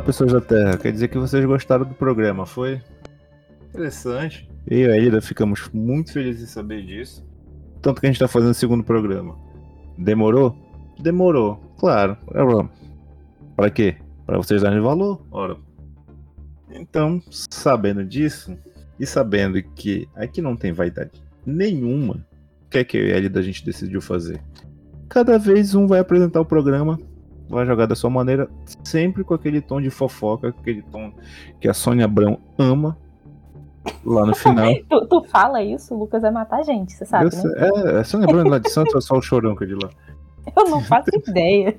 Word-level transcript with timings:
Fala, 0.00 0.04
pessoas 0.04 0.32
da 0.32 0.40
Terra. 0.40 0.78
Quer 0.78 0.92
dizer 0.92 1.08
que 1.08 1.18
vocês 1.18 1.44
gostaram 1.44 1.84
do 1.84 1.94
programa, 1.94 2.46
foi? 2.46 2.80
Interessante. 3.68 4.48
Eu 4.66 4.88
e 4.88 4.92
a 4.92 4.98
Ida 4.98 5.20
ficamos 5.20 5.68
muito 5.72 6.12
felizes 6.12 6.42
em 6.42 6.46
saber 6.46 6.84
disso. 6.84 7.24
Tanto 7.82 8.00
que 8.00 8.06
a 8.06 8.10
gente 8.10 8.18
tá 8.18 8.26
fazendo 8.26 8.50
o 8.50 8.54
segundo 8.54 8.82
programa. 8.82 9.36
Demorou? 9.98 10.56
Demorou, 10.98 11.56
claro. 11.78 12.16
Para 13.56 13.70
quê? 13.70 13.96
Para 14.26 14.38
vocês 14.38 14.62
darem 14.62 14.80
valor? 14.80 15.22
Ora. 15.30 15.56
Então, 16.70 17.22
sabendo 17.30 18.04
disso, 18.04 18.56
e 18.98 19.06
sabendo 19.06 19.62
que 19.62 20.08
aqui 20.14 20.40
não 20.40 20.56
tem 20.56 20.72
vaidade 20.72 21.22
nenhuma, 21.44 22.26
o 22.66 22.70
que 22.70 22.78
é 22.78 22.84
que 22.84 22.96
eu 22.96 23.06
e 23.06 23.12
a 23.12 23.18
Ida 23.18 23.40
a 23.40 23.42
gente 23.42 23.64
decidiu 23.64 24.00
fazer? 24.00 24.42
Cada 25.08 25.38
vez 25.38 25.74
um 25.74 25.86
vai 25.86 25.98
apresentar 25.98 26.40
o 26.40 26.46
programa 26.46 26.98
vai 27.50 27.66
jogar 27.66 27.86
da 27.86 27.96
sua 27.96 28.08
maneira, 28.08 28.48
sempre 28.84 29.24
com 29.24 29.34
aquele 29.34 29.60
tom 29.60 29.80
de 29.80 29.90
fofoca, 29.90 30.48
aquele 30.48 30.82
tom 30.82 31.12
que 31.60 31.68
a 31.68 31.74
Sônia 31.74 32.04
Abrão 32.04 32.38
ama. 32.56 32.96
Lá 34.04 34.26
no 34.26 34.34
final. 34.34 34.74
tu, 34.88 35.06
tu, 35.06 35.24
fala 35.24 35.62
isso, 35.62 35.94
o 35.94 35.98
Lucas 35.98 36.20
vai 36.20 36.30
matar 36.30 36.60
a 36.60 36.62
gente, 36.62 36.92
você 36.92 37.04
sabe, 37.06 37.30
eu, 37.34 37.50
né? 37.50 37.94
É, 37.96 38.00
a 38.00 38.04
Sônia 38.04 38.28
Abrão 38.28 38.46
é 38.46 38.48
lá 38.50 38.58
de 38.58 38.70
Santos 38.70 38.94
é 38.94 39.00
só 39.00 39.16
o 39.16 39.22
chorão 39.22 39.56
que 39.56 39.64
é 39.64 39.66
de 39.66 39.74
lá? 39.74 39.90
Eu 40.56 40.64
não 40.70 40.80
faço 40.82 41.10
ideia. 41.28 41.78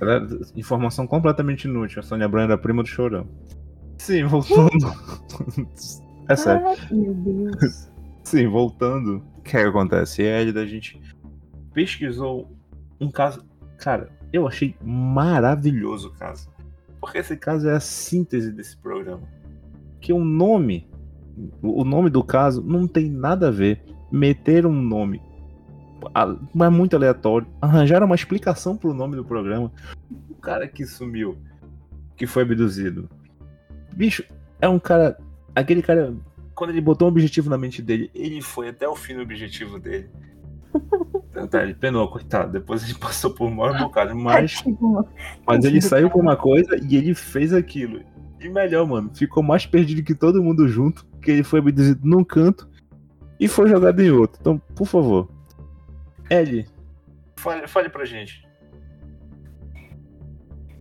Era 0.00 0.26
informação 0.54 1.06
completamente 1.06 1.64
inútil. 1.64 2.00
A 2.00 2.02
Sônia 2.02 2.26
Abrão 2.26 2.42
era 2.42 2.58
prima 2.58 2.82
do 2.82 2.88
chorão. 2.88 3.26
Sim, 3.98 4.24
voltando. 4.24 4.70
é 6.28 6.36
sério. 6.36 6.66
Ai, 6.66 6.76
meu 6.90 7.14
Deus. 7.14 7.90
Sim, 8.22 8.48
voltando. 8.48 9.22
O 9.38 9.42
que, 9.42 9.56
é 9.56 9.62
que 9.62 9.68
acontece? 9.68 10.24
É 10.24 10.38
a 10.38 10.66
gente 10.66 11.00
pesquisou 11.72 12.50
um 13.00 13.10
caso 13.10 13.44
Cara, 13.82 14.08
eu 14.32 14.46
achei 14.46 14.76
maravilhoso 14.80 16.08
o 16.08 16.12
caso. 16.12 16.48
Porque 17.00 17.18
esse 17.18 17.36
caso 17.36 17.68
é 17.68 17.74
a 17.74 17.80
síntese 17.80 18.52
desse 18.52 18.76
programa. 18.76 19.22
Que 20.00 20.12
o 20.12 20.24
nome, 20.24 20.88
o 21.60 21.82
nome 21.82 22.08
do 22.08 22.22
caso 22.22 22.62
não 22.62 22.86
tem 22.86 23.10
nada 23.10 23.48
a 23.48 23.50
ver. 23.50 23.82
Meter 24.12 24.66
um 24.66 24.80
nome 24.80 25.20
é 26.14 26.68
muito 26.68 26.94
aleatório. 26.94 27.46
Arranjaram 27.60 28.06
uma 28.06 28.14
explicação 28.14 28.76
pro 28.76 28.94
nome 28.94 29.16
do 29.16 29.24
programa. 29.24 29.72
O 30.30 30.34
cara 30.36 30.68
que 30.68 30.86
sumiu, 30.86 31.36
que 32.16 32.24
foi 32.24 32.42
abduzido. 32.42 33.08
Bicho, 33.92 34.24
é 34.60 34.68
um 34.68 34.78
cara. 34.78 35.18
Aquele 35.56 35.82
cara, 35.82 36.14
quando 36.54 36.70
ele 36.70 36.80
botou 36.80 37.08
um 37.08 37.10
objetivo 37.10 37.50
na 37.50 37.58
mente 37.58 37.82
dele, 37.82 38.10
ele 38.14 38.40
foi 38.40 38.68
até 38.68 38.88
o 38.88 38.94
fim 38.94 39.14
do 39.16 39.22
objetivo 39.22 39.78
dele. 39.78 40.08
Tá, 41.50 41.62
ele 41.62 41.74
penou, 41.74 42.08
coitado. 42.08 42.52
Depois 42.52 42.84
ele 42.84 42.94
passou 43.00 43.30
por 43.30 43.50
maior 43.50 43.78
bocado. 43.78 44.14
Mas, 44.14 44.62
mas 45.46 45.64
ele 45.64 45.80
saiu 45.80 46.10
com 46.10 46.20
uma 46.20 46.36
coisa 46.36 46.76
e 46.82 46.96
ele 46.96 47.14
fez 47.14 47.52
aquilo. 47.52 48.00
E 48.40 48.48
melhor, 48.48 48.86
mano, 48.86 49.10
ficou 49.14 49.42
mais 49.42 49.64
perdido 49.64 50.02
que 50.02 50.14
todo 50.14 50.42
mundo 50.42 50.68
junto. 50.68 51.06
Que 51.22 51.30
ele 51.30 51.42
foi 51.42 51.60
abduzido 51.60 52.00
num 52.04 52.24
canto 52.24 52.68
e 53.38 53.48
foi 53.48 53.68
jogado 53.68 54.00
em 54.00 54.10
outro. 54.10 54.38
Então, 54.40 54.58
por 54.74 54.86
favor. 54.86 55.28
Ellie, 56.28 56.66
fale, 57.36 57.66
fale 57.66 57.88
pra 57.88 58.04
gente. 58.04 58.46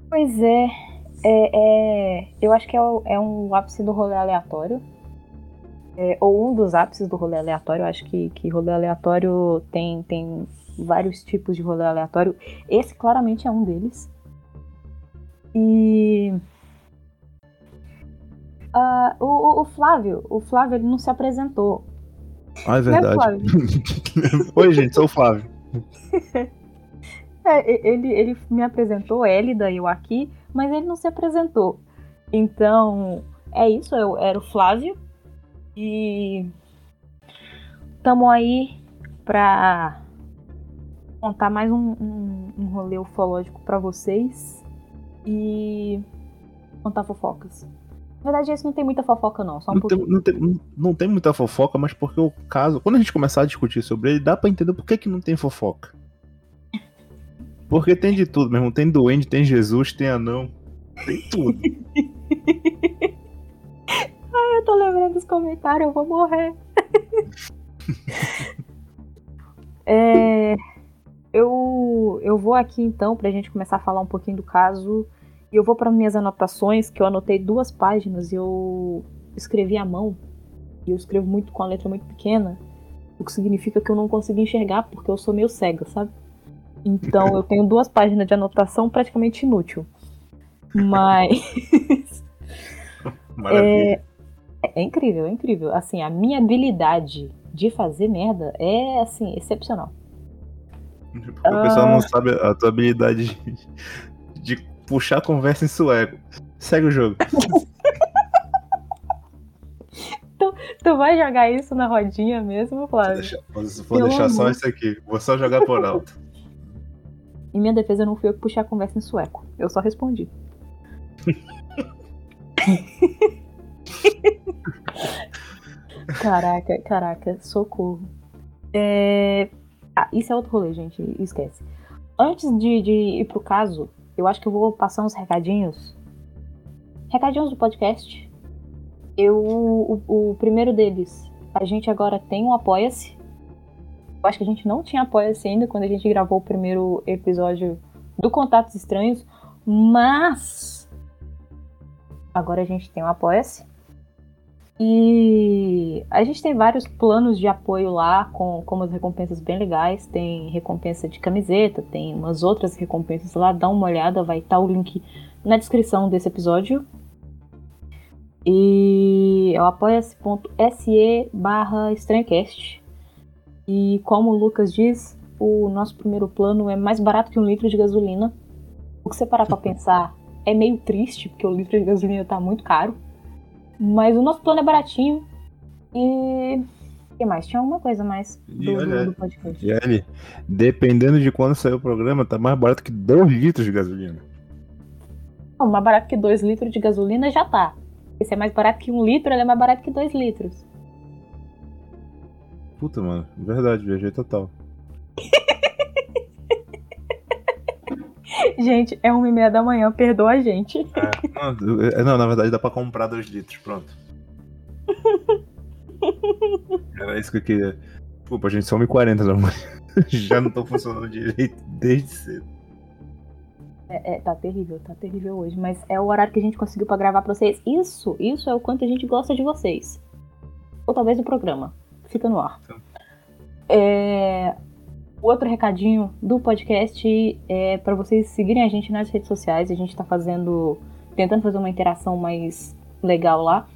Pois 0.10 0.38
é. 0.40 0.66
é, 1.24 1.52
é 1.54 2.28
eu 2.42 2.52
acho 2.52 2.68
que 2.68 2.76
é, 2.76 2.80
é 2.80 3.20
um 3.20 3.54
ápice 3.56 3.84
do 3.84 3.92
rolê 3.92 4.16
aleatório 4.16 4.82
é, 5.98 6.18
ou 6.20 6.52
um 6.52 6.56
dos 6.56 6.74
ápices 6.74 7.08
do 7.08 7.16
rolê 7.16 7.38
aleatório. 7.38 7.84
Eu 7.84 7.88
acho 7.88 8.06
que, 8.06 8.30
que 8.32 8.50
rolê 8.50 8.72
aleatório 8.72 9.62
tem, 9.72 10.04
tem 10.04 10.48
vários 10.78 11.24
tipos 11.24 11.56
de 11.56 11.62
rolê 11.62 11.86
aleatório. 11.86 12.36
Esse 12.70 12.96
claramente 12.96 13.48
é 13.48 13.52
um 13.52 13.64
deles. 13.64 14.10
E. 15.54 16.34
Uh, 18.74 19.24
o, 19.24 19.62
o, 19.62 19.66
Flávio, 19.66 20.26
o 20.30 20.40
Flávio 20.40 20.76
ele 20.76 20.86
não 20.86 20.98
se 20.98 21.10
apresentou. 21.10 21.84
Ah, 22.66 22.78
é 22.78 22.82
verdade. 22.82 23.44
É, 23.44 24.52
Oi, 24.60 24.74
gente, 24.74 24.96
sou 24.96 25.06
o 25.06 25.10
Flávio. 25.10 25.44
é, 27.44 27.88
ele, 27.88 28.14
ele 28.14 28.38
me 28.50 28.64
apresentou, 28.64 29.26
Elida 29.26 29.70
e 29.70 29.76
eu 29.76 29.88
aqui, 29.88 30.30
mas 30.54 30.72
ele 30.72 30.86
não 30.86 30.96
se 30.96 31.06
apresentou. 31.06 31.82
Então, 32.32 33.24
é 33.54 33.70
isso, 33.70 33.94
eu 33.94 34.18
era 34.18 34.38
o 34.38 34.42
Flávio, 34.42 34.98
e 35.76 36.46
estamos 37.98 38.30
aí 38.30 38.80
para 39.24 40.02
contar 41.20 41.50
mais 41.50 41.72
um, 41.72 41.96
um, 42.00 42.54
um 42.58 42.66
rolê 42.66 42.98
ufológico 42.98 43.62
para 43.62 43.80
vocês 43.80 44.64
e 45.26 46.02
contar 46.84 47.04
fofocas. 47.04 47.68
Na 48.24 48.32
verdade, 48.32 48.52
esse 48.52 48.64
não 48.64 48.74
tem 48.74 48.84
muita 48.84 49.02
fofoca, 49.02 49.44
não. 49.44 49.60
Só 49.62 49.72
um 49.72 49.76
não, 49.76 49.82
tem, 49.82 49.98
não, 49.98 50.22
tem, 50.22 50.62
não, 50.78 50.94
tem, 50.94 51.08
muita 51.08 51.34
fofoca, 51.34 51.78
mas 51.78 51.94
porque 51.94 52.20
o 52.20 52.32
caso. 52.48 52.80
Quando 52.80 52.96
a 52.96 52.98
gente 53.00 53.14
começar 53.14 53.42
a 53.42 53.46
discutir 53.46 53.82
sobre 53.82 54.12
ele, 54.12 54.20
dá 54.20 54.38
pra 54.38 54.50
entender 54.50 54.74
por 54.74 54.86
que, 54.86 54.98
que 54.98 55.10
não 55.10 55.20
tem 55.20 55.36
fofoca. 55.36 55.94
Porque 57.68 57.96
tem 57.96 58.14
de 58.14 58.26
tudo 58.26 58.52
mesmo. 58.52 58.72
Tem 58.72 58.90
doente, 58.90 59.28
tem 59.28 59.44
Jesus, 59.44 59.94
tem 59.94 60.08
anão. 60.08 60.52
Tem 61.06 61.22
tudo. 61.30 61.58
Ai, 64.52 64.58
eu 64.58 64.66
tô 64.66 64.76
lembrando 64.76 65.14
dos 65.14 65.24
comentários, 65.24 65.88
eu 65.88 65.94
vou 65.94 66.06
morrer. 66.06 66.54
é, 69.86 70.58
eu, 71.32 72.20
eu 72.22 72.38
vou 72.38 72.54
aqui 72.54 72.82
então, 72.82 73.16
pra 73.16 73.32
gente 73.32 73.50
começar 73.50 73.78
a 73.78 73.80
falar 73.80 74.02
um 74.02 74.06
pouquinho 74.06 74.36
do 74.38 74.44
caso. 74.44 75.08
E 75.52 75.56
eu 75.56 75.64
vou 75.64 75.76
para 75.76 75.90
minhas 75.90 76.18
anotações, 76.18 76.90
que 76.90 77.02
eu 77.02 77.06
anotei 77.06 77.40
duas 77.40 77.72
páginas 77.72 78.34
e 78.34 78.36
eu 78.36 79.06
escrevi 79.38 79.78
à 79.78 79.86
mão. 79.86 80.18
E 80.86 80.92
eu 80.92 80.98
escrevo 80.98 81.26
muito 81.26 81.54
com 81.54 81.64
a 81.64 81.68
letra 81.68 81.88
muito 81.88 82.04
pequena, 82.06 82.60
o 83.18 83.24
que 83.24 83.32
significa 83.32 83.80
que 83.80 83.90
eu 83.90 83.96
não 83.96 84.10
consigo 84.10 84.40
enxergar 84.40 84.84
porque 84.84 85.10
eu 85.10 85.18
sou 85.18 85.34
meio 85.34 85.48
cega, 85.48 85.86
sabe? 85.86 86.12
Então 86.84 87.36
eu 87.36 87.44
tenho 87.44 87.66
duas 87.66 87.88
páginas 87.88 88.28
de 88.28 88.34
anotação 88.34 88.90
praticamente 88.90 89.46
inútil. 89.46 89.86
Mas. 90.74 92.22
Maravilha. 93.38 93.94
É, 93.94 94.02
é 94.64 94.82
incrível, 94.82 95.26
é 95.26 95.30
incrível. 95.30 95.74
Assim, 95.74 96.02
a 96.02 96.10
minha 96.10 96.38
habilidade 96.38 97.30
de 97.54 97.70
fazer 97.70 98.08
merda 98.08 98.54
é, 98.60 99.02
assim, 99.02 99.36
excepcional. 99.38 99.92
Porque 101.12 101.30
o 101.30 101.62
pessoal 101.62 101.90
não 101.90 102.02
sabe 102.02 102.32
a 102.32 102.56
tua 102.56 102.70
habilidade 102.70 103.36
de, 103.36 103.58
de 104.42 104.56
puxar 104.88 105.18
a 105.18 105.22
conversa 105.22 105.66
em 105.66 105.68
sueco. 105.68 106.18
Segue 106.58 106.88
o 106.88 106.92
jogo. 106.92 107.18
tu, 110.40 110.54
tu 110.84 110.98
vai 110.98 111.18
jogar 111.18 111.52
isso 111.52 111.76
na 111.76 111.88
rodinha 111.88 112.42
mesmo, 112.42 112.88
Flávio? 112.88 113.22
Vou 113.50 113.64
deixar, 113.64 113.84
vou 113.84 114.02
deixar 114.04 114.30
só 114.30 114.50
isso 114.50 114.66
aqui. 114.68 114.98
Vou 115.06 115.20
só 115.20 115.38
jogar 115.38 115.66
por 115.66 115.84
alto. 115.84 116.18
Em 117.54 117.60
minha 117.60 117.74
defesa, 117.74 118.06
não 118.06 118.16
fui 118.16 118.30
eu 118.30 118.34
que 118.34 118.40
puxei 118.40 118.62
a 118.62 118.66
conversa 118.66 118.98
em 118.98 119.02
sueco. 119.02 119.46
Eu 119.60 119.70
só 119.70 119.82
respondi. 119.82 120.30
caraca, 126.22 126.82
caraca, 126.82 127.38
socorro. 127.42 128.02
É... 128.74 129.50
Ah, 129.96 130.08
isso 130.14 130.32
é 130.32 130.36
outro 130.36 130.52
rolê, 130.52 130.74
gente, 130.74 131.04
esquece. 131.20 131.64
Antes 132.18 132.50
de, 132.58 132.82
de 132.82 132.92
ir 132.92 133.26
pro 133.26 133.40
caso, 133.40 133.90
eu 134.18 134.28
acho 134.28 134.40
que 134.40 134.48
eu 134.48 134.52
vou 134.52 134.72
passar 134.72 135.04
uns 135.04 135.14
recadinhos. 135.14 135.96
Recadinhos 137.10 137.50
do 137.50 137.56
podcast. 137.56 138.30
Eu, 139.18 139.38
o, 139.38 140.02
o 140.08 140.36
primeiro 140.36 140.74
deles, 140.74 141.30
a 141.54 141.66
gente 141.66 141.90
agora 141.90 142.20
tem 142.20 142.46
um 142.46 142.54
Apoia-se. 142.54 143.18
Eu 144.24 144.30
acho 144.30 144.38
que 144.38 144.44
a 144.44 144.48
gente 144.48 144.68
não 144.68 144.84
tinha 144.84 145.02
Apoia-se 145.02 145.48
ainda 145.48 145.68
quando 145.68 145.84
a 145.84 145.88
gente 145.88 146.08
gravou 146.08 146.38
o 146.38 146.42
primeiro 146.42 147.04
episódio 147.06 147.78
do 148.18 148.30
Contatos 148.30 148.76
Estranhos, 148.76 149.26
mas 149.66 150.88
agora 152.34 152.62
a 152.62 152.66
gente 152.66 152.90
tem 152.92 153.04
um 153.04 153.08
Apoia-se. 153.08 153.66
E 154.80 156.04
a 156.10 156.24
gente 156.24 156.42
tem 156.42 156.56
vários 156.56 156.88
planos 156.88 157.38
de 157.38 157.48
apoio 157.48 157.92
lá, 157.92 158.26
com, 158.26 158.64
com 158.66 158.76
umas 158.76 158.92
recompensas 158.92 159.40
bem 159.40 159.60
legais. 159.60 160.08
Tem 160.08 160.50
recompensa 160.50 161.08
de 161.08 161.20
camiseta, 161.20 161.82
tem 161.82 162.14
umas 162.14 162.42
outras 162.44 162.76
recompensas 162.76 163.34
lá. 163.36 163.52
Dá 163.52 163.70
uma 163.70 163.88
olhada, 163.88 164.24
vai 164.24 164.40
estar 164.40 164.60
o 164.60 164.68
link 164.68 165.02
na 165.44 165.58
descrição 165.58 166.10
desse 166.10 166.28
episódio. 166.28 166.86
E 168.46 169.54
é 169.56 169.62
o 169.62 169.66
apoia-se 169.66 170.18
barra 171.32 171.94
estranhocast. 171.94 172.82
E 173.68 174.02
como 174.04 174.32
o 174.32 174.36
Lucas 174.36 174.74
diz, 174.74 175.18
o 175.40 175.70
nosso 175.70 175.96
primeiro 175.96 176.28
plano 176.28 176.70
é 176.70 176.76
mais 176.76 177.00
barato 177.00 177.32
que 177.32 177.40
um 177.40 177.46
litro 177.46 177.70
de 177.70 177.78
gasolina. 177.78 178.34
O 179.04 179.10
que 179.10 179.16
você 179.16 179.26
parar 179.26 179.46
pra 179.46 179.58
pensar 179.58 180.16
é 180.46 180.54
meio 180.54 180.78
triste, 180.78 181.30
porque 181.30 181.46
o 181.46 181.52
litro 181.52 181.78
de 181.78 181.86
gasolina 181.86 182.26
tá 182.26 182.40
muito 182.40 182.64
caro. 182.64 182.96
Mas 183.84 184.16
o 184.16 184.22
nosso 184.22 184.42
plano 184.42 184.60
é 184.60 184.64
baratinho. 184.64 185.28
E. 185.92 186.62
O 187.10 187.18
que 187.18 187.26
mais? 187.26 187.48
Tinha 187.48 187.60
alguma 187.60 187.80
coisa 187.80 188.04
mais 188.04 188.40
do, 188.48 188.64
E 188.64 188.78
olha, 188.78 189.06
do 189.06 189.14
podcast. 189.14 189.66
E 189.66 189.74
ali, 189.74 190.06
dependendo 190.48 191.20
de 191.20 191.32
quando 191.32 191.56
sair 191.56 191.74
o 191.74 191.80
programa, 191.80 192.24
tá 192.24 192.38
mais 192.38 192.58
barato 192.58 192.84
que 192.84 192.92
2 192.92 193.28
litros 193.32 193.66
de 193.66 193.72
gasolina. 193.72 194.20
Não, 195.60 195.68
mais 195.68 195.84
barato 195.84 196.08
que 196.08 196.16
2 196.16 196.44
litros 196.44 196.72
de 196.72 196.80
gasolina 196.80 197.32
já 197.32 197.44
tá. 197.44 197.74
Se 198.24 198.36
é 198.36 198.38
mais 198.38 198.54
barato 198.54 198.78
que 198.78 198.92
um 198.92 199.04
litro, 199.04 199.34
ele 199.34 199.42
é 199.42 199.46
mais 199.46 199.58
barato 199.58 199.82
que 199.82 199.90
2 199.90 200.14
litros. 200.14 200.64
Puta, 202.80 203.02
mano, 203.02 203.26
verdade, 203.36 203.84
viajei 203.84 204.12
total. 204.12 204.50
Gente, 208.60 209.00
é 209.02 209.12
uma 209.12 209.28
e 209.28 209.32
meia 209.32 209.50
da 209.50 209.64
manhã, 209.64 209.92
perdoa 209.92 210.32
a 210.32 210.42
gente. 210.42 210.86
Não, 211.60 211.82
é, 211.84 212.04
não, 212.04 212.18
na 212.18 212.28
verdade 212.28 212.52
dá 212.52 212.60
pra 212.60 212.70
comprar 212.70 213.08
2 213.08 213.28
litros, 213.28 213.58
pronto. 213.58 213.98
Era 217.00 217.20
isso 217.20 217.32
que 217.32 217.38
eu 217.38 217.42
queria. 217.42 217.78
Desculpa, 218.20 218.50
gente, 218.50 218.66
são 218.66 218.80
1h40 218.80 219.26
da 219.26 219.34
manhã. 219.34 219.82
Já 220.08 220.40
não 220.40 220.50
tô 220.50 220.66
funcionando 220.66 221.10
direito 221.10 221.62
desde 221.68 222.10
cedo. 222.10 222.46
É, 223.90 224.16
é, 224.16 224.22
tá 224.22 224.34
terrível, 224.36 224.80
tá 224.80 224.96
terrível 224.96 225.38
hoje. 225.38 225.60
Mas 225.60 225.78
é 225.90 226.00
o 226.00 226.06
horário 226.06 226.32
que 226.32 226.40
a 226.40 226.42
gente 226.42 226.58
conseguiu 226.58 226.88
pra 226.88 226.96
gravar 226.96 227.22
pra 227.22 227.34
vocês. 227.34 227.62
Isso, 227.68 228.16
isso 228.20 228.50
é 228.50 228.56
o 228.56 228.60
quanto 228.60 228.86
a 228.86 228.88
gente 228.88 229.06
gosta 229.06 229.36
de 229.36 229.44
vocês. 229.44 230.02
Ou 230.88 230.94
talvez 230.94 231.20
o 231.20 231.24
programa. 231.24 231.74
Fica 232.06 232.30
no 232.30 232.40
ar. 232.40 232.60
É, 233.68 234.56
Outro 235.22 235.48
recadinho 235.48 236.12
do 236.20 236.40
podcast 236.40 237.40
é 237.48 237.78
para 237.78 237.94
vocês 237.94 238.28
seguirem 238.30 238.64
a 238.64 238.68
gente 238.68 238.92
nas 238.92 239.10
redes 239.10 239.28
sociais. 239.28 239.70
A 239.70 239.76
gente 239.76 239.96
tá 239.96 240.04
fazendo. 240.04 240.80
tentando 241.16 241.44
fazer 241.44 241.60
uma 241.60 241.70
interação 241.70 242.18
mais 242.18 242.76
legal 243.04 243.44
lá. 243.44 243.68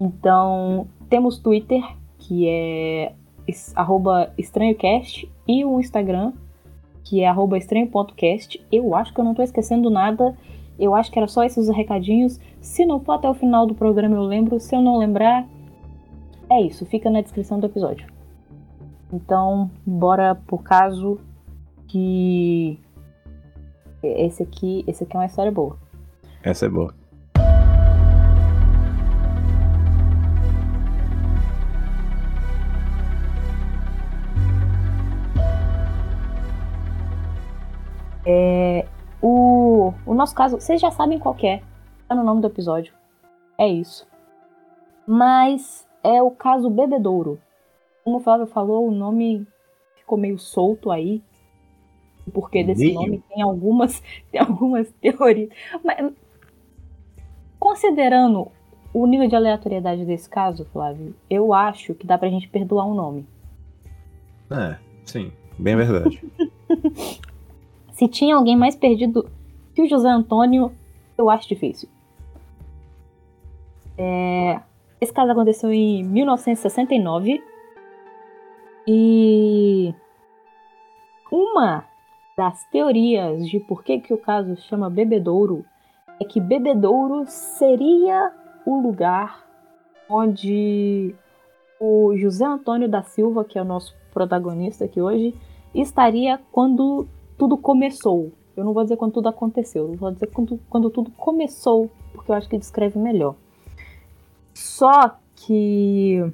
Então, 0.00 0.86
temos 1.08 1.38
Twitter, 1.38 1.82
que 2.18 2.48
é 2.48 3.12
estranhocast, 4.38 5.28
e 5.48 5.64
o 5.64 5.80
Instagram, 5.80 6.32
que 7.02 7.22
é 7.22 7.34
estranho.cast. 7.58 8.64
Eu 8.70 8.94
acho 8.94 9.12
que 9.12 9.20
eu 9.20 9.24
não 9.24 9.34
tô 9.34 9.42
esquecendo 9.42 9.90
nada. 9.90 10.36
Eu 10.78 10.94
acho 10.94 11.10
que 11.10 11.18
era 11.18 11.26
só 11.26 11.42
esses 11.42 11.68
os 11.68 11.74
recadinhos. 11.74 12.38
Se 12.60 12.86
não 12.86 13.00
for 13.00 13.14
até 13.14 13.28
o 13.28 13.34
final 13.34 13.66
do 13.66 13.74
programa, 13.74 14.14
eu 14.14 14.22
lembro. 14.22 14.60
Se 14.60 14.76
eu 14.76 14.80
não 14.80 14.96
lembrar, 14.96 15.44
é 16.48 16.60
isso. 16.60 16.86
Fica 16.86 17.10
na 17.10 17.20
descrição 17.20 17.58
do 17.58 17.66
episódio. 17.66 18.13
Então, 19.14 19.70
bora 19.86 20.34
por 20.34 20.64
caso 20.64 21.20
que 21.86 22.80
esse 24.02 24.42
aqui, 24.42 24.84
esse 24.88 25.04
aqui 25.04 25.16
é 25.16 25.20
uma 25.20 25.26
história 25.26 25.52
boa. 25.52 25.78
Essa 26.42 26.66
é 26.66 26.68
boa. 26.68 26.92
É, 38.26 38.84
o, 39.22 39.92
o 40.04 40.12
nosso 40.12 40.34
caso, 40.34 40.58
vocês 40.58 40.80
já 40.80 40.90
sabem 40.90 41.20
qual 41.20 41.36
que 41.36 41.46
é. 41.46 41.62
Tá 42.08 42.16
no 42.16 42.24
nome 42.24 42.40
do 42.40 42.48
episódio. 42.48 42.92
É 43.56 43.68
isso. 43.68 44.08
Mas 45.06 45.86
é 46.02 46.20
o 46.20 46.32
caso 46.32 46.68
Bebedouro. 46.68 47.38
Como 48.04 48.18
o 48.18 48.20
Flávio 48.20 48.46
falou, 48.46 48.86
o 48.86 48.90
nome 48.90 49.46
ficou 49.96 50.18
meio 50.18 50.38
solto 50.38 50.90
aí. 50.90 51.22
O 52.26 52.30
porquê 52.30 52.62
desse 52.62 52.84
Meio? 52.84 52.94
nome 52.94 53.22
tem 53.28 53.42
algumas, 53.42 54.02
tem 54.30 54.40
algumas 54.40 54.90
teorias. 55.00 55.48
Mas, 55.82 56.12
considerando 57.58 58.48
o 58.92 59.06
nível 59.06 59.26
de 59.28 59.34
aleatoriedade 59.36 60.04
desse 60.04 60.28
caso, 60.28 60.64
Flávio, 60.66 61.14
eu 61.28 61.52
acho 61.52 61.94
que 61.94 62.06
dá 62.06 62.16
pra 62.18 62.28
gente 62.28 62.48
perdoar 62.48 62.86
um 62.86 62.94
nome. 62.94 63.26
É, 64.50 64.76
sim, 65.04 65.32
bem 65.58 65.74
verdade. 65.76 66.22
Se 67.92 68.08
tinha 68.08 68.36
alguém 68.36 68.56
mais 68.56 68.76
perdido 68.76 69.28
que 69.74 69.82
o 69.82 69.88
José 69.88 70.08
Antônio, 70.08 70.72
eu 71.16 71.30
acho 71.30 71.48
difícil. 71.48 71.88
É, 73.96 74.60
Esse 75.00 75.12
caso 75.12 75.30
aconteceu 75.32 75.72
em 75.72 76.02
1969. 76.02 77.42
E 78.86 79.94
uma 81.30 81.84
das 82.36 82.64
teorias 82.66 83.48
de 83.48 83.60
por 83.60 83.82
que, 83.82 84.00
que 84.00 84.12
o 84.12 84.18
caso 84.18 84.56
chama 84.56 84.90
Bebedouro 84.90 85.64
é 86.20 86.24
que 86.24 86.40
Bebedouro 86.40 87.24
seria 87.26 88.32
o 88.66 88.80
lugar 88.80 89.44
onde 90.08 91.14
o 91.80 92.16
José 92.16 92.44
Antônio 92.44 92.88
da 92.88 93.02
Silva, 93.02 93.44
que 93.44 93.58
é 93.58 93.62
o 93.62 93.64
nosso 93.64 93.94
protagonista 94.12 94.84
aqui 94.84 95.00
hoje, 95.00 95.34
estaria 95.74 96.40
quando 96.52 97.06
tudo 97.36 97.56
começou. 97.56 98.32
Eu 98.56 98.64
não 98.64 98.72
vou 98.72 98.84
dizer 98.84 98.96
quando 98.96 99.12
tudo 99.12 99.28
aconteceu, 99.28 99.88
eu 99.88 99.96
vou 99.96 100.12
dizer 100.12 100.28
quando, 100.28 100.60
quando 100.68 100.90
tudo 100.90 101.10
começou, 101.12 101.90
porque 102.12 102.30
eu 102.30 102.34
acho 102.34 102.48
que 102.48 102.58
descreve 102.58 102.98
melhor. 102.98 103.34
Só 104.52 105.16
que 105.34 106.32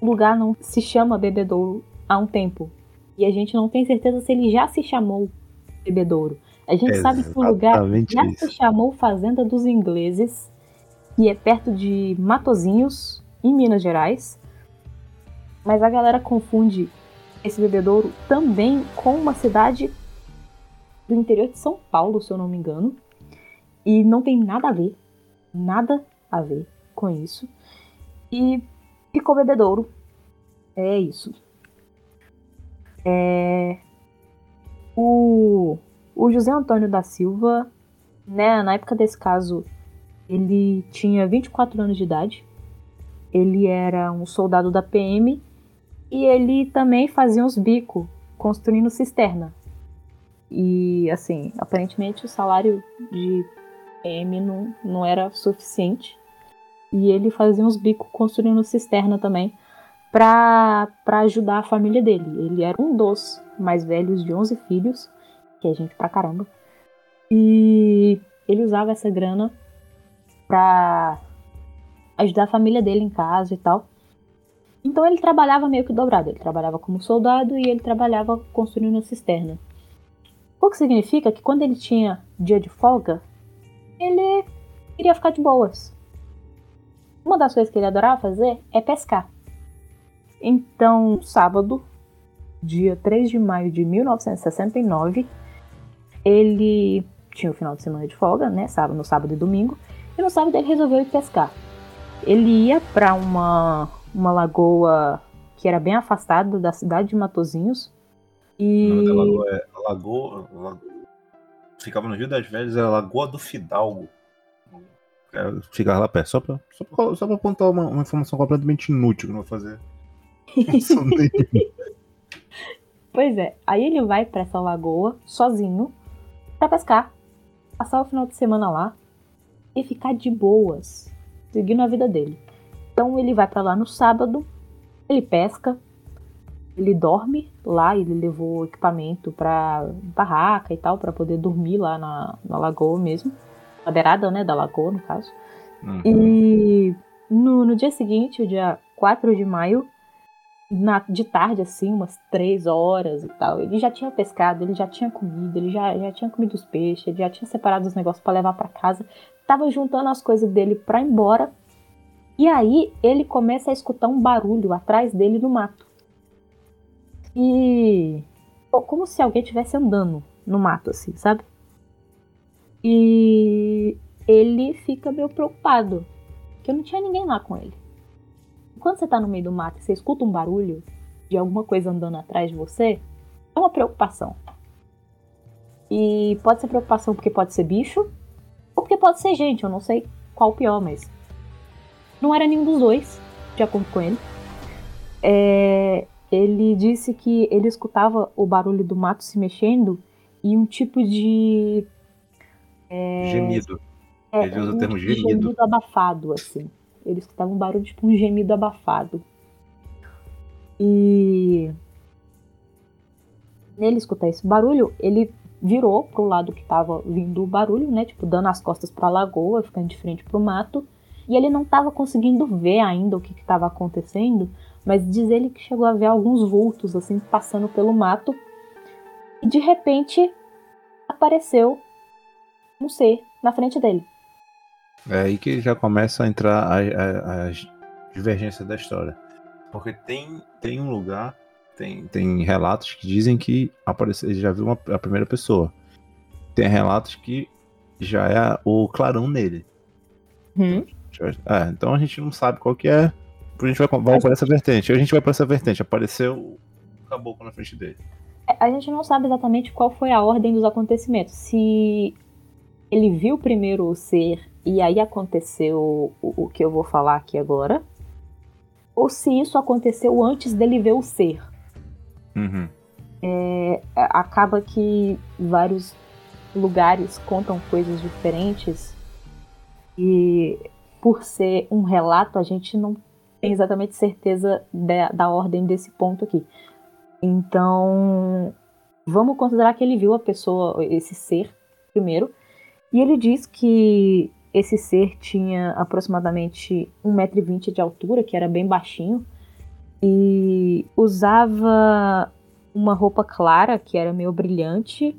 o 0.00 0.06
lugar 0.06 0.36
não 0.36 0.56
se 0.60 0.80
chama 0.80 1.18
Bebedouro 1.18 1.84
há 2.08 2.18
um 2.18 2.26
tempo. 2.26 2.70
E 3.16 3.24
a 3.24 3.30
gente 3.30 3.54
não 3.54 3.68
tem 3.68 3.84
certeza 3.84 4.20
se 4.20 4.32
ele 4.32 4.50
já 4.50 4.68
se 4.68 4.82
chamou 4.82 5.30
Bebedouro. 5.84 6.38
A 6.68 6.74
gente 6.74 6.96
sabe 6.96 7.22
que 7.22 7.38
o 7.38 7.42
lugar 7.42 7.82
já 8.08 8.24
isso. 8.26 8.46
se 8.46 8.52
chamou 8.52 8.92
Fazenda 8.92 9.44
dos 9.44 9.64
Ingleses, 9.64 10.50
que 11.14 11.28
é 11.28 11.34
perto 11.34 11.72
de 11.72 12.16
Matozinhos, 12.18 13.22
em 13.42 13.54
Minas 13.54 13.82
Gerais. 13.82 14.38
Mas 15.64 15.82
a 15.82 15.88
galera 15.88 16.18
confunde 16.18 16.88
esse 17.44 17.60
bebedouro 17.60 18.12
também 18.28 18.84
com 18.96 19.14
uma 19.14 19.32
cidade 19.34 19.90
do 21.08 21.14
interior 21.14 21.48
de 21.48 21.58
São 21.58 21.78
Paulo, 21.90 22.20
se 22.20 22.32
eu 22.32 22.36
não 22.36 22.48
me 22.48 22.56
engano. 22.56 22.94
E 23.84 24.02
não 24.02 24.20
tem 24.20 24.38
nada 24.38 24.68
a 24.68 24.72
ver, 24.72 24.94
nada 25.54 26.04
a 26.30 26.40
ver 26.40 26.66
com 26.94 27.08
isso. 27.08 27.48
E 28.32 28.60
ficou 29.16 29.34
bebedouro. 29.34 29.88
É 30.76 30.98
isso. 30.98 31.32
É... 33.02 33.78
O... 34.94 35.78
o 36.14 36.30
José 36.30 36.50
Antônio 36.50 36.88
da 36.88 37.02
Silva, 37.02 37.70
né, 38.26 38.62
na 38.62 38.74
época 38.74 38.94
desse 38.94 39.18
caso, 39.18 39.64
ele 40.28 40.84
tinha 40.90 41.26
24 41.26 41.80
anos 41.80 41.96
de 41.96 42.04
idade. 42.04 42.44
Ele 43.32 43.66
era 43.66 44.12
um 44.12 44.26
soldado 44.26 44.70
da 44.70 44.82
PM 44.82 45.42
e 46.10 46.24
ele 46.24 46.66
também 46.66 47.08
fazia 47.08 47.44
uns 47.44 47.56
bicos 47.56 48.06
construindo 48.36 48.90
cisterna. 48.90 49.54
E 50.50 51.10
assim, 51.10 51.52
aparentemente 51.58 52.24
o 52.24 52.28
salário 52.28 52.82
de 53.10 53.44
PM 54.02 54.40
não, 54.40 54.74
não 54.84 55.04
era 55.04 55.30
suficiente. 55.30 56.18
E 56.92 57.10
ele 57.10 57.30
fazia 57.30 57.64
uns 57.64 57.76
bicos 57.76 58.06
construindo 58.12 58.62
cisterna 58.62 59.18
também 59.18 59.52
para 60.12 60.88
ajudar 61.06 61.58
a 61.58 61.62
família 61.62 62.02
dele. 62.02 62.46
Ele 62.46 62.62
era 62.62 62.80
um 62.80 62.96
dos 62.96 63.42
mais 63.58 63.84
velhos 63.84 64.24
de 64.24 64.32
11 64.32 64.56
filhos, 64.68 65.10
que 65.60 65.68
é 65.68 65.74
gente 65.74 65.94
pra 65.94 66.08
caramba. 66.08 66.46
E 67.30 68.20
ele 68.48 68.62
usava 68.62 68.92
essa 68.92 69.10
grana 69.10 69.52
pra 70.46 71.18
ajudar 72.16 72.44
a 72.44 72.48
família 72.48 72.80
dele 72.80 73.00
em 73.00 73.10
casa 73.10 73.52
e 73.52 73.56
tal. 73.56 73.86
Então 74.84 75.04
ele 75.04 75.18
trabalhava 75.18 75.68
meio 75.68 75.84
que 75.84 75.92
dobrado. 75.92 76.30
Ele 76.30 76.38
trabalhava 76.38 76.78
como 76.78 77.00
soldado 77.00 77.58
e 77.58 77.68
ele 77.68 77.80
trabalhava 77.80 78.38
construindo 78.52 79.02
cisterna. 79.02 79.58
O 80.60 80.70
que 80.70 80.76
significa 80.76 81.32
que 81.32 81.42
quando 81.42 81.62
ele 81.62 81.74
tinha 81.74 82.22
dia 82.38 82.60
de 82.60 82.68
folga, 82.68 83.20
ele 83.98 84.44
queria 84.96 85.14
ficar 85.14 85.30
de 85.30 85.40
boas. 85.40 85.95
Uma 87.26 87.36
das 87.36 87.52
coisas 87.52 87.72
que 87.72 87.76
ele 87.76 87.86
adorava 87.86 88.20
fazer 88.20 88.60
é 88.72 88.80
pescar. 88.80 89.28
Então, 90.40 91.20
sábado, 91.22 91.82
dia 92.62 92.94
3 93.02 93.30
de 93.30 93.36
maio 93.36 93.68
de 93.68 93.84
1969, 93.84 95.26
ele 96.24 97.04
tinha 97.34 97.50
o 97.50 97.54
final 97.54 97.74
de 97.74 97.82
semana 97.82 98.06
de 98.06 98.14
folga, 98.14 98.48
né? 98.48 98.68
Sábado, 98.68 98.96
no 98.96 99.02
sábado 99.02 99.34
e 99.34 99.36
domingo. 99.36 99.76
E 100.16 100.22
no 100.22 100.30
sábado 100.30 100.56
ele 100.56 100.68
resolveu 100.68 101.00
ir 101.00 101.06
pescar. 101.06 101.50
Ele 102.22 102.66
ia 102.66 102.80
para 102.94 103.12
uma, 103.14 103.88
uma 104.14 104.30
lagoa 104.30 105.20
que 105.56 105.66
era 105.66 105.80
bem 105.80 105.96
afastada 105.96 106.60
da 106.60 106.70
cidade 106.70 107.08
de 107.08 107.16
Matozinhos. 107.16 107.92
O 108.56 108.62
E 108.62 108.88
nome 108.88 109.04
da 109.04 109.14
lagoa 109.14 109.46
é 109.50 109.66
Lagoa. 109.88 110.78
Ficava 111.80 112.08
no 112.08 112.14
Rio 112.14 112.28
das 112.28 112.46
Velhas, 112.46 112.76
era 112.76 112.88
Lagoa 112.88 113.26
do 113.26 113.38
Fidalgo. 113.38 114.08
É, 115.32 115.52
Ficava 115.72 116.00
lá 116.00 116.08
perto, 116.08 116.28
só 116.28 116.40
pra, 116.40 116.60
só 116.72 116.84
pra, 116.84 117.14
só 117.14 117.26
pra 117.26 117.36
apontar 117.36 117.70
uma, 117.70 117.86
uma 117.88 118.02
informação 118.02 118.38
completamente 118.38 118.90
inútil 118.90 119.28
que 119.28 119.34
não 119.34 119.42
vou 119.42 119.48
fazer. 119.48 119.78
Pois 123.16 123.38
é, 123.38 123.56
aí 123.66 123.82
ele 123.82 124.04
vai 124.04 124.26
para 124.26 124.42
essa 124.42 124.60
lagoa 124.60 125.16
sozinho 125.24 125.90
para 126.58 126.68
pescar, 126.68 127.14
passar 127.78 128.02
o 128.02 128.04
final 128.04 128.26
de 128.26 128.34
semana 128.34 128.68
lá 128.68 128.94
e 129.74 129.82
ficar 129.82 130.14
de 130.14 130.30
boas, 130.30 131.10
seguindo 131.50 131.80
a 131.80 131.86
vida 131.86 132.06
dele. 132.06 132.38
Então 132.92 133.18
ele 133.18 133.32
vai 133.32 133.46
para 133.46 133.62
lá 133.62 133.74
no 133.74 133.86
sábado, 133.86 134.46
ele 135.08 135.22
pesca, 135.22 135.78
ele 136.76 136.92
dorme 136.92 137.50
lá, 137.64 137.96
ele 137.96 138.12
levou 138.12 138.66
equipamento 138.66 139.32
para 139.32 139.88
barraca 140.14 140.74
e 140.74 140.76
tal, 140.76 140.98
para 140.98 141.10
poder 141.10 141.38
dormir 141.38 141.78
lá 141.78 141.96
na, 141.96 142.38
na 142.44 142.58
lagoa 142.58 142.98
mesmo, 142.98 143.32
na 143.86 143.92
beirada, 143.92 144.30
né, 144.30 144.42
da 144.42 144.54
lagoa, 144.54 144.90
no 144.90 144.98
caso. 144.98 145.32
Uhum. 145.82 146.02
E 146.04 146.96
no, 147.30 147.64
no 147.64 147.76
dia 147.76 147.90
seguinte, 147.92 148.42
o 148.42 148.46
dia 148.46 148.78
4 148.96 149.34
de 149.36 149.44
maio, 149.44 149.86
na, 150.68 151.04
de 151.08 151.22
tarde, 151.22 151.62
assim, 151.62 151.92
umas 151.92 152.18
3 152.30 152.66
horas 152.66 153.22
e 153.22 153.28
tal, 153.28 153.60
ele 153.60 153.78
já 153.78 153.90
tinha 153.90 154.10
pescado, 154.10 154.64
ele 154.64 154.74
já 154.74 154.88
tinha 154.88 155.08
comido, 155.08 155.56
ele 155.56 155.70
já, 155.70 155.96
já 155.96 156.10
tinha 156.10 156.28
comido 156.28 156.54
os 156.54 156.64
peixes, 156.64 157.06
ele 157.06 157.18
já 157.18 157.30
tinha 157.30 157.48
separado 157.48 157.86
os 157.86 157.94
negócios 157.94 158.22
para 158.22 158.32
levar 158.32 158.54
para 158.54 158.68
casa, 158.68 159.06
tava 159.46 159.70
juntando 159.70 160.08
as 160.08 160.20
coisas 160.20 160.50
dele 160.50 160.74
para 160.74 161.00
ir 161.00 161.06
embora. 161.06 161.52
E 162.36 162.48
aí 162.48 162.92
ele 163.02 163.24
começa 163.24 163.70
a 163.70 163.72
escutar 163.72 164.08
um 164.08 164.20
barulho 164.20 164.72
atrás 164.72 165.14
dele 165.14 165.38
no 165.38 165.48
mato. 165.48 165.86
E. 167.34 168.22
Como 168.70 169.06
se 169.06 169.22
alguém 169.22 169.42
estivesse 169.42 169.74
andando 169.74 170.22
no 170.46 170.58
mato, 170.58 170.90
assim, 170.90 171.16
sabe? 171.16 171.42
E 172.88 173.96
ele 174.28 174.72
fica 174.74 175.10
meio 175.10 175.28
preocupado. 175.28 176.06
Porque 176.54 176.72
não 176.72 176.84
tinha 176.84 177.00
ninguém 177.00 177.26
lá 177.26 177.40
com 177.40 177.56
ele. 177.56 177.74
Quando 178.78 178.98
você 178.98 179.08
tá 179.08 179.18
no 179.18 179.26
meio 179.26 179.42
do 179.42 179.50
mato 179.50 179.80
e 179.80 179.82
você 179.82 179.92
escuta 179.92 180.24
um 180.24 180.30
barulho 180.30 180.84
de 181.28 181.36
alguma 181.36 181.64
coisa 181.64 181.90
andando 181.90 182.16
atrás 182.16 182.48
de 182.48 182.56
você, 182.56 183.00
é 183.56 183.58
uma 183.58 183.70
preocupação. 183.70 184.36
E 185.90 186.38
pode 186.44 186.60
ser 186.60 186.68
preocupação 186.68 187.12
porque 187.12 187.28
pode 187.28 187.54
ser 187.54 187.64
bicho, 187.64 188.08
ou 188.76 188.84
porque 188.84 188.96
pode 188.96 189.20
ser 189.20 189.34
gente, 189.34 189.64
eu 189.64 189.70
não 189.70 189.80
sei 189.80 190.06
qual 190.32 190.52
pior, 190.52 190.80
mas. 190.80 191.10
Não 192.22 192.32
era 192.32 192.46
nenhum 192.46 192.64
dos 192.64 192.78
dois, 192.78 193.20
de 193.56 193.64
acordo 193.64 193.90
com 193.90 194.00
ele. 194.00 194.18
É, 195.20 196.06
ele 196.30 196.76
disse 196.76 197.12
que 197.12 197.48
ele 197.50 197.66
escutava 197.66 198.30
o 198.36 198.46
barulho 198.46 198.84
do 198.84 198.94
mato 198.94 199.24
se 199.24 199.36
mexendo 199.36 200.00
e 200.40 200.56
um 200.56 200.64
tipo 200.64 201.02
de. 201.02 201.84
É, 202.88 203.30
gemido. 203.32 203.80
É, 204.32 204.44
ele 204.44 204.60
usa 204.60 204.72
um 204.72 204.76
o 204.76 204.78
termo 204.78 204.98
gemido. 204.98 205.28
gemido 205.28 205.54
abafado, 205.58 206.32
assim. 206.32 206.70
Ele 207.04 207.20
escutava 207.20 207.50
um 207.50 207.56
barulho 207.56 207.84
tipo 207.84 208.06
um 208.06 208.16
gemido 208.16 208.52
abafado. 208.52 209.22
E. 210.78 211.70
Nele 213.78 213.98
escutar 213.98 214.28
esse 214.28 214.46
barulho, 214.46 214.92
ele 214.98 215.32
virou 215.60 216.04
pro 216.04 216.24
lado 216.24 216.52
que 216.52 216.64
tava 216.64 217.02
vindo 217.04 217.42
o 217.42 217.46
barulho, 217.46 217.90
né? 217.90 218.04
Tipo, 218.04 218.26
dando 218.26 218.48
as 218.48 218.60
costas 218.60 218.90
pra 218.90 219.08
lagoa, 219.08 219.62
ficando 219.62 219.88
de 219.88 219.96
frente 219.96 220.24
pro 220.24 220.40
mato. 220.40 220.86
E 221.28 221.36
ele 221.36 221.50
não 221.50 221.64
tava 221.64 221.90
conseguindo 221.90 222.46
ver 222.46 222.80
ainda 222.80 223.16
o 223.16 223.20
que 223.20 223.32
estava 223.32 223.66
acontecendo, 223.66 224.48
mas 224.84 225.08
diz 225.10 225.28
ele 225.28 225.50
que 225.50 225.60
chegou 225.60 225.84
a 225.84 225.92
ver 225.92 226.06
alguns 226.06 226.48
vultos 226.48 226.94
assim 226.94 227.18
passando 227.18 227.68
pelo 227.68 227.92
mato 227.92 228.32
e 229.42 229.48
de 229.48 229.58
repente 229.58 230.32
apareceu 231.08 231.78
um 232.80 232.88
ser 232.88 233.20
na 233.42 233.52
frente 233.52 233.80
dele. 233.80 234.04
É 235.08 235.22
aí 235.22 235.38
que 235.38 235.60
já 235.60 235.74
começa 235.74 236.24
a 236.24 236.26
entrar 236.26 236.64
a, 236.64 236.78
a, 236.78 237.48
a 237.48 237.52
divergência 238.12 238.64
da 238.64 238.74
história. 238.74 239.16
Porque 239.70 239.92
tem, 239.92 240.42
tem 240.60 240.80
um 240.80 240.90
lugar, 240.90 241.36
tem, 241.76 242.06
tem 242.06 242.42
relatos 242.42 242.94
que 242.94 243.06
dizem 243.06 243.36
que 243.36 243.70
apareceu, 243.84 244.30
ele 244.30 244.40
já 244.40 244.52
viu 244.52 244.64
uma, 244.64 244.78
a 244.92 244.98
primeira 244.98 245.26
pessoa. 245.26 245.72
Tem 246.54 246.66
relatos 246.66 247.14
que 247.14 247.48
já 248.00 248.28
é 248.28 248.58
o 248.64 248.88
clarão 248.88 249.28
nele. 249.28 249.64
Hum. 250.56 250.84
É, 251.46 251.68
então 251.68 251.94
a 251.94 251.98
gente 251.98 252.20
não 252.20 252.32
sabe 252.32 252.58
qual 252.58 252.74
que 252.74 252.88
é 252.88 253.12
a 253.64 253.66
gente 253.66 253.78
vai, 253.78 253.88
vai 254.00 254.20
para 254.20 254.32
essa 254.32 254.46
vertente. 254.46 254.92
A 254.92 254.98
gente 254.98 255.10
vai 255.10 255.20
para 255.20 255.30
essa 255.30 255.46
vertente. 255.46 255.80
Apareceu 255.80 256.36
o 256.36 256.58
caboclo 257.08 257.44
na 257.46 257.52
frente 257.52 257.74
dele. 257.74 257.96
É, 258.48 258.56
a 258.60 258.70
gente 258.70 258.90
não 258.90 259.02
sabe 259.02 259.26
exatamente 259.26 259.72
qual 259.72 259.90
foi 259.90 260.12
a 260.12 260.22
ordem 260.22 260.52
dos 260.52 260.64
acontecimentos. 260.64 261.34
Se 261.34 262.14
ele 262.90 263.10
viu 263.10 263.38
primeiro 263.38 263.86
o 263.86 263.94
ser 263.94 264.40
e 264.64 264.80
aí 264.80 264.98
aconteceu 264.98 266.12
o, 266.22 266.44
o 266.44 266.48
que 266.48 266.64
eu 266.64 266.70
vou 266.70 266.84
falar 266.84 267.16
aqui 267.16 267.38
agora, 267.38 267.82
ou 268.94 269.08
se 269.08 269.30
isso 269.40 269.58
aconteceu 269.58 270.22
antes 270.24 270.52
dele 270.52 270.80
ver 270.80 270.92
o 270.92 271.02
ser. 271.02 271.42
Uhum. 272.34 272.68
É, 273.22 273.82
acaba 273.94 274.60
que 274.60 275.18
vários 275.38 275.94
lugares 276.54 277.18
contam 277.18 277.60
coisas 277.70 278.00
diferentes 278.00 278.94
e 279.98 280.58
por 281.00 281.22
ser 281.22 281.66
um 281.70 281.82
relato 281.82 282.38
a 282.38 282.42
gente 282.42 282.76
não 282.76 282.96
tem 283.40 283.52
exatamente 283.52 283.94
certeza 283.94 284.64
da, 284.72 285.08
da 285.10 285.28
ordem 285.28 285.64
desse 285.66 285.90
ponto 285.90 286.24
aqui. 286.24 286.44
Então, 287.22 288.54
vamos 289.06 289.36
considerar 289.36 289.74
que 289.74 289.84
ele 289.84 289.96
viu 289.96 290.14
a 290.14 290.18
pessoa, 290.18 290.84
esse 290.84 291.14
ser, 291.14 291.54
primeiro, 291.92 292.30
e 292.92 293.00
ele 293.00 293.16
diz 293.16 293.46
que 293.46 294.30
esse 294.52 294.78
ser 294.78 295.18
tinha 295.18 295.72
aproximadamente 295.72 296.90
1,20m 297.04 297.72
de 297.72 297.80
altura, 297.80 298.24
que 298.24 298.36
era 298.36 298.48
bem 298.48 298.66
baixinho, 298.66 299.24
e 300.02 300.86
usava 300.96 302.32
uma 302.74 302.94
roupa 302.94 303.24
clara, 303.24 303.78
que 303.78 303.98
era 303.98 304.12
meio 304.12 304.32
brilhante, 304.32 305.16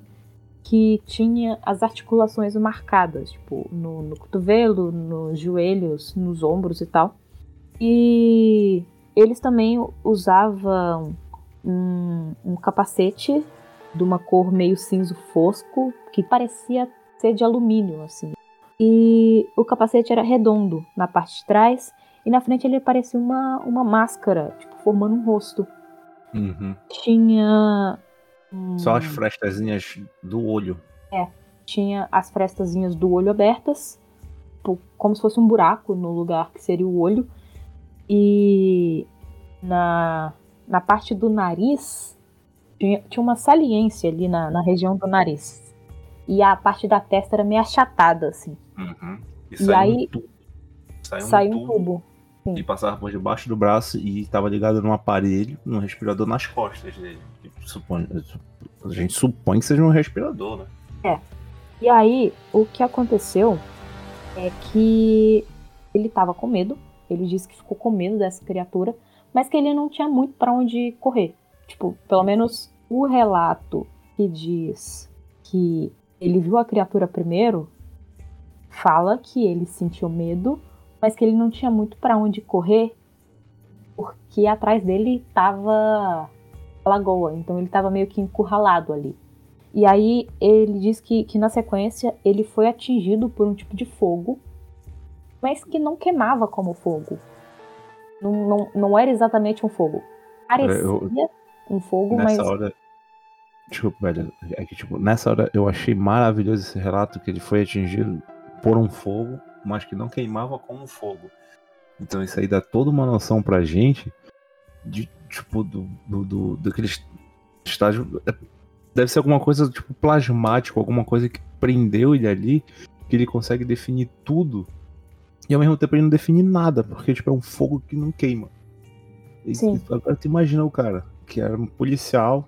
que 0.63 1.01
tinha 1.05 1.57
as 1.62 1.81
articulações 1.81 2.55
marcadas, 2.55 3.31
tipo, 3.31 3.67
no, 3.71 4.01
no 4.01 4.17
cotovelo, 4.17 4.91
nos 4.91 5.39
joelhos, 5.39 6.15
nos 6.15 6.43
ombros 6.43 6.81
e 6.81 6.86
tal. 6.86 7.15
E 7.79 8.83
eles 9.15 9.39
também 9.39 9.83
usavam 10.03 11.15
um, 11.63 12.33
um 12.43 12.55
capacete 12.55 13.45
de 13.95 14.03
uma 14.03 14.19
cor 14.19 14.51
meio 14.51 14.75
cinza 14.75 15.15
fosco, 15.33 15.93
que 16.12 16.21
parecia 16.21 16.88
ser 17.19 17.33
de 17.33 17.43
alumínio, 17.43 18.03
assim. 18.03 18.33
E 18.79 19.47
o 19.55 19.65
capacete 19.65 20.12
era 20.12 20.21
redondo 20.21 20.86
na 20.95 21.07
parte 21.07 21.39
de 21.39 21.45
trás, 21.45 21.93
e 22.25 22.29
na 22.29 22.41
frente 22.41 22.67
ele 22.67 22.79
parecia 22.79 23.19
uma, 23.19 23.59
uma 23.59 23.83
máscara, 23.83 24.55
tipo, 24.59 24.75
formando 24.83 25.15
um 25.15 25.25
rosto. 25.25 25.65
Uhum. 26.33 26.75
Tinha. 26.89 27.97
Só 28.77 28.95
as 28.95 29.05
frestazinhas 29.05 30.00
do 30.21 30.45
olho. 30.45 30.79
É, 31.12 31.27
tinha 31.65 32.07
as 32.12 32.29
frestazinhas 32.29 32.95
do 32.95 33.12
olho 33.12 33.31
abertas, 33.31 34.00
tipo, 34.57 34.79
como 34.97 35.15
se 35.15 35.21
fosse 35.21 35.39
um 35.39 35.47
buraco 35.47 35.95
no 35.95 36.12
lugar 36.12 36.51
que 36.51 36.62
seria 36.62 36.88
o 36.88 37.00
olho. 37.00 37.27
E 38.09 39.05
na, 39.62 40.33
na 40.67 40.79
parte 40.79 41.13
do 41.13 41.29
nariz 41.29 42.17
tinha, 42.79 43.01
tinha 43.09 43.21
uma 43.21 43.36
saliência 43.36 44.09
ali 44.09 44.27
na, 44.27 44.51
na 44.51 44.62
região 44.62 44.95
do 44.95 45.07
nariz. 45.07 45.66
E 46.27 46.41
a 46.41 46.55
parte 46.55 46.88
da 46.88 47.00
testa 47.00 47.36
era 47.36 47.43
meio 47.43 47.62
achatada, 47.62 48.29
assim. 48.29 48.57
Uhum. 48.77 49.19
E, 49.51 49.63
e 49.63 49.74
aí 49.74 50.10
um 50.13 50.22
saiu, 51.03 51.22
saiu 51.25 51.51
um 51.51 51.67
tubo. 51.67 52.03
Um 52.46 52.50
tubo 52.50 52.60
e 52.60 52.63
passava 52.63 52.98
por 52.98 53.12
debaixo 53.12 53.48
do 53.50 53.55
braço 53.55 53.98
e 53.98 54.22
estava 54.22 54.50
ligado 54.50 54.81
num 54.81 54.93
aparelho, 54.93 55.57
num 55.65 55.79
respirador 55.79 56.27
nas 56.27 56.46
costas 56.46 56.96
dele. 56.96 57.19
Supõe, 57.65 58.07
a 58.84 58.89
gente 58.89 59.13
supõe 59.13 59.60
que 59.60 59.65
seja 59.65 59.84
um 59.84 59.89
respirador, 59.89 60.60
né? 60.60 60.65
É. 61.03 61.19
E 61.81 61.89
aí, 61.89 62.34
o 62.51 62.65
que 62.65 62.81
aconteceu 62.81 63.60
é 64.36 64.51
que 64.72 65.46
ele 65.93 66.07
estava 66.07 66.34
com 66.34 66.48
medo 66.48 66.77
ele 67.10 67.25
disse 67.25 67.48
que 67.48 67.55
ficou 67.55 67.77
com 67.77 67.89
medo 67.89 68.17
dessa 68.17 68.43
criatura, 68.43 68.96
mas 69.34 69.48
que 69.48 69.57
ele 69.57 69.74
não 69.74 69.89
tinha 69.89 70.07
muito 70.07 70.34
para 70.34 70.51
onde 70.51 70.93
correr. 71.00 71.36
Tipo, 71.67 71.98
pelo 72.07 72.24
menos 72.24 72.72
o 72.89 73.05
relato 73.05 73.88
que 74.15 74.27
diz 74.27 75.10
que 75.43 75.91
ele 76.19 76.39
viu 76.39 76.57
a 76.57 76.65
criatura 76.65 77.07
primeiro 77.07 77.69
fala 78.69 79.17
que 79.17 79.45
ele 79.45 79.65
sentiu 79.65 80.09
medo, 80.09 80.59
mas 81.01 81.15
que 81.15 81.24
ele 81.24 81.36
não 81.36 81.50
tinha 81.50 81.71
muito 81.71 81.97
para 81.97 82.17
onde 82.17 82.41
correr, 82.41 82.95
porque 83.95 84.45
atrás 84.45 84.83
dele 84.83 85.24
estava 85.27 86.29
a 86.86 86.89
lagoa, 86.89 87.33
então 87.33 87.57
ele 87.57 87.67
estava 87.67 87.89
meio 87.89 88.07
que 88.07 88.21
encurralado 88.21 88.93
ali. 88.93 89.15
E 89.74 89.86
aí 89.86 90.27
ele 90.39 90.79
diz 90.79 91.00
que, 91.00 91.24
que 91.24 91.38
na 91.38 91.50
sequência 91.50 92.15
ele 92.24 92.43
foi 92.43 92.67
atingido 92.67 93.29
por 93.29 93.47
um 93.47 93.53
tipo 93.53 93.75
de 93.75 93.86
fogo 93.86 94.39
mas 95.41 95.63
que 95.63 95.79
não 95.79 95.95
queimava 95.95 96.47
como 96.47 96.74
fogo. 96.74 97.17
Não, 98.21 98.31
não, 98.31 98.71
não 98.74 99.00
era 99.00 99.12
exatamente 99.12 99.65
um 99.65 99.69
fogo. 99.69 100.01
Parecia 100.47 100.81
eu, 100.81 101.09
um 101.69 101.79
fogo, 101.79 102.15
nessa 102.15 102.41
mas. 102.41 102.47
Hora, 102.51 102.74
desculpa, 103.69 103.97
velho. 104.12 104.31
É 104.51 104.65
que, 104.65 104.75
tipo, 104.75 104.97
nessa 104.97 105.29
hora 105.29 105.50
eu 105.53 105.67
achei 105.67 105.93
maravilhoso 105.93 106.62
esse 106.63 106.79
relato 106.79 107.19
que 107.19 107.29
ele 107.29 107.39
foi 107.39 107.62
atingido 107.63 108.21
por 108.63 108.77
um 108.77 108.89
fogo, 108.89 109.39
mas 109.65 109.83
que 109.86 109.95
não 109.95 110.09
queimava 110.09 110.57
como 110.57 110.88
fogo. 110.88 111.29
Então 112.00 112.21
isso 112.24 112.39
aí 112.39 112.47
dá 112.47 112.62
toda 112.62 112.89
uma 112.89 113.05
noção 113.05 113.41
pra 113.41 113.63
gente 113.63 114.12
de, 114.86 115.09
tipo, 115.29 115.63
do, 115.63 115.88
do, 116.07 116.24
do, 116.24 116.57
do 116.57 116.71
que 116.74 116.81
eles 116.81 117.03
estágio. 117.65 118.21
é- 118.25 118.33
Deve 118.95 119.12
ser 119.12 119.19
alguma 119.19 119.39
coisa 119.39 119.69
tipo 119.69 119.93
plasmático, 119.93 120.79
alguma 120.79 121.05
coisa 121.05 121.29
que 121.29 121.39
prendeu 121.59 122.15
ele 122.15 122.27
ali, 122.27 122.63
que 123.07 123.15
ele 123.15 123.27
consegue 123.27 123.63
definir 123.63 124.09
tudo. 124.24 124.65
E 125.47 125.53
ao 125.53 125.59
mesmo 125.59 125.77
tempo 125.77 125.95
ele 125.95 126.01
não 126.01 126.09
define 126.09 126.41
nada, 126.41 126.83
porque 126.83 127.13
tipo, 127.13 127.29
é 127.29 127.33
um 127.33 127.41
fogo 127.41 127.79
que 127.88 127.95
não 127.95 128.12
queima. 128.12 128.50
E- 129.45 129.53
Sim. 129.53 129.79
Agora 129.91 130.15
tu 130.15 130.25
imagina 130.25 130.63
o 130.65 130.71
cara, 130.71 131.05
que 131.27 131.39
era 131.39 131.55
um 131.55 131.67
policial 131.67 132.47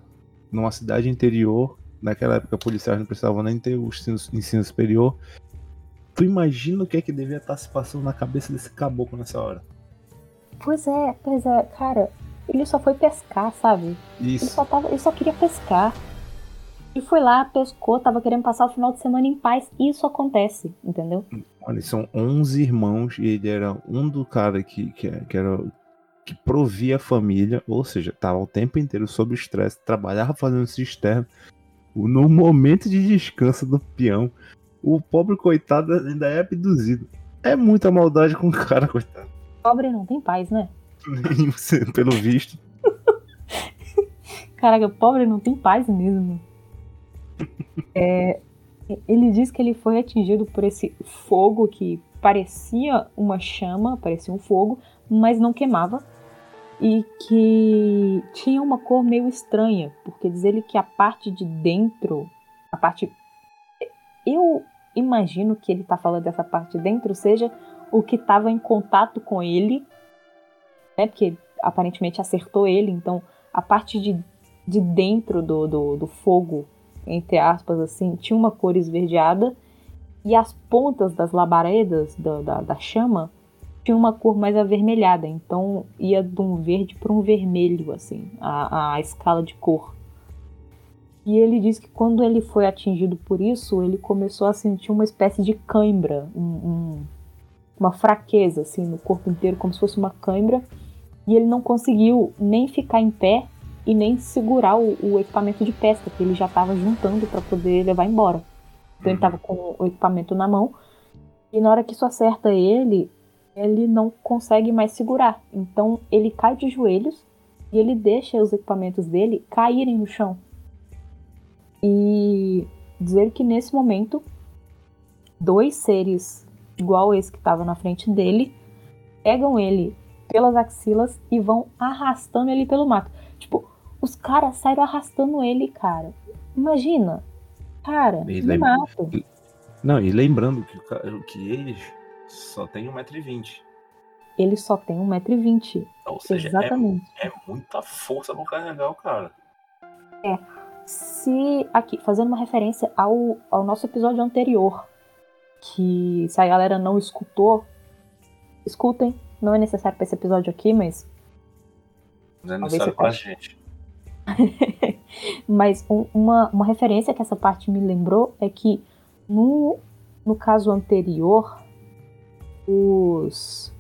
numa 0.52 0.72
cidade 0.72 1.10
interior. 1.10 1.78
Naquela 2.02 2.36
época, 2.36 2.58
policiais 2.58 2.98
não 2.98 3.06
precisavam 3.06 3.44
nem 3.44 3.60
ter 3.60 3.76
o 3.76 3.88
ensino, 3.88 4.18
ensino 4.34 4.64
superior. 4.64 5.18
Tu 6.16 6.24
imagina 6.24 6.84
o 6.84 6.88
que 6.88 6.98
é 6.98 7.02
que 7.02 7.12
devia 7.12 7.38
estar 7.38 7.58
se 7.58 7.68
passando 7.70 8.04
na 8.04 8.14
cabeça 8.14 8.52
desse 8.52 8.70
caboclo 8.70 9.18
nessa 9.18 9.42
hora. 9.42 9.64
Pois 10.64 10.86
é, 10.88 11.16
pois 11.24 11.46
é, 11.46 11.64
cara, 11.78 12.10
ele 12.48 12.66
só 12.66 12.80
foi 12.80 12.94
pescar, 12.94 13.54
sabe? 13.54 13.96
Ele 14.20 14.36
Isso. 14.36 14.48
só, 14.48 14.66
tava, 14.66 14.88
ele 14.88 15.00
só 15.00 15.12
queria 15.12 15.34
pescar. 15.34 15.94
E 16.96 17.02
foi 17.02 17.20
lá, 17.20 17.46
pescou, 17.46 18.00
tava 18.00 18.20
querendo 18.20 18.42
passar 18.42 18.66
o 18.66 18.70
final 18.70 18.92
de 18.92 19.00
semana 19.00 19.28
em 19.28 19.36
paz. 19.36 19.70
E 19.80 19.90
isso 19.90 20.06
acontece, 20.08 20.74
entendeu? 20.84 21.24
Olha, 21.62 21.82
são 21.82 22.10
11 22.14 22.64
irmãos 22.64 23.18
e 23.20 23.28
ele 23.28 23.48
era 23.48 23.78
um 23.88 24.10
do 24.10 24.26
cara 24.26 24.64
que, 24.64 24.92
que, 24.94 25.12
que 25.26 25.38
era 25.38 25.60
que 26.30 26.36
provia 26.36 26.98
a 26.98 27.00
família, 27.00 27.64
ou 27.68 27.84
seja, 27.84 28.12
tava 28.12 28.38
o 28.38 28.46
tempo 28.46 28.78
inteiro 28.78 29.08
sob 29.08 29.34
estresse, 29.34 29.80
trabalhava 29.84 30.34
fazendo 30.34 30.68
cisterna. 30.68 31.28
No 31.96 32.30
momento 32.30 32.88
de 32.88 33.08
descanso 33.08 33.66
do 33.66 33.80
peão, 33.80 34.32
o 34.82 35.02
pobre 35.02 35.36
coitado 35.36 35.92
ainda 35.94 36.28
é 36.28 36.40
abduzido. 36.40 37.08
É 37.42 37.56
muita 37.56 37.90
maldade 37.90 38.36
com 38.36 38.50
o 38.50 38.52
cara, 38.52 38.88
coitado. 38.88 39.28
Pobre 39.64 39.90
não 39.90 40.06
tem 40.06 40.22
paz, 40.22 40.50
né? 40.52 40.70
Pelo 41.94 42.12
visto. 42.12 42.58
Caraca, 44.56 44.88
pobre 44.88 45.26
não 45.26 45.40
tem 45.40 45.56
paz 45.56 45.88
mesmo. 45.88 46.40
É, 47.96 48.40
ele 49.08 49.32
diz 49.32 49.50
que 49.50 49.62
ele 49.62 49.74
foi 49.74 49.98
atingido 49.98 50.46
por 50.46 50.64
esse 50.64 50.94
fogo 51.04 51.68
que 51.68 52.00
parecia 52.22 53.08
uma 53.18 53.40
chama, 53.40 53.98
parecia 53.98 54.34
um 54.34 54.38
fogo, 54.38 54.78
mas 55.10 55.40
não 55.40 55.54
queimava. 55.54 56.04
E 56.82 57.04
que 57.28 58.24
tinha 58.34 58.62
uma 58.62 58.78
cor 58.78 59.04
meio 59.04 59.28
estranha, 59.28 59.94
porque 60.04 60.30
diz 60.30 60.44
ele 60.44 60.62
que 60.62 60.78
a 60.78 60.84
parte 60.84 61.30
de 61.30 61.44
dentro, 61.44 62.30
a 62.72 62.78
parte. 62.78 63.12
Eu 64.26 64.64
imagino 64.96 65.56
que 65.56 65.72
ele 65.72 65.84
tá 65.84 65.98
falando 65.98 66.24
dessa 66.24 66.44
parte 66.44 66.78
de 66.78 66.84
dentro 66.84 67.14
seja 67.14 67.52
o 67.92 68.02
que 68.02 68.16
estava 68.16 68.50
em 68.50 68.58
contato 68.58 69.20
com 69.20 69.44
ele, 69.44 69.86
né? 70.98 71.08
Porque 71.08 71.36
aparentemente 71.62 72.22
acertou 72.22 72.68
ele, 72.68 72.92
então 72.92 73.22
a 73.54 73.62
parte 73.62 74.00
de, 74.00 74.18
de 74.68 74.80
dentro 74.80 75.42
do, 75.42 75.68
do, 75.68 75.98
do 75.98 76.08
fogo, 76.08 76.66
entre 77.06 77.38
aspas, 77.38 77.80
assim, 77.80 78.16
tinha 78.16 78.38
uma 78.38 78.52
cor 78.52 78.78
esverdeada 78.78 79.56
e 80.24 80.36
as 80.36 80.54
pontas 80.70 81.14
das 81.14 81.32
labaredas 81.32 82.16
da, 82.16 82.42
da, 82.42 82.62
da 82.62 82.76
chama 82.76 83.32
tinham 83.90 83.98
uma 83.98 84.14
cor 84.14 84.38
mais 84.38 84.56
avermelhada, 84.56 85.26
então 85.28 85.88
ia 85.98 86.22
de 86.22 86.40
um 86.40 86.58
verde 86.58 86.94
para 86.94 87.12
um 87.12 87.22
vermelho, 87.22 87.92
assim, 87.92 88.30
a, 88.40 88.94
a 88.94 89.00
escala 89.00 89.42
de 89.42 89.56
cor. 89.56 89.96
E 91.26 91.36
ele 91.40 91.60
diz 91.60 91.80
que 91.80 91.88
quando 91.90 92.24
ele 92.24 92.40
foi 92.40 92.68
atingido 92.68 93.16
por 93.16 93.42
isso, 93.42 93.82
ele 93.82 93.98
começou 93.98 94.46
a 94.46 94.54
sentir 94.54 94.92
uma 94.92 95.04
espécie 95.04 95.42
de 95.42 95.56
cãibra, 95.56 96.30
um- 96.36 96.42
um- 96.42 97.02
uma 97.80 97.92
fraqueza, 97.92 98.62
assim, 98.62 98.86
no 98.86 99.00
corpo 99.00 99.28
inteiro, 99.28 99.58
como 99.58 99.74
se 99.74 99.80
fosse 99.80 99.98
uma 99.98 100.12
cãibra. 100.12 100.62
E 101.28 101.36
ele 101.36 101.46
não 101.46 101.60
conseguiu 101.60 102.32
nem 102.40 102.68
ficar 102.68 103.02
em 103.02 103.10
pé 103.10 103.48
e 103.88 103.96
nem 103.96 104.20
segurar 104.20 104.78
o, 104.78 104.98
o 105.02 105.20
equipamento 105.20 105.66
de 105.66 105.72
pesca 105.72 106.12
que 106.12 106.22
ele 106.22 106.36
já 106.36 106.46
estava 106.46 106.76
juntando 106.76 107.26
para 107.26 107.42
poder 107.42 107.84
levar 107.84 108.06
embora. 108.06 108.44
Então 109.00 109.12
ele 109.12 109.18
estava 109.18 109.40
com 109.40 109.76
o 109.80 109.86
equipamento 109.88 110.36
na 110.36 110.48
mão 110.48 110.74
e 111.52 111.60
na 111.60 111.72
hora 111.72 111.84
que 111.84 111.94
isso 111.94 112.06
acerta 112.06 112.52
ele, 112.54 113.10
ele 113.56 113.88
não 113.88 114.12
consegue 114.24 114.72
mais 114.72 114.92
segurar. 114.94 115.42
Então 115.54 116.00
ele 116.12 116.32
cai 116.32 116.56
de 116.56 116.70
joelhos 116.70 117.26
e 117.72 117.78
ele 117.78 117.96
deixa 117.96 118.38
os 118.42 118.52
equipamentos 118.54 119.06
dele 119.06 119.46
caírem 119.50 119.98
no 119.98 120.08
chão. 120.08 120.38
E 121.82 122.68
dizer 123.00 123.32
que 123.32 123.44
nesse 123.44 123.74
momento 123.74 124.22
dois 125.40 125.76
seres 125.76 126.46
igual 126.78 127.14
esse 127.14 127.32
que 127.32 127.38
estava 127.38 127.64
na 127.64 127.76
frente 127.76 128.10
dele 128.10 128.54
pegam 129.24 129.60
ele 129.60 129.96
pelas 130.28 130.56
axilas 130.56 131.20
e 131.32 131.40
vão 131.40 131.68
arrastando 131.78 132.50
ele 132.52 132.66
pelo 132.66 132.86
mato. 132.88 133.12
Tipo, 133.38 133.66
os 134.02 134.16
caras 134.16 134.58
saíram 134.58 134.84
arrastando 134.84 135.44
ele, 135.44 135.68
cara. 135.70 136.14
Imagina. 136.56 137.24
Cara, 137.84 138.24
E 138.28 138.42
no 138.42 138.48
lembra- 138.48 138.78
mato. 138.78 139.10
Não, 139.84 140.00
e 140.00 140.12
lembrando 140.12 140.64
que, 140.66 141.24
que 141.28 141.50
eles 141.52 141.82
só 142.32 142.68
tem 142.68 142.86
1,20m. 142.92 143.62
Ele 144.38 144.56
só 144.56 144.78
tem 144.78 144.98
1,20m. 144.98 145.86
Ou 146.06 146.20
seja, 146.20 146.48
é, 146.48 146.50
Exatamente. 146.50 147.06
é 147.22 147.32
muita 147.48 147.82
força 147.82 148.34
pra 148.34 148.44
carregar 148.46 148.90
o 148.90 148.96
cara. 148.96 149.32
Se 150.86 151.68
aqui, 151.74 151.98
fazendo 152.00 152.28
uma 152.28 152.38
referência 152.38 152.92
ao, 152.98 153.38
ao 153.52 153.64
nosso 153.64 153.86
episódio 153.86 154.22
anterior, 154.24 154.88
que 155.62 156.26
se 156.30 156.40
a 156.42 156.48
galera 156.48 156.80
não 156.80 156.98
escutou, 156.98 157.64
escutem. 158.66 159.14
Não 159.42 159.54
é 159.54 159.58
necessário 159.58 159.98
para 159.98 160.04
esse 160.04 160.16
episódio 160.16 160.50
aqui, 160.50 160.74
mas 160.74 161.08
Não 162.44 162.56
é 162.56 162.58
necessário 162.58 162.96
pra 162.96 163.12
gente. 163.12 163.58
Mas 165.48 165.84
um- 165.90 166.06
uma, 166.14 166.50
uma 166.52 166.66
referência 166.66 167.14
que 167.14 167.22
essa 167.22 167.36
parte 167.36 167.72
me 167.72 167.80
lembrou 167.80 168.36
é 168.40 168.48
que 168.50 168.84
no, 169.28 169.80
no 170.26 170.36
caso 170.36 170.70
anterior, 170.72 171.60
os, 172.70 173.74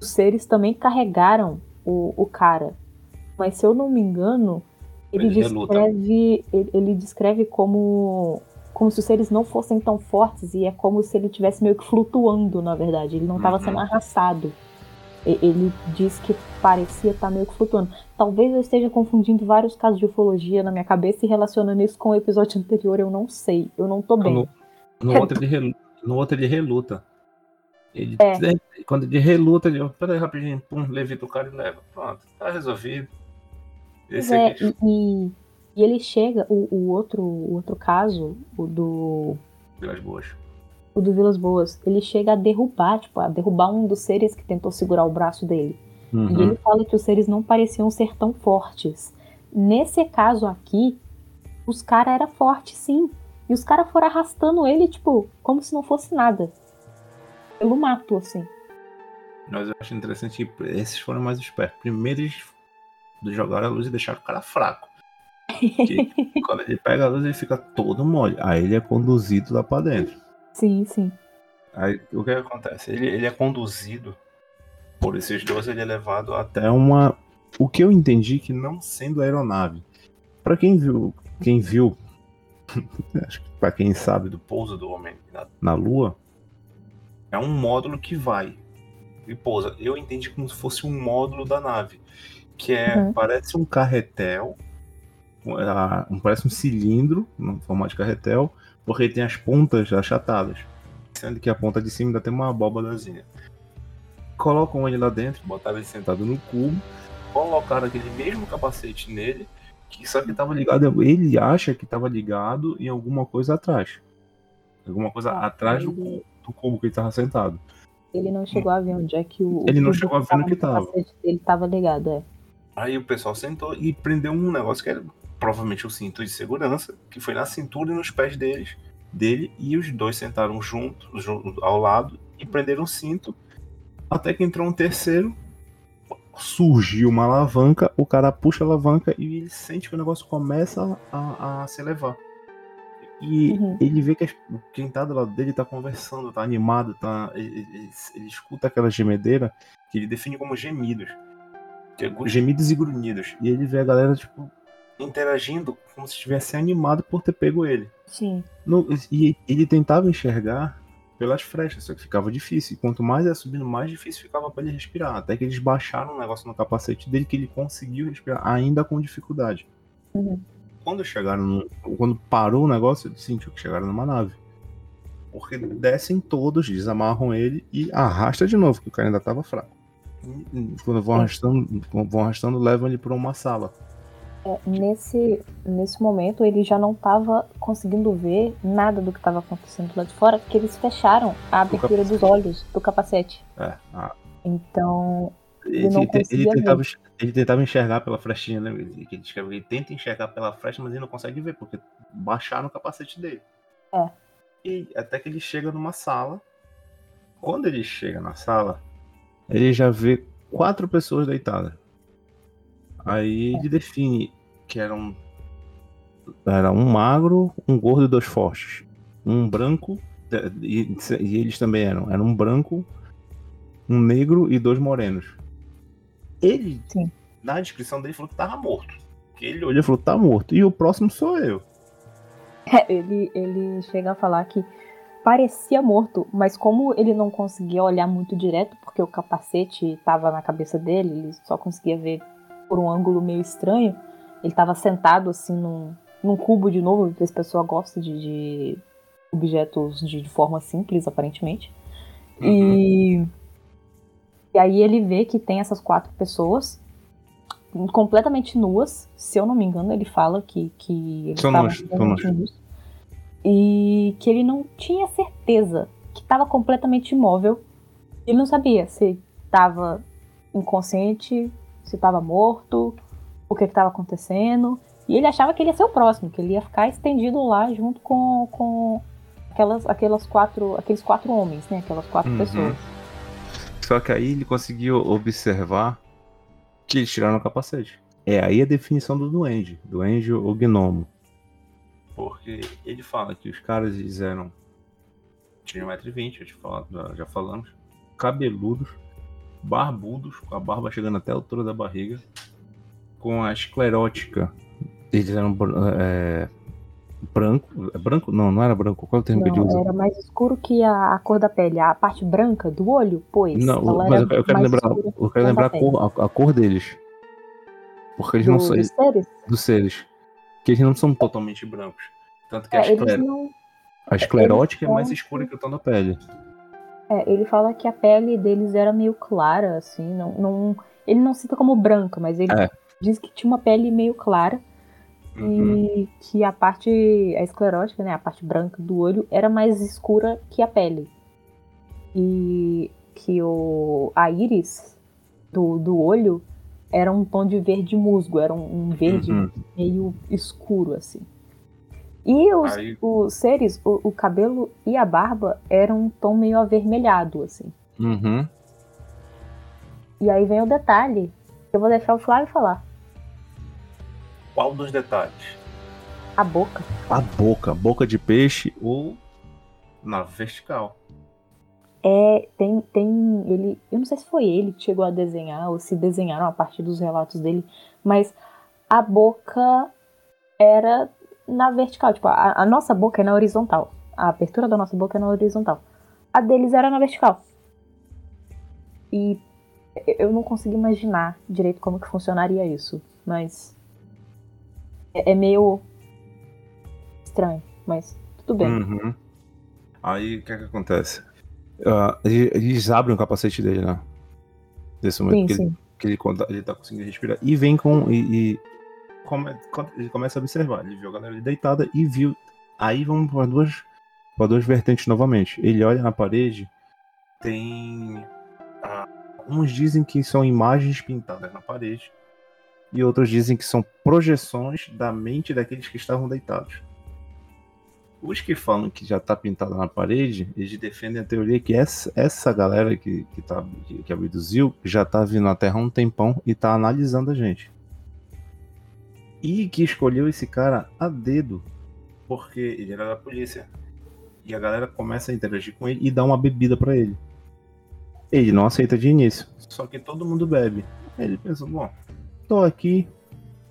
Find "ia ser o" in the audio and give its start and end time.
275.70-275.88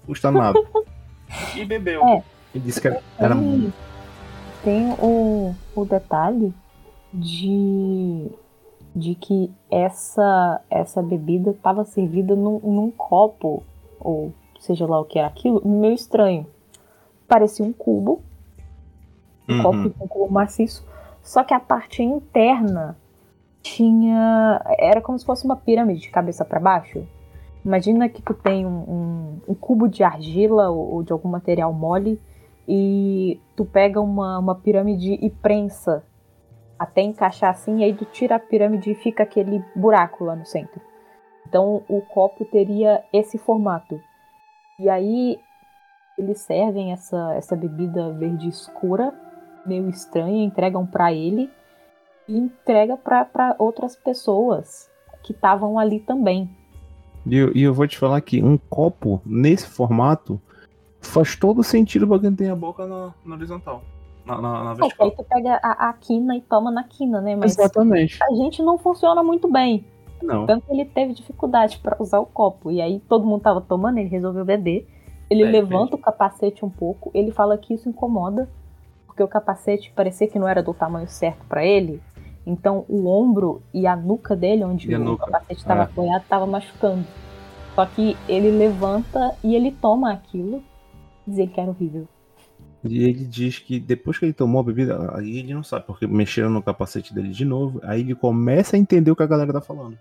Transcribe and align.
custa 0.08 0.32
nada. 0.32 0.60
e 1.56 1.64
bebeu. 1.64 2.04
É. 2.04 2.24
Ele 2.56 2.64
disse 2.64 2.82
que 2.82 2.88
era, 2.88 3.02
era 3.20 3.36
muito 3.36 3.74
tem 4.64 4.92
o, 5.00 5.54
o 5.76 5.86
detalhe 5.86 6.54
de, 7.14 8.32
de 8.96 9.16
que 9.16 9.52
essa, 9.70 10.62
essa 10.70 11.02
bebida 11.02 11.52
estava 11.52 11.84
servida 11.84 12.36
num, 12.36 12.60
num, 12.60 12.92
copo, 12.92 13.64
ou 14.00 14.34
seja 14.60 14.86
lá 14.86 15.00
o 15.00 15.06
que 15.06 15.20
era 15.20 15.28
aquilo, 15.28 15.62
meio 15.68 15.94
estranho. 15.94 16.46
Parecia 17.28 17.66
um 17.66 17.74
cubo, 17.74 18.22
um 19.48 19.58
uhum. 19.58 19.64
copo 19.64 20.04
um 20.04 20.08
cubo 20.08 20.34
maciço, 20.34 20.86
só 21.22 21.44
que 21.44 21.54
a 21.54 21.60
parte 21.60 22.04
interna 22.04 22.98
tinha. 23.62 24.62
Era 24.78 25.02
como 25.02 25.18
se 25.18 25.26
fosse 25.26 25.46
uma 25.46 25.56
pirâmide 25.56 26.02
de 26.02 26.10
cabeça 26.10 26.44
para 26.44 26.60
baixo. 26.60 27.06
Imagina 27.64 28.10
que 28.10 28.22
tu 28.22 28.34
tem 28.34 28.66
um, 28.66 28.70
um, 28.70 29.42
um 29.50 29.56
cubo 29.56 29.88
de 29.88 30.04
argila 30.04 30.70
ou, 30.70 30.96
ou 30.96 31.04
de 31.04 31.14
algum 31.14 31.30
material 31.30 31.72
mole 31.72 32.20
e 32.68 33.40
tu 33.56 33.66
pega 33.66 34.00
uma, 34.02 34.40
uma 34.40 34.56
pirâmide 34.56 35.14
e 35.22 35.30
prensa 35.30 36.04
até 36.78 37.02
encaixar 37.02 37.52
assim, 37.52 37.80
e 37.80 37.84
aí 37.84 37.94
tu 37.94 38.06
tira 38.06 38.38
a 38.38 38.40
pirâmide 38.40 38.92
e 38.92 38.96
fica 38.96 39.22
aquele 39.22 39.64
buraco 39.76 40.24
lá 40.24 40.36
no 40.36 40.46
centro. 40.46 40.82
Então 41.48 41.84
o 41.88 42.02
copo 42.02 42.44
teria 42.46 43.04
esse 43.14 43.38
formato. 43.38 44.02
E 44.80 44.90
aí 44.90 45.40
eles 46.18 46.40
servem 46.40 46.92
essa, 46.92 47.34
essa 47.36 47.56
bebida 47.56 48.12
verde 48.14 48.48
escura, 48.48 49.14
meio 49.66 49.88
estranha, 49.90 50.44
entregam 50.44 50.86
para 50.86 51.14
ele 51.14 51.52
e 52.28 52.38
entrega 52.38 52.98
para 52.98 53.56
outras 53.60 53.96
pessoas 53.96 54.90
que 55.22 55.34
estavam 55.34 55.78
ali 55.78 56.00
também. 56.00 56.50
E 57.26 57.38
eu, 57.38 57.52
e 57.56 57.64
eu 57.64 57.74
vou 57.74 57.88
te 57.88 57.98
falar 57.98 58.20
que 58.22 58.44
um 58.44 58.58
copo 58.58 59.22
nesse 59.26 59.68
formato 59.68 60.40
faz 61.00 61.36
todo 61.36 61.64
sentido 61.64 62.08
pra 62.08 62.20
quem 62.20 62.36
tem 62.36 62.50
a 62.50 62.56
boca 62.56 62.86
na, 62.86 63.14
na 63.26 63.36
horizontal. 63.36 63.84
Na, 64.26 64.40
na, 64.40 64.64
na 64.64 64.74
vertical. 64.74 65.08
aí 65.08 65.16
tu 65.16 65.24
pega 65.24 65.60
a, 65.64 65.90
a, 65.90 65.94
quina 65.94 66.36
e 66.36 66.42
toma 66.42 66.72
na 66.72 66.84
quina, 66.84 67.20
né? 67.22 67.36
Mas 67.36 67.58
Exatamente. 67.58 68.20
a 68.22 68.36
gente 68.36 68.62
não 68.62 68.78
funciona 68.78 69.24
muito 69.24 69.52
bem. 69.52 69.86
Não. 70.22 70.46
Tanto 70.46 70.68
que 70.68 70.74
ele 70.74 70.86
teve 70.86 71.14
dificuldade 71.14 71.80
para 71.80 71.98
usar 72.00 72.20
o 72.20 72.26
copo. 72.26 72.70
E 72.70 72.80
aí 72.80 73.00
todo 73.10 73.26
mundo 73.26 73.42
tava 73.42 73.62
tomando, 73.62 73.98
ele 73.98 74.10
resolveu 74.10 74.46
beber. 74.46 74.88
Ele 75.30 75.44
é, 75.44 75.50
levanta 75.50 75.96
o 75.96 75.98
capacete 75.98 76.66
um 76.66 76.70
pouco, 76.70 77.10
ele 77.14 77.32
fala 77.32 77.58
que 77.58 77.74
isso 77.74 77.88
incomoda, 77.88 78.50
porque 79.08 79.24
o 79.24 79.28
capacete 79.30 79.90
parecia 79.96 80.28
que 80.28 80.38
não 80.38 80.46
era 80.46 80.62
do 80.62 80.74
tamanho 80.74 81.08
certo 81.08 81.46
para 81.48 81.66
ele. 81.66 82.02
Então 82.46 82.86
o 82.88 83.08
ombro 83.08 83.62
e 83.74 83.86
a 83.86 83.96
nuca 83.96 84.36
dele, 84.36 84.64
onde 84.64 84.94
o 84.94 85.18
capacete 85.18 85.62
estava 85.62 85.82
é. 85.82 85.84
apoiado, 85.84 86.24
estava 86.24 86.46
machucando. 86.46 87.06
Só 87.76 87.86
que 87.86 88.18
ele 88.28 88.52
levanta 88.52 89.36
e 89.44 89.56
ele 89.56 89.72
toma 89.72 90.12
aquilo 90.12 90.64
dizer 91.26 91.48
que 91.48 91.60
era 91.60 91.70
horrível. 91.70 92.08
E 92.84 93.04
ele 93.04 93.26
diz 93.26 93.60
que 93.60 93.80
depois 93.80 94.18
que 94.18 94.26
ele 94.26 94.34
tomou 94.34 94.62
a 94.62 94.64
bebida, 94.64 95.16
aí 95.16 95.38
ele 95.38 95.54
não 95.54 95.64
sabe, 95.64 95.86
porque 95.86 96.08
mexeram 96.08 96.50
no 96.50 96.64
capacete 96.64 97.14
dele 97.14 97.30
de 97.30 97.46
novo, 97.46 97.80
aí 97.84 98.02
ele 98.02 98.16
começa 98.16 98.76
a 98.76 98.80
entender 98.80 99.12
o 99.12 99.16
que 99.16 99.22
a 99.22 99.28
galera 99.28 99.54
tá 99.54 99.62
falando. 99.62 99.98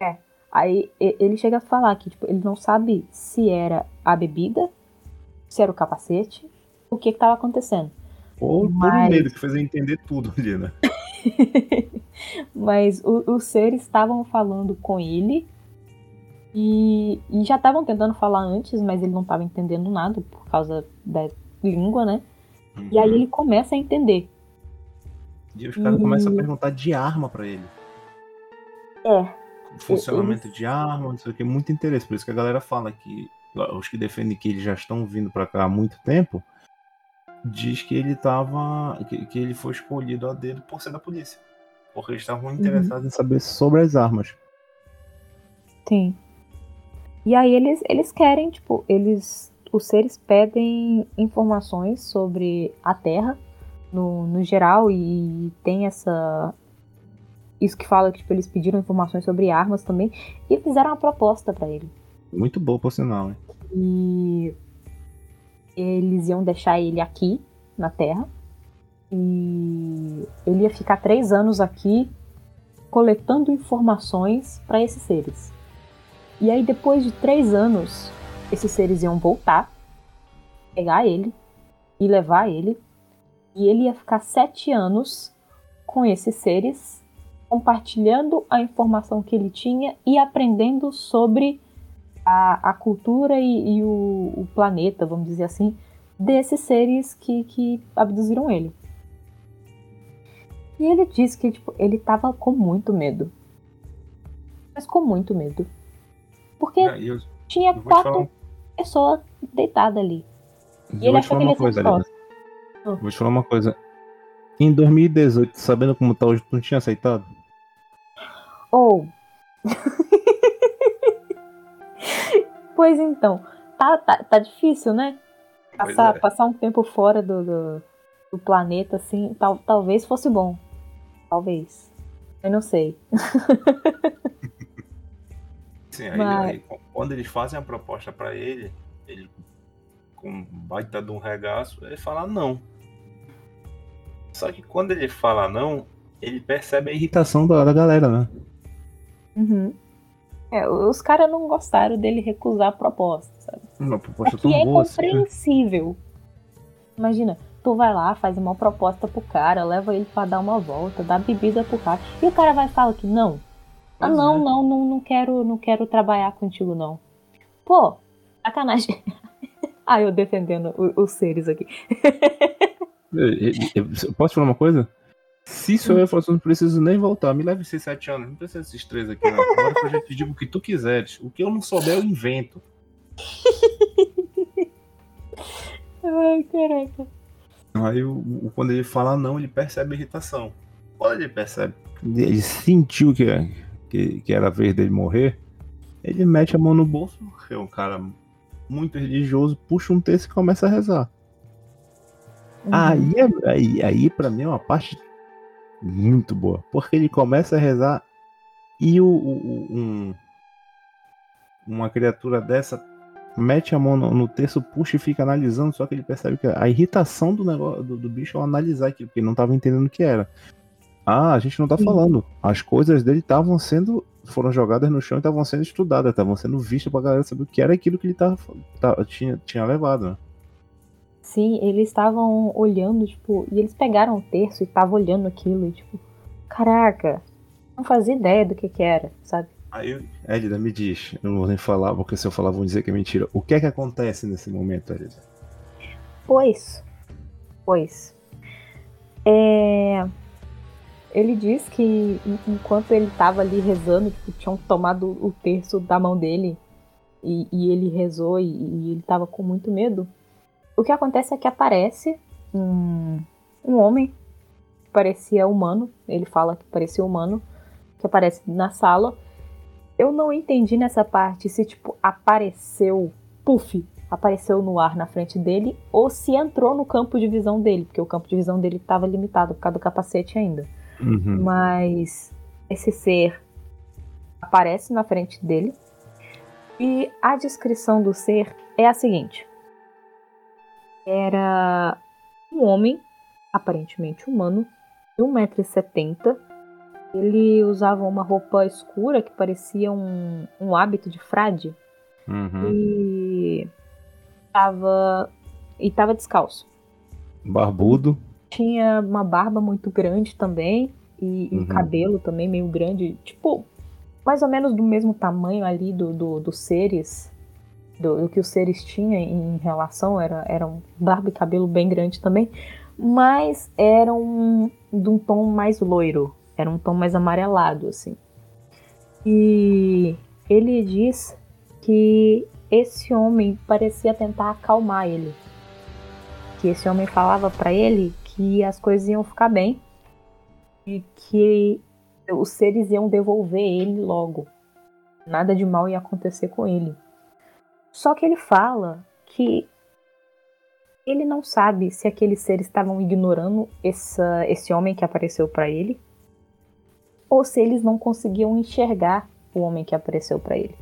É. 0.00 0.16
Aí 0.50 0.90
ele 0.98 1.36
chega 1.36 1.58
a 1.58 1.60
falar 1.60 1.94
que 1.96 2.08
tipo, 2.08 2.24
ele 2.26 2.40
não 2.42 2.56
sabe 2.56 3.04
se 3.10 3.50
era 3.50 3.84
a 4.04 4.14
bebida, 4.16 4.70
se 5.48 5.60
era 5.60 5.70
o 5.70 5.74
capacete, 5.74 6.48
o 6.88 6.96
que 6.96 7.12
que 7.12 7.18
tava 7.18 7.34
acontecendo. 7.34 7.90
Ou 8.40 8.70
Mas... 8.70 8.92
por 8.92 8.98
um 8.98 9.08
medo 9.10 9.30
que 9.30 9.38
fez 9.38 9.52
ele 9.54 9.62
entender 9.62 9.98
tudo 10.06 10.32
ali, 10.36 10.56
né? 10.56 10.72
Mas 12.54 13.02
os 13.04 13.44
seres 13.44 13.82
estavam 13.82 14.24
falando 14.24 14.74
com 14.76 14.98
ele 14.98 15.46
e, 16.54 17.20
e 17.30 17.44
já 17.44 17.56
estavam 17.56 17.84
tentando 17.84 18.14
falar 18.14 18.40
antes, 18.40 18.80
mas 18.82 19.02
ele 19.02 19.12
não 19.12 19.22
estava 19.22 19.44
entendendo 19.44 19.90
nada 19.90 20.20
por 20.20 20.44
causa 20.46 20.84
da 21.04 21.28
língua, 21.62 22.04
né? 22.04 22.22
Uhum. 22.76 22.88
E 22.90 22.98
aí 22.98 23.10
ele 23.10 23.26
começa 23.26 23.74
a 23.74 23.78
entender. 23.78 24.28
E 25.56 25.68
os 25.68 25.76
caras 25.76 25.98
e... 25.98 26.02
começam 26.02 26.32
a 26.32 26.36
perguntar 26.36 26.70
de 26.70 26.92
arma 26.94 27.28
para 27.28 27.46
ele. 27.46 27.64
É. 29.04 29.28
Funcionamento 29.78 30.46
Eles... 30.46 30.56
de 30.56 30.66
arma, 30.66 31.10
não 31.10 31.18
sei 31.18 31.32
o 31.32 31.34
que, 31.34 31.44
muito 31.44 31.70
interesse. 31.70 32.06
Por 32.06 32.14
isso 32.14 32.24
que 32.24 32.30
a 32.30 32.34
galera 32.34 32.60
fala 32.60 32.90
que 32.90 33.28
os 33.54 33.88
que 33.88 33.96
defendem 33.96 34.36
que 34.36 34.48
eles 34.48 34.62
já 34.62 34.74
estão 34.74 35.04
vindo 35.04 35.30
para 35.30 35.46
cá 35.46 35.64
há 35.64 35.68
muito 35.68 35.98
tempo, 36.04 36.42
diz 37.48 37.82
que 37.82 37.94
ele 37.94 38.14
tava. 38.14 38.98
Que, 39.08 39.26
que, 39.26 39.38
ele 39.38 39.54
foi 39.54 39.72
escolhido 39.72 40.28
a 40.28 40.34
dedo 40.34 40.62
por 40.62 40.80
ser 40.80 40.90
da 40.90 40.98
polícia. 40.98 41.40
Porque 41.94 42.12
eles 42.12 42.22
estavam 42.22 42.50
uhum. 42.50 42.56
interessados 42.56 43.02
uhum. 43.02 43.08
em 43.08 43.10
saber 43.10 43.40
sobre 43.40 43.80
as 43.80 43.96
armas. 43.96 44.34
Sim. 45.88 46.14
E 47.24 47.34
aí 47.34 47.54
eles, 47.54 47.80
eles 47.88 48.12
querem, 48.12 48.50
tipo, 48.50 48.84
eles. 48.88 49.52
Os 49.70 49.86
seres 49.86 50.16
pedem 50.16 51.06
informações 51.18 52.02
sobre 52.02 52.72
a 52.82 52.94
Terra 52.94 53.36
no, 53.92 54.26
no 54.26 54.42
geral 54.42 54.90
e 54.90 55.52
tem 55.62 55.86
essa. 55.86 56.54
Isso 57.60 57.76
que 57.76 57.86
fala 57.86 58.12
que 58.12 58.18
tipo, 58.18 58.32
eles 58.32 58.46
pediram 58.46 58.78
informações 58.78 59.24
sobre 59.24 59.50
armas 59.50 59.82
também 59.82 60.12
e 60.48 60.56
fizeram 60.58 60.90
uma 60.90 60.96
proposta 60.96 61.52
para 61.52 61.68
ele. 61.68 61.90
Muito 62.32 62.60
boa, 62.60 62.78
por 62.78 62.92
sinal, 62.92 63.30
hein? 63.30 63.36
E 63.72 64.54
eles 65.80 66.28
iam 66.28 66.42
deixar 66.42 66.80
ele 66.80 67.00
aqui 67.00 67.40
na 67.76 67.90
Terra. 67.90 68.28
E 69.10 70.26
ele 70.46 70.62
ia 70.64 70.70
ficar 70.70 70.98
três 70.98 71.32
anos 71.32 71.60
aqui 71.60 72.10
coletando 72.90 73.52
informações 73.52 74.60
para 74.66 74.82
esses 74.82 75.02
seres. 75.02 75.52
E 76.40 76.50
aí, 76.50 76.62
depois 76.62 77.04
de 77.04 77.12
três 77.12 77.54
anos, 77.54 78.10
esses 78.52 78.70
seres 78.70 79.02
iam 79.02 79.18
voltar, 79.18 79.72
pegar 80.74 81.06
ele 81.06 81.32
e 81.98 82.06
levar 82.06 82.48
ele. 82.48 82.78
E 83.54 83.66
ele 83.68 83.84
ia 83.84 83.94
ficar 83.94 84.20
sete 84.20 84.70
anos 84.70 85.34
com 85.86 86.04
esses 86.04 86.34
seres, 86.36 87.02
compartilhando 87.48 88.44
a 88.48 88.60
informação 88.60 89.22
que 89.22 89.34
ele 89.34 89.50
tinha 89.50 89.96
e 90.06 90.18
aprendendo 90.18 90.92
sobre 90.92 91.60
a, 92.28 92.70
a 92.70 92.72
cultura 92.74 93.40
e, 93.40 93.78
e 93.78 93.82
o, 93.82 94.34
o, 94.36 94.48
planeta, 94.54 95.06
vamos 95.06 95.26
dizer 95.26 95.44
assim, 95.44 95.74
desses 96.18 96.60
seres 96.60 97.14
que, 97.14 97.44
que 97.44 97.82
abduziram 97.96 98.50
ele. 98.50 98.70
E 100.78 100.84
ele 100.84 101.06
disse 101.06 101.38
que 101.38 101.50
tipo, 101.50 101.74
ele 101.78 101.96
estava 101.96 102.32
com 102.34 102.52
muito 102.52 102.92
medo. 102.92 103.32
Mas 104.74 104.86
com 104.86 105.00
muito 105.00 105.34
medo. 105.34 105.66
Porque 106.58 106.80
eu, 106.80 107.18
tinha 107.48 107.72
eu 107.72 107.82
quatro 107.82 108.28
pessoas 108.76 109.20
deitadas 109.54 110.04
ali. 110.04 110.24
E 110.92 111.06
eu 111.06 111.10
ele 111.10 111.18
achou 111.18 111.38
que 111.38 111.42
ele 111.42 111.50
ia 111.50 111.56
coisa, 111.56 111.82
Vou 112.84 113.10
te 113.10 113.16
falar 113.16 113.30
uma 113.30 113.42
coisa. 113.42 113.74
Em 114.60 114.72
2018, 114.72 115.54
sabendo 115.54 115.94
como 115.94 116.14
tá 116.14 116.26
hoje, 116.26 116.42
tu 116.42 116.48
não 116.52 116.60
tinha 116.60 116.78
aceitado? 116.78 117.24
Ou. 118.70 119.06
Oh. 119.64 119.68
pois 122.78 122.98
então. 123.00 123.44
Tá, 123.76 123.98
tá, 123.98 124.22
tá 124.22 124.38
difícil, 124.38 124.94
né? 124.94 125.18
Passar, 125.76 126.14
é. 126.14 126.18
passar 126.20 126.46
um 126.46 126.52
tempo 126.52 126.84
fora 126.84 127.20
do, 127.20 127.44
do, 127.44 127.82
do 128.30 128.38
planeta, 128.38 128.94
assim, 128.94 129.34
tal, 129.36 129.58
talvez 129.58 130.04
fosse 130.04 130.30
bom. 130.30 130.56
Talvez. 131.28 131.92
Eu 132.40 132.52
não 132.52 132.62
sei. 132.62 132.96
Sim, 135.90 136.10
aí, 136.10 136.16
Mas... 136.16 136.50
aí, 136.50 136.62
quando 136.92 137.10
eles 137.10 137.26
fazem 137.26 137.58
a 137.58 137.62
proposta 137.62 138.12
para 138.12 138.36
ele, 138.36 138.72
ele 139.08 139.28
com 140.14 140.30
um 140.30 140.44
baita 140.44 141.02
de 141.02 141.10
um 141.10 141.18
regaço, 141.18 141.84
ele 141.84 141.96
fala 141.96 142.28
não. 142.28 142.62
Só 144.32 144.52
que 144.52 144.62
quando 144.62 144.92
ele 144.92 145.08
fala 145.08 145.48
não, 145.48 145.84
ele 146.22 146.38
percebe 146.38 146.92
a 146.92 146.94
irritação 146.94 147.44
da, 147.44 147.64
da 147.64 147.72
galera, 147.72 148.08
né? 148.08 148.28
Uhum. 149.34 149.74
É, 150.50 150.68
os 150.68 151.02
caras 151.02 151.30
não 151.30 151.46
gostaram 151.46 151.96
dele 151.98 152.20
recusar 152.20 152.68
a 152.68 152.72
proposta, 152.72 153.32
sabe? 153.40 153.62
Uma 153.78 153.98
proposta 153.98 154.36
que 154.36 154.42
tão 154.42 154.52
é 154.54 154.64
boa 154.64 154.82
assim. 154.82 155.02
né? 155.02 155.08
compreensível. 155.08 155.96
Imagina, 156.96 157.38
tu 157.62 157.74
vai 157.76 157.92
lá, 157.92 158.14
faz 158.14 158.36
uma 158.38 158.54
proposta 158.54 159.06
pro 159.06 159.20
cara, 159.20 159.62
leva 159.64 159.94
ele 159.94 160.06
pra 160.06 160.24
dar 160.24 160.40
uma 160.40 160.58
volta, 160.58 161.02
dá 161.02 161.18
bebida 161.18 161.62
pro 161.64 161.78
cara. 161.78 162.00
E 162.22 162.26
o 162.26 162.32
cara 162.32 162.52
vai 162.52 162.66
e 162.66 162.70
fala 162.70 162.92
que 162.94 163.06
não. 163.06 163.38
Ah, 164.00 164.06
Pois 164.06 164.16
não, 164.16 164.36
é. 164.36 164.38
não, 164.38 164.62
não, 164.62 164.84
não 164.84 165.00
quero, 165.00 165.44
não 165.44 165.58
quero 165.58 165.86
trabalhar 165.86 166.32
contigo, 166.32 166.74
não. 166.74 166.98
Pô, 167.64 167.96
sacanagem. 168.44 169.02
ah, 169.86 170.00
eu 170.00 170.10
defendendo 170.10 170.72
o- 170.78 171.02
os 171.02 171.10
seres 171.12 171.46
aqui. 171.48 171.66
Eu- 173.12 173.28
eu- 173.34 173.52
eu- 173.74 174.12
Posso 174.14 174.34
falar 174.34 174.46
uma 174.46 174.54
coisa? 174.54 174.88
Se 175.48 175.78
sou 175.78 175.96
eu, 175.96 176.00
eu 176.00 176.06
falo 176.06 176.20
assim, 176.20 176.32
não 176.32 176.38
preciso 176.38 176.78
nem 176.78 176.98
voltar. 176.98 177.32
Me 177.32 177.42
leve 177.42 177.62
esses 177.62 177.82
sete 177.82 178.10
anos. 178.10 178.28
Não 178.28 178.34
precisa 178.34 178.60
desses 178.60 178.84
três 178.84 179.08
aqui, 179.08 179.30
não. 179.30 179.42
Agora 179.42 179.72
que 179.72 179.86
eu 179.86 179.90
já 179.90 180.00
te 180.02 180.14
digo 180.14 180.32
o 180.32 180.34
que 180.34 180.44
tu 180.44 180.60
quiseres. 180.60 181.18
O 181.22 181.30
que 181.30 181.42
eu 181.42 181.48
não 181.48 181.62
souber, 181.62 181.96
eu 181.96 182.04
invento. 182.04 182.60
Ai, 186.04 186.42
caraca. 186.52 187.06
Aí, 187.72 188.04
o, 188.04 188.52
quando 188.54 188.72
ele 188.72 188.84
fala 188.84 189.16
não, 189.16 189.38
ele 189.38 189.48
percebe 189.48 189.94
a 189.94 189.96
irritação. 189.96 190.52
Quando 190.98 191.22
ele 191.22 191.30
percebe, 191.30 191.72
ele 192.04 192.42
sentiu 192.42 193.14
que, 193.14 193.26
que, 193.88 194.20
que 194.20 194.34
era 194.34 194.48
a 194.48 194.50
vez 194.50 194.74
dele 194.74 194.90
morrer, 194.90 195.38
ele 196.04 196.26
mete 196.26 196.56
a 196.56 196.58
mão 196.58 196.74
no 196.74 196.84
bolso, 196.84 197.18
é 197.50 197.56
um 197.56 197.66
cara 197.66 198.04
muito 198.68 198.98
religioso, 198.98 199.56
puxa 199.66 199.94
um 199.94 200.00
texto 200.00 200.26
e 200.26 200.34
começa 200.34 200.66
a 200.66 200.68
rezar. 200.68 201.10
Uhum. 202.66 202.70
Aí, 202.70 203.14
é- 203.16 203.50
aí, 203.50 203.82
aí 203.82 204.10
para 204.10 204.28
mim 204.28 204.42
é 204.42 204.48
uma 204.48 204.58
parte 204.58 204.94
muito 205.82 206.34
boa, 206.34 206.62
porque 206.72 206.96
ele 206.96 207.08
começa 207.08 207.56
a 207.56 207.58
rezar 207.58 208.02
e 208.80 209.00
o, 209.00 209.06
o- 209.06 209.66
um, 209.70 210.14
uma 211.66 211.90
criatura 211.90 212.40
dessa 212.40 212.82
mete 213.36 213.74
a 213.74 213.78
mão 213.78 213.96
no, 213.96 214.10
no 214.12 214.26
texto, 214.28 214.60
puxa 214.60 214.96
e 214.96 214.98
fica 214.98 215.22
analisando, 215.22 215.72
só 215.74 215.86
que 215.86 215.94
ele 215.94 216.02
percebe 216.02 216.36
que 216.38 216.46
a 216.46 216.68
irritação 216.68 217.34
do 217.34 217.44
negócio 217.44 217.82
do, 217.84 217.96
do 217.96 218.08
bicho 218.08 218.38
é 218.38 218.42
analisar 218.42 218.88
aquilo, 218.88 219.08
porque 219.08 219.20
ele 219.20 219.26
não 219.26 219.32
estava 219.32 219.54
entendendo 219.54 219.86
o 219.86 219.90
que 219.90 220.02
era. 220.02 220.28
Ah, 221.06 221.32
a 221.34 221.38
gente 221.38 221.58
não 221.60 221.66
tá 221.68 221.76
Sim. 221.78 221.84
falando. 221.84 222.24
As 222.42 222.60
coisas 222.60 223.02
dele 223.02 223.20
estavam 223.20 223.58
sendo. 223.58 224.04
foram 224.26 224.50
jogadas 224.52 224.90
no 224.90 225.00
chão 225.00 225.16
e 225.18 225.20
estavam 225.20 225.42
sendo 225.44 225.62
estudadas, 225.62 226.10
estavam 226.10 226.36
sendo 226.36 226.58
vistas 226.58 226.90
pra 226.90 227.00
galera 227.00 227.22
saber 227.22 227.44
o 227.44 227.46
que 227.46 227.62
era 227.62 227.72
aquilo 227.72 227.96
que 227.98 228.06
ele 228.08 228.14
tava, 228.14 228.36
tá- 228.80 229.02
tinha, 229.06 229.40
tinha 229.46 229.64
levado, 229.64 230.10
né? 230.10 230.16
Sim, 231.28 231.58
eles 231.62 231.88
estavam 231.88 232.52
olhando, 232.56 233.06
tipo, 233.06 233.46
e 233.52 233.58
eles 233.58 233.74
pegaram 233.74 234.16
o 234.16 234.22
terço 234.22 234.62
e 234.62 234.66
estavam 234.66 234.94
olhando 234.94 235.28
aquilo, 235.28 235.68
e 235.68 235.72
tipo, 235.72 236.00
caraca, 236.48 237.20
não 237.76 237.84
fazia 237.84 238.14
ideia 238.14 238.46
do 238.46 238.54
que 238.54 238.66
que 238.66 238.82
era, 238.82 239.12
sabe? 239.22 239.46
Aí, 239.70 240.02
Elida, 240.26 240.58
me 240.58 240.72
diz, 240.72 241.14
eu 241.22 241.30
não 241.30 241.38
vou 241.40 241.46
nem 241.46 241.58
falar, 241.58 241.94
porque 241.94 242.16
se 242.16 242.26
eu 242.26 242.30
falar 242.30 242.50
vão 242.50 242.64
dizer 242.64 242.82
que 242.82 242.88
é 242.88 242.94
mentira. 242.94 243.28
O 243.30 243.42
que 243.42 243.52
é 243.52 243.60
que 243.60 243.66
acontece 243.66 244.26
nesse 244.26 244.48
momento, 244.48 244.90
Elida? 244.90 245.16
Pois, 246.26 246.82
pois, 247.62 248.14
é... 249.26 250.08
Ele 251.12 251.36
diz 251.36 251.68
que 251.68 251.82
en- 252.24 252.38
enquanto 252.54 252.92
ele 252.92 253.10
tava 253.18 253.42
ali 253.42 253.60
rezando, 253.60 254.10
tipo, 254.10 254.32
tinham 254.32 254.56
tomado 254.56 255.10
o 255.10 255.30
terço 255.42 255.78
da 255.78 256.00
mão 256.00 256.16
dele 256.16 256.56
e, 257.22 257.46
e 257.52 257.70
ele 257.70 257.90
rezou 257.90 258.40
e, 258.40 258.44
e 258.46 258.92
ele 258.92 259.02
tava 259.02 259.26
com 259.26 259.42
muito 259.42 259.70
medo. 259.70 260.08
O 260.78 260.84
que 260.84 260.92
acontece 260.92 261.34
é 261.34 261.36
que 261.36 261.48
aparece 261.48 262.20
um, 262.54 263.18
um 263.64 263.78
homem 263.78 264.14
que 264.84 264.90
parecia 264.92 265.44
humano, 265.44 265.90
ele 266.06 266.24
fala 266.24 266.54
que 266.54 266.64
parecia 266.66 267.04
humano, 267.04 267.42
que 267.98 268.06
aparece 268.06 268.42
na 268.46 268.70
sala. 268.70 269.18
Eu 269.98 270.12
não 270.12 270.32
entendi 270.32 270.76
nessa 270.76 271.04
parte 271.04 271.48
se, 271.48 271.64
tipo, 271.64 271.96
apareceu, 272.00 273.12
puff, 273.44 273.84
apareceu 274.08 274.62
no 274.62 274.78
ar 274.78 274.94
na 274.94 275.04
frente 275.04 275.36
dele 275.36 275.76
ou 275.90 276.08
se 276.08 276.36
entrou 276.36 276.76
no 276.76 276.84
campo 276.84 277.18
de 277.18 277.26
visão 277.26 277.60
dele, 277.60 277.84
porque 277.84 278.00
o 278.00 278.06
campo 278.06 278.28
de 278.28 278.36
visão 278.36 278.60
dele 278.60 278.76
estava 278.76 279.04
limitado 279.04 279.54
por 279.54 279.60
causa 279.60 279.80
do 279.80 279.82
capacete 279.82 280.38
ainda. 280.38 280.64
Uhum. 281.00 281.42
Mas 281.42 282.32
esse 282.70 282.92
ser 282.92 283.42
aparece 284.40 284.92
na 284.92 285.02
frente 285.02 285.44
dele 285.44 285.72
e 286.78 287.10
a 287.20 287.34
descrição 287.34 288.00
do 288.00 288.14
ser 288.14 288.54
é 288.76 288.86
a 288.86 288.94
seguinte: 288.94 289.47
era 291.08 291.96
um 292.52 292.62
homem, 292.64 293.00
aparentemente 293.52 294.28
humano, 294.28 294.66
de 295.16 295.24
1,70m. 295.24 296.36
Ele 297.14 297.64
usava 297.64 298.04
uma 298.04 298.22
roupa 298.22 298.66
escura 298.66 299.22
que 299.22 299.30
parecia 299.32 299.90
um, 299.90 300.46
um 300.60 300.76
hábito 300.76 301.08
de 301.08 301.18
frade 301.18 301.74
Uhum. 302.28 302.70
e 302.70 303.68
tava, 304.52 305.30
e 305.80 305.90
tava 305.90 306.14
descalço. 306.14 306.68
Barbudo. 307.44 308.18
Tinha 308.50 309.00
uma 309.00 309.24
barba 309.24 309.60
muito 309.60 309.90
grande 309.90 310.36
também 310.36 310.92
e, 311.20 311.48
e 311.50 311.58
Uhum. 311.58 311.66
cabelo 311.66 312.18
também 312.18 312.46
meio 312.48 312.66
grande, 312.68 313.14
tipo, 313.24 313.64
mais 314.24 314.42
ou 314.42 314.48
menos 314.48 314.74
do 314.74 314.82
mesmo 314.82 315.14
tamanho 315.14 315.64
ali 315.64 315.92
do, 315.92 316.12
do- 316.12 316.40
dos 316.40 316.58
seres, 316.58 317.32
do, 317.98 318.22
do 318.22 318.28
que 318.28 318.40
os 318.40 318.48
seres 318.48 318.84
tinham 318.84 319.20
em 319.20 319.56
relação, 319.58 320.20
era, 320.20 320.44
era 320.48 320.66
um 320.66 320.80
barba 320.98 321.28
e 321.28 321.32
cabelo 321.32 321.66
bem 321.66 321.88
grande 321.88 322.20
também, 322.20 322.50
mas 322.98 323.70
era 323.76 324.12
um, 324.12 324.70
de 324.92 325.08
um 325.08 325.18
tom 325.18 325.44
mais 325.46 325.80
loiro, 325.80 326.34
era 326.56 326.68
um 326.68 326.78
tom 326.78 326.94
mais 326.94 327.14
amarelado, 327.14 327.88
assim. 327.88 328.16
E 329.24 330.16
ele 330.48 330.82
diz 330.82 331.36
que 331.80 332.46
esse 332.70 333.14
homem 333.14 333.58
parecia 333.66 334.12
tentar 334.14 334.50
acalmar 334.50 335.06
ele. 335.06 335.34
Que 336.60 336.68
esse 336.68 336.88
homem 336.88 337.06
falava 337.06 337.50
pra 337.50 337.72
ele 337.72 338.12
que 338.24 338.62
as 338.62 338.78
coisas 338.78 339.08
iam 339.08 339.22
ficar 339.22 339.48
bem 339.48 339.80
e 340.86 341.04
que 341.14 341.80
os 342.30 342.50
seres 342.50 342.90
iam 342.90 343.08
devolver 343.08 343.60
ele 343.60 344.00
logo. 344.00 344.46
Nada 345.26 345.54
de 345.54 345.64
mal 345.64 345.88
ia 345.88 345.98
acontecer 345.98 346.48
com 346.48 346.66
ele. 346.66 346.94
Só 347.90 348.14
que 348.14 348.24
ele 348.24 348.36
fala 348.36 349.04
que 349.26 349.68
ele 351.06 351.24
não 351.24 351.42
sabe 351.42 351.90
se 351.90 352.06
aqueles 352.06 352.40
seres 352.40 352.66
estavam 352.66 353.00
ignorando 353.00 353.68
essa, 353.82 354.46
esse 354.46 354.72
homem 354.72 354.94
que 354.94 355.04
apareceu 355.04 355.48
pra 355.48 355.68
ele 355.68 355.98
ou 357.28 357.44
se 357.44 357.60
eles 357.60 357.82
não 357.82 357.98
conseguiam 357.98 358.56
enxergar 358.56 359.28
o 359.54 359.60
homem 359.60 359.84
que 359.84 359.94
apareceu 359.94 360.38
pra 360.38 360.56
ele. 360.56 360.76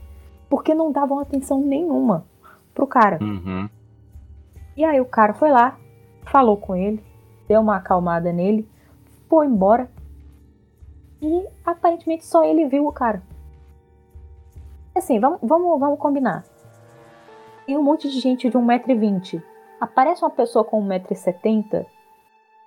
Porque 0.49 0.75
não 0.75 0.93
davam 0.93 1.19
atenção 1.19 1.61
nenhuma 1.61 2.25
pro 2.75 2.87
cara. 2.87 3.19
Uhum. 3.21 3.69
E 4.77 4.85
aí 4.85 5.01
o 5.01 5.07
cara 5.07 5.35
foi 5.35 5.51
lá, 5.51 5.79
falou 6.25 6.57
com 6.57 6.77
ele, 6.77 7.03
deu 7.49 7.61
uma 7.61 7.77
acalmada 7.77 8.33
nele, 8.33 8.69
foi 9.29 9.47
embora. 9.47 9.91
E 11.21 11.47
aparentemente 11.65 12.25
só 12.25 12.45
ele 12.45 12.67
viu 12.69 12.87
o 12.87 12.93
cara. 12.93 13.23
Assim, 14.95 15.19
vamos, 15.19 15.41
vamos, 15.43 15.81
vamos 15.81 15.99
combinar. 15.99 16.45
Tem 17.67 17.77
um 17.77 17.83
monte 17.83 18.09
de 18.09 18.21
gente 18.21 18.49
de 18.49 18.57
1,20m. 18.57 19.43
Aparece 19.81 20.23
uma 20.23 20.31
pessoa 20.31 20.65
com 20.65 20.81
1,70m. 20.87 21.85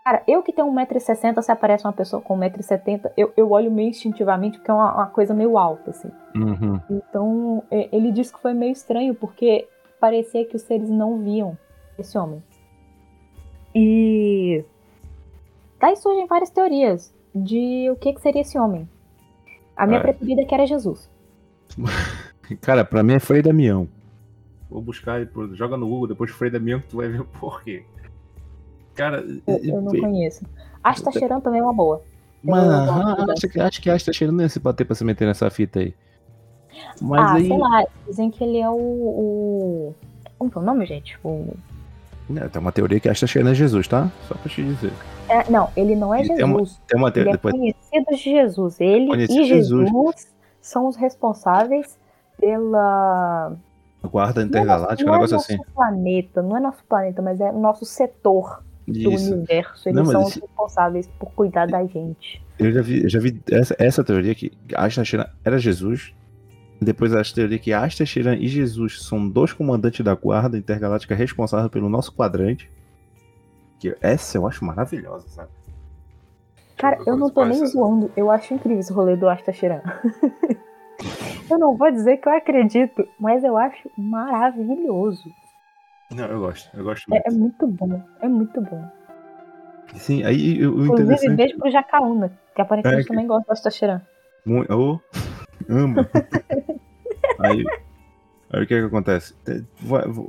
Cara, 0.03 0.23
eu 0.27 0.41
que 0.43 0.51
tenho 0.51 0.67
1,60m, 0.67 1.41
se 1.41 1.51
aparece 1.51 1.85
uma 1.85 1.93
pessoa 1.93 2.21
com 2.21 2.37
1,70m, 2.37 3.11
eu, 3.15 3.31
eu 3.37 3.51
olho 3.51 3.71
meio 3.71 3.89
instintivamente, 3.89 4.57
porque 4.57 4.71
é 4.71 4.73
uma, 4.73 4.93
uma 4.93 5.07
coisa 5.07 5.33
meio 5.33 5.57
alta, 5.57 5.91
assim. 5.91 6.09
Uhum. 6.35 6.79
Então, 6.89 7.63
ele 7.69 8.11
disse 8.11 8.33
que 8.33 8.41
foi 8.41 8.53
meio 8.53 8.71
estranho, 8.71 9.13
porque 9.15 9.67
parecia 9.99 10.45
que 10.45 10.55
os 10.55 10.63
seres 10.63 10.89
não 10.89 11.19
viam 11.19 11.57
esse 11.97 12.17
homem. 12.17 12.41
E 13.75 14.65
daí 15.79 15.95
surgem 15.95 16.25
várias 16.27 16.49
teorias 16.49 17.13
de 17.35 17.89
o 17.91 17.95
que, 17.95 18.13
que 18.13 18.21
seria 18.21 18.41
esse 18.41 18.57
homem. 18.57 18.89
A 19.75 19.85
minha 19.85 20.01
preferida 20.01 20.41
é 20.41 20.45
que 20.45 20.53
era 20.53 20.65
Jesus. 20.65 21.09
Cara, 22.61 22.83
pra 22.83 23.03
mim 23.03 23.13
é 23.13 23.19
Frei 23.19 23.41
Damião. 23.41 23.87
Vou 24.69 24.81
buscar 24.81 25.19
joga 25.53 25.75
no 25.77 25.87
Google 25.87 26.07
depois 26.07 26.29
Frei 26.31 26.51
Damião 26.51 26.79
que 26.79 26.87
tu 26.89 26.97
vai 26.97 27.07
ver 27.07 27.21
o 27.21 27.25
porquê. 27.25 27.83
Cara, 28.93 29.23
Eu, 29.47 29.57
eu 29.57 29.81
não 29.81 29.91
conheço. 29.91 30.45
Astacheran 30.83 31.39
também 31.39 31.59
é 31.59 31.63
uma 31.63 31.73
boa. 31.73 32.01
Mas, 32.43 32.63
Eu 32.63 32.71
aham, 32.71 33.03
gosto 33.15 33.25
dessa. 33.27 33.33
acho, 33.33 33.49
que, 33.49 33.59
acho 33.59 33.81
que 33.81 33.89
a 33.89 33.99
tá 33.99 34.13
cheirando 34.13 34.41
ia 34.41 34.49
se 34.49 34.59
bater 34.59 34.85
pra 34.85 34.95
se 34.95 35.03
meter 35.03 35.25
nessa 35.25 35.49
fita 35.49 35.79
aí. 35.79 35.93
Mas 37.01 37.21
ah, 37.21 37.33
aí. 37.33 37.47
sei 37.47 37.57
lá, 37.57 37.85
dizem 38.07 38.29
que 38.31 38.43
ele 38.43 38.59
é 38.59 38.69
o. 38.69 38.75
o... 38.75 39.95
Como 40.37 40.49
que 40.51 40.57
é 40.57 40.61
o 40.61 40.63
nome, 40.63 40.85
gente? 40.85 41.17
O... 41.23 41.53
Tem 42.51 42.61
uma 42.61 42.71
teoria 42.71 42.99
que 42.99 43.09
a 43.09 43.13
cheirando 43.13 43.51
é 43.51 43.55
Jesus, 43.55 43.87
tá? 43.87 44.09
Só 44.27 44.35
pra 44.35 44.51
te 44.51 44.63
dizer. 44.63 44.93
É, 45.27 45.49
não, 45.49 45.69
ele 45.75 45.95
não 45.95 46.13
é 46.13 46.23
E 46.23 46.27
tem 46.27 46.43
uma- 46.45 46.59
Jesus. 46.59 46.79
Tem 46.87 46.99
uma 46.99 47.07
Ele 47.07 47.13
teoria. 47.13 47.31
é 47.31 47.33
Depois... 47.33 47.55
conhecido 47.55 48.05
de 48.11 48.17
Jesus. 48.17 48.79
Ele 48.79 49.07
Conhecido 49.07 49.41
e 49.41 49.45
Jesus. 49.45 49.89
Jesus 49.89 50.27
são 50.61 50.87
os 50.87 50.95
responsáveis 50.95 51.97
pela. 52.39 53.53
Guarda 54.03 54.39
Não 54.41 54.45
é 54.45 54.47
intergaláctica, 54.47 55.09
um 55.09 55.13
negócio 55.13 55.33
não 55.35 55.41
assim. 55.41 55.53
é 55.53 55.57
nosso 55.57 55.71
planeta, 55.73 56.41
não 56.41 56.57
é 56.57 56.59
nosso 56.59 56.83
planeta, 56.85 57.21
mas 57.21 57.39
é 57.41 57.51
o 57.51 57.59
nosso 57.59 57.85
setor 57.85 58.63
do 58.87 59.11
Isso. 59.11 59.33
universo. 59.35 59.89
Eles 59.89 59.95
Não, 59.97 60.05
são 60.11 60.21
esse- 60.21 60.37
os 60.39 60.41
responsáveis 60.45 61.07
por 61.19 61.31
cuidar 61.31 61.67
da 61.67 61.85
gente. 61.85 62.41
Eu 62.57 62.71
já 62.71 62.81
vi, 62.81 63.03
eu 63.03 63.09
já 63.09 63.19
vi 63.19 63.41
essa, 63.51 63.75
essa 63.77 64.03
teoria 64.03 64.33
que 64.33 64.51
Ashton 64.75 65.03
Sheeran 65.03 65.27
era 65.43 65.57
Jesus 65.59 66.13
Depois 66.81 67.13
a 67.13 67.21
teoria 67.23 67.59
que 67.59 67.73
Asta 67.73 68.05
Shiran 68.05 68.35
e 68.35 68.47
Jesus 68.47 69.01
são 69.03 69.27
dois 69.27 69.51
comandantes 69.51 69.99
da 70.03 70.15
guarda 70.15 70.57
intergaláctica 70.57 71.13
responsáveis 71.13 71.69
pelo 71.69 71.89
nosso 71.89 72.13
quadrante. 72.13 72.71
Que 73.81 73.97
essa 73.99 74.37
eu 74.37 74.47
acho 74.47 74.63
maravilhosa, 74.63 75.27
sabe? 75.27 75.49
Cara, 76.77 76.97
eu 77.05 77.17
não 77.17 77.29
tô 77.29 77.43
nem 77.43 77.65
zoando. 77.65 78.09
Eu 78.15 78.31
acho 78.31 78.53
incrível 78.53 78.79
esse 78.79 78.93
rolê 78.93 79.17
do 79.17 79.27
Asta 79.27 79.51
Shiran. 79.51 79.81
eu 81.49 81.57
não 81.57 81.75
vou 81.75 81.91
dizer 81.91 82.17
que 82.17 82.27
eu 82.27 82.33
acredito, 82.33 83.07
mas 83.19 83.43
eu 83.43 83.57
acho 83.57 83.89
maravilhoso. 83.97 85.31
Não, 86.11 86.25
eu 86.25 86.39
gosto. 86.39 86.69
Eu 86.75 86.83
gosto 86.83 87.09
muito. 87.09 87.25
É, 87.25 87.29
é 87.29 87.31
muito 87.31 87.67
bom. 87.67 88.01
É 88.21 88.27
muito 88.27 88.61
bom. 88.61 88.83
Sim, 89.95 90.23
aí 90.23 90.65
o 90.65 90.83
Inclusive, 90.83 91.03
interessante... 91.03 91.35
beijo 91.35 91.57
pro 91.57 91.71
Jacaúna, 91.71 92.31
que 92.55 92.61
aparentemente 92.61 93.05
é, 93.05 93.07
também 93.07 93.27
gosta 93.27 93.45
do 93.45 93.51
Asta 93.51 93.71
Shiran. 93.71 94.01
Muito... 94.45 94.71
Oh, 94.71 94.99
amo. 95.67 96.01
aí, 97.39 97.63
aí 98.51 98.63
o 98.63 98.67
que 98.67 98.73
é 98.73 98.79
que 98.79 98.85
acontece? 98.85 99.33
Tem, 99.43 99.67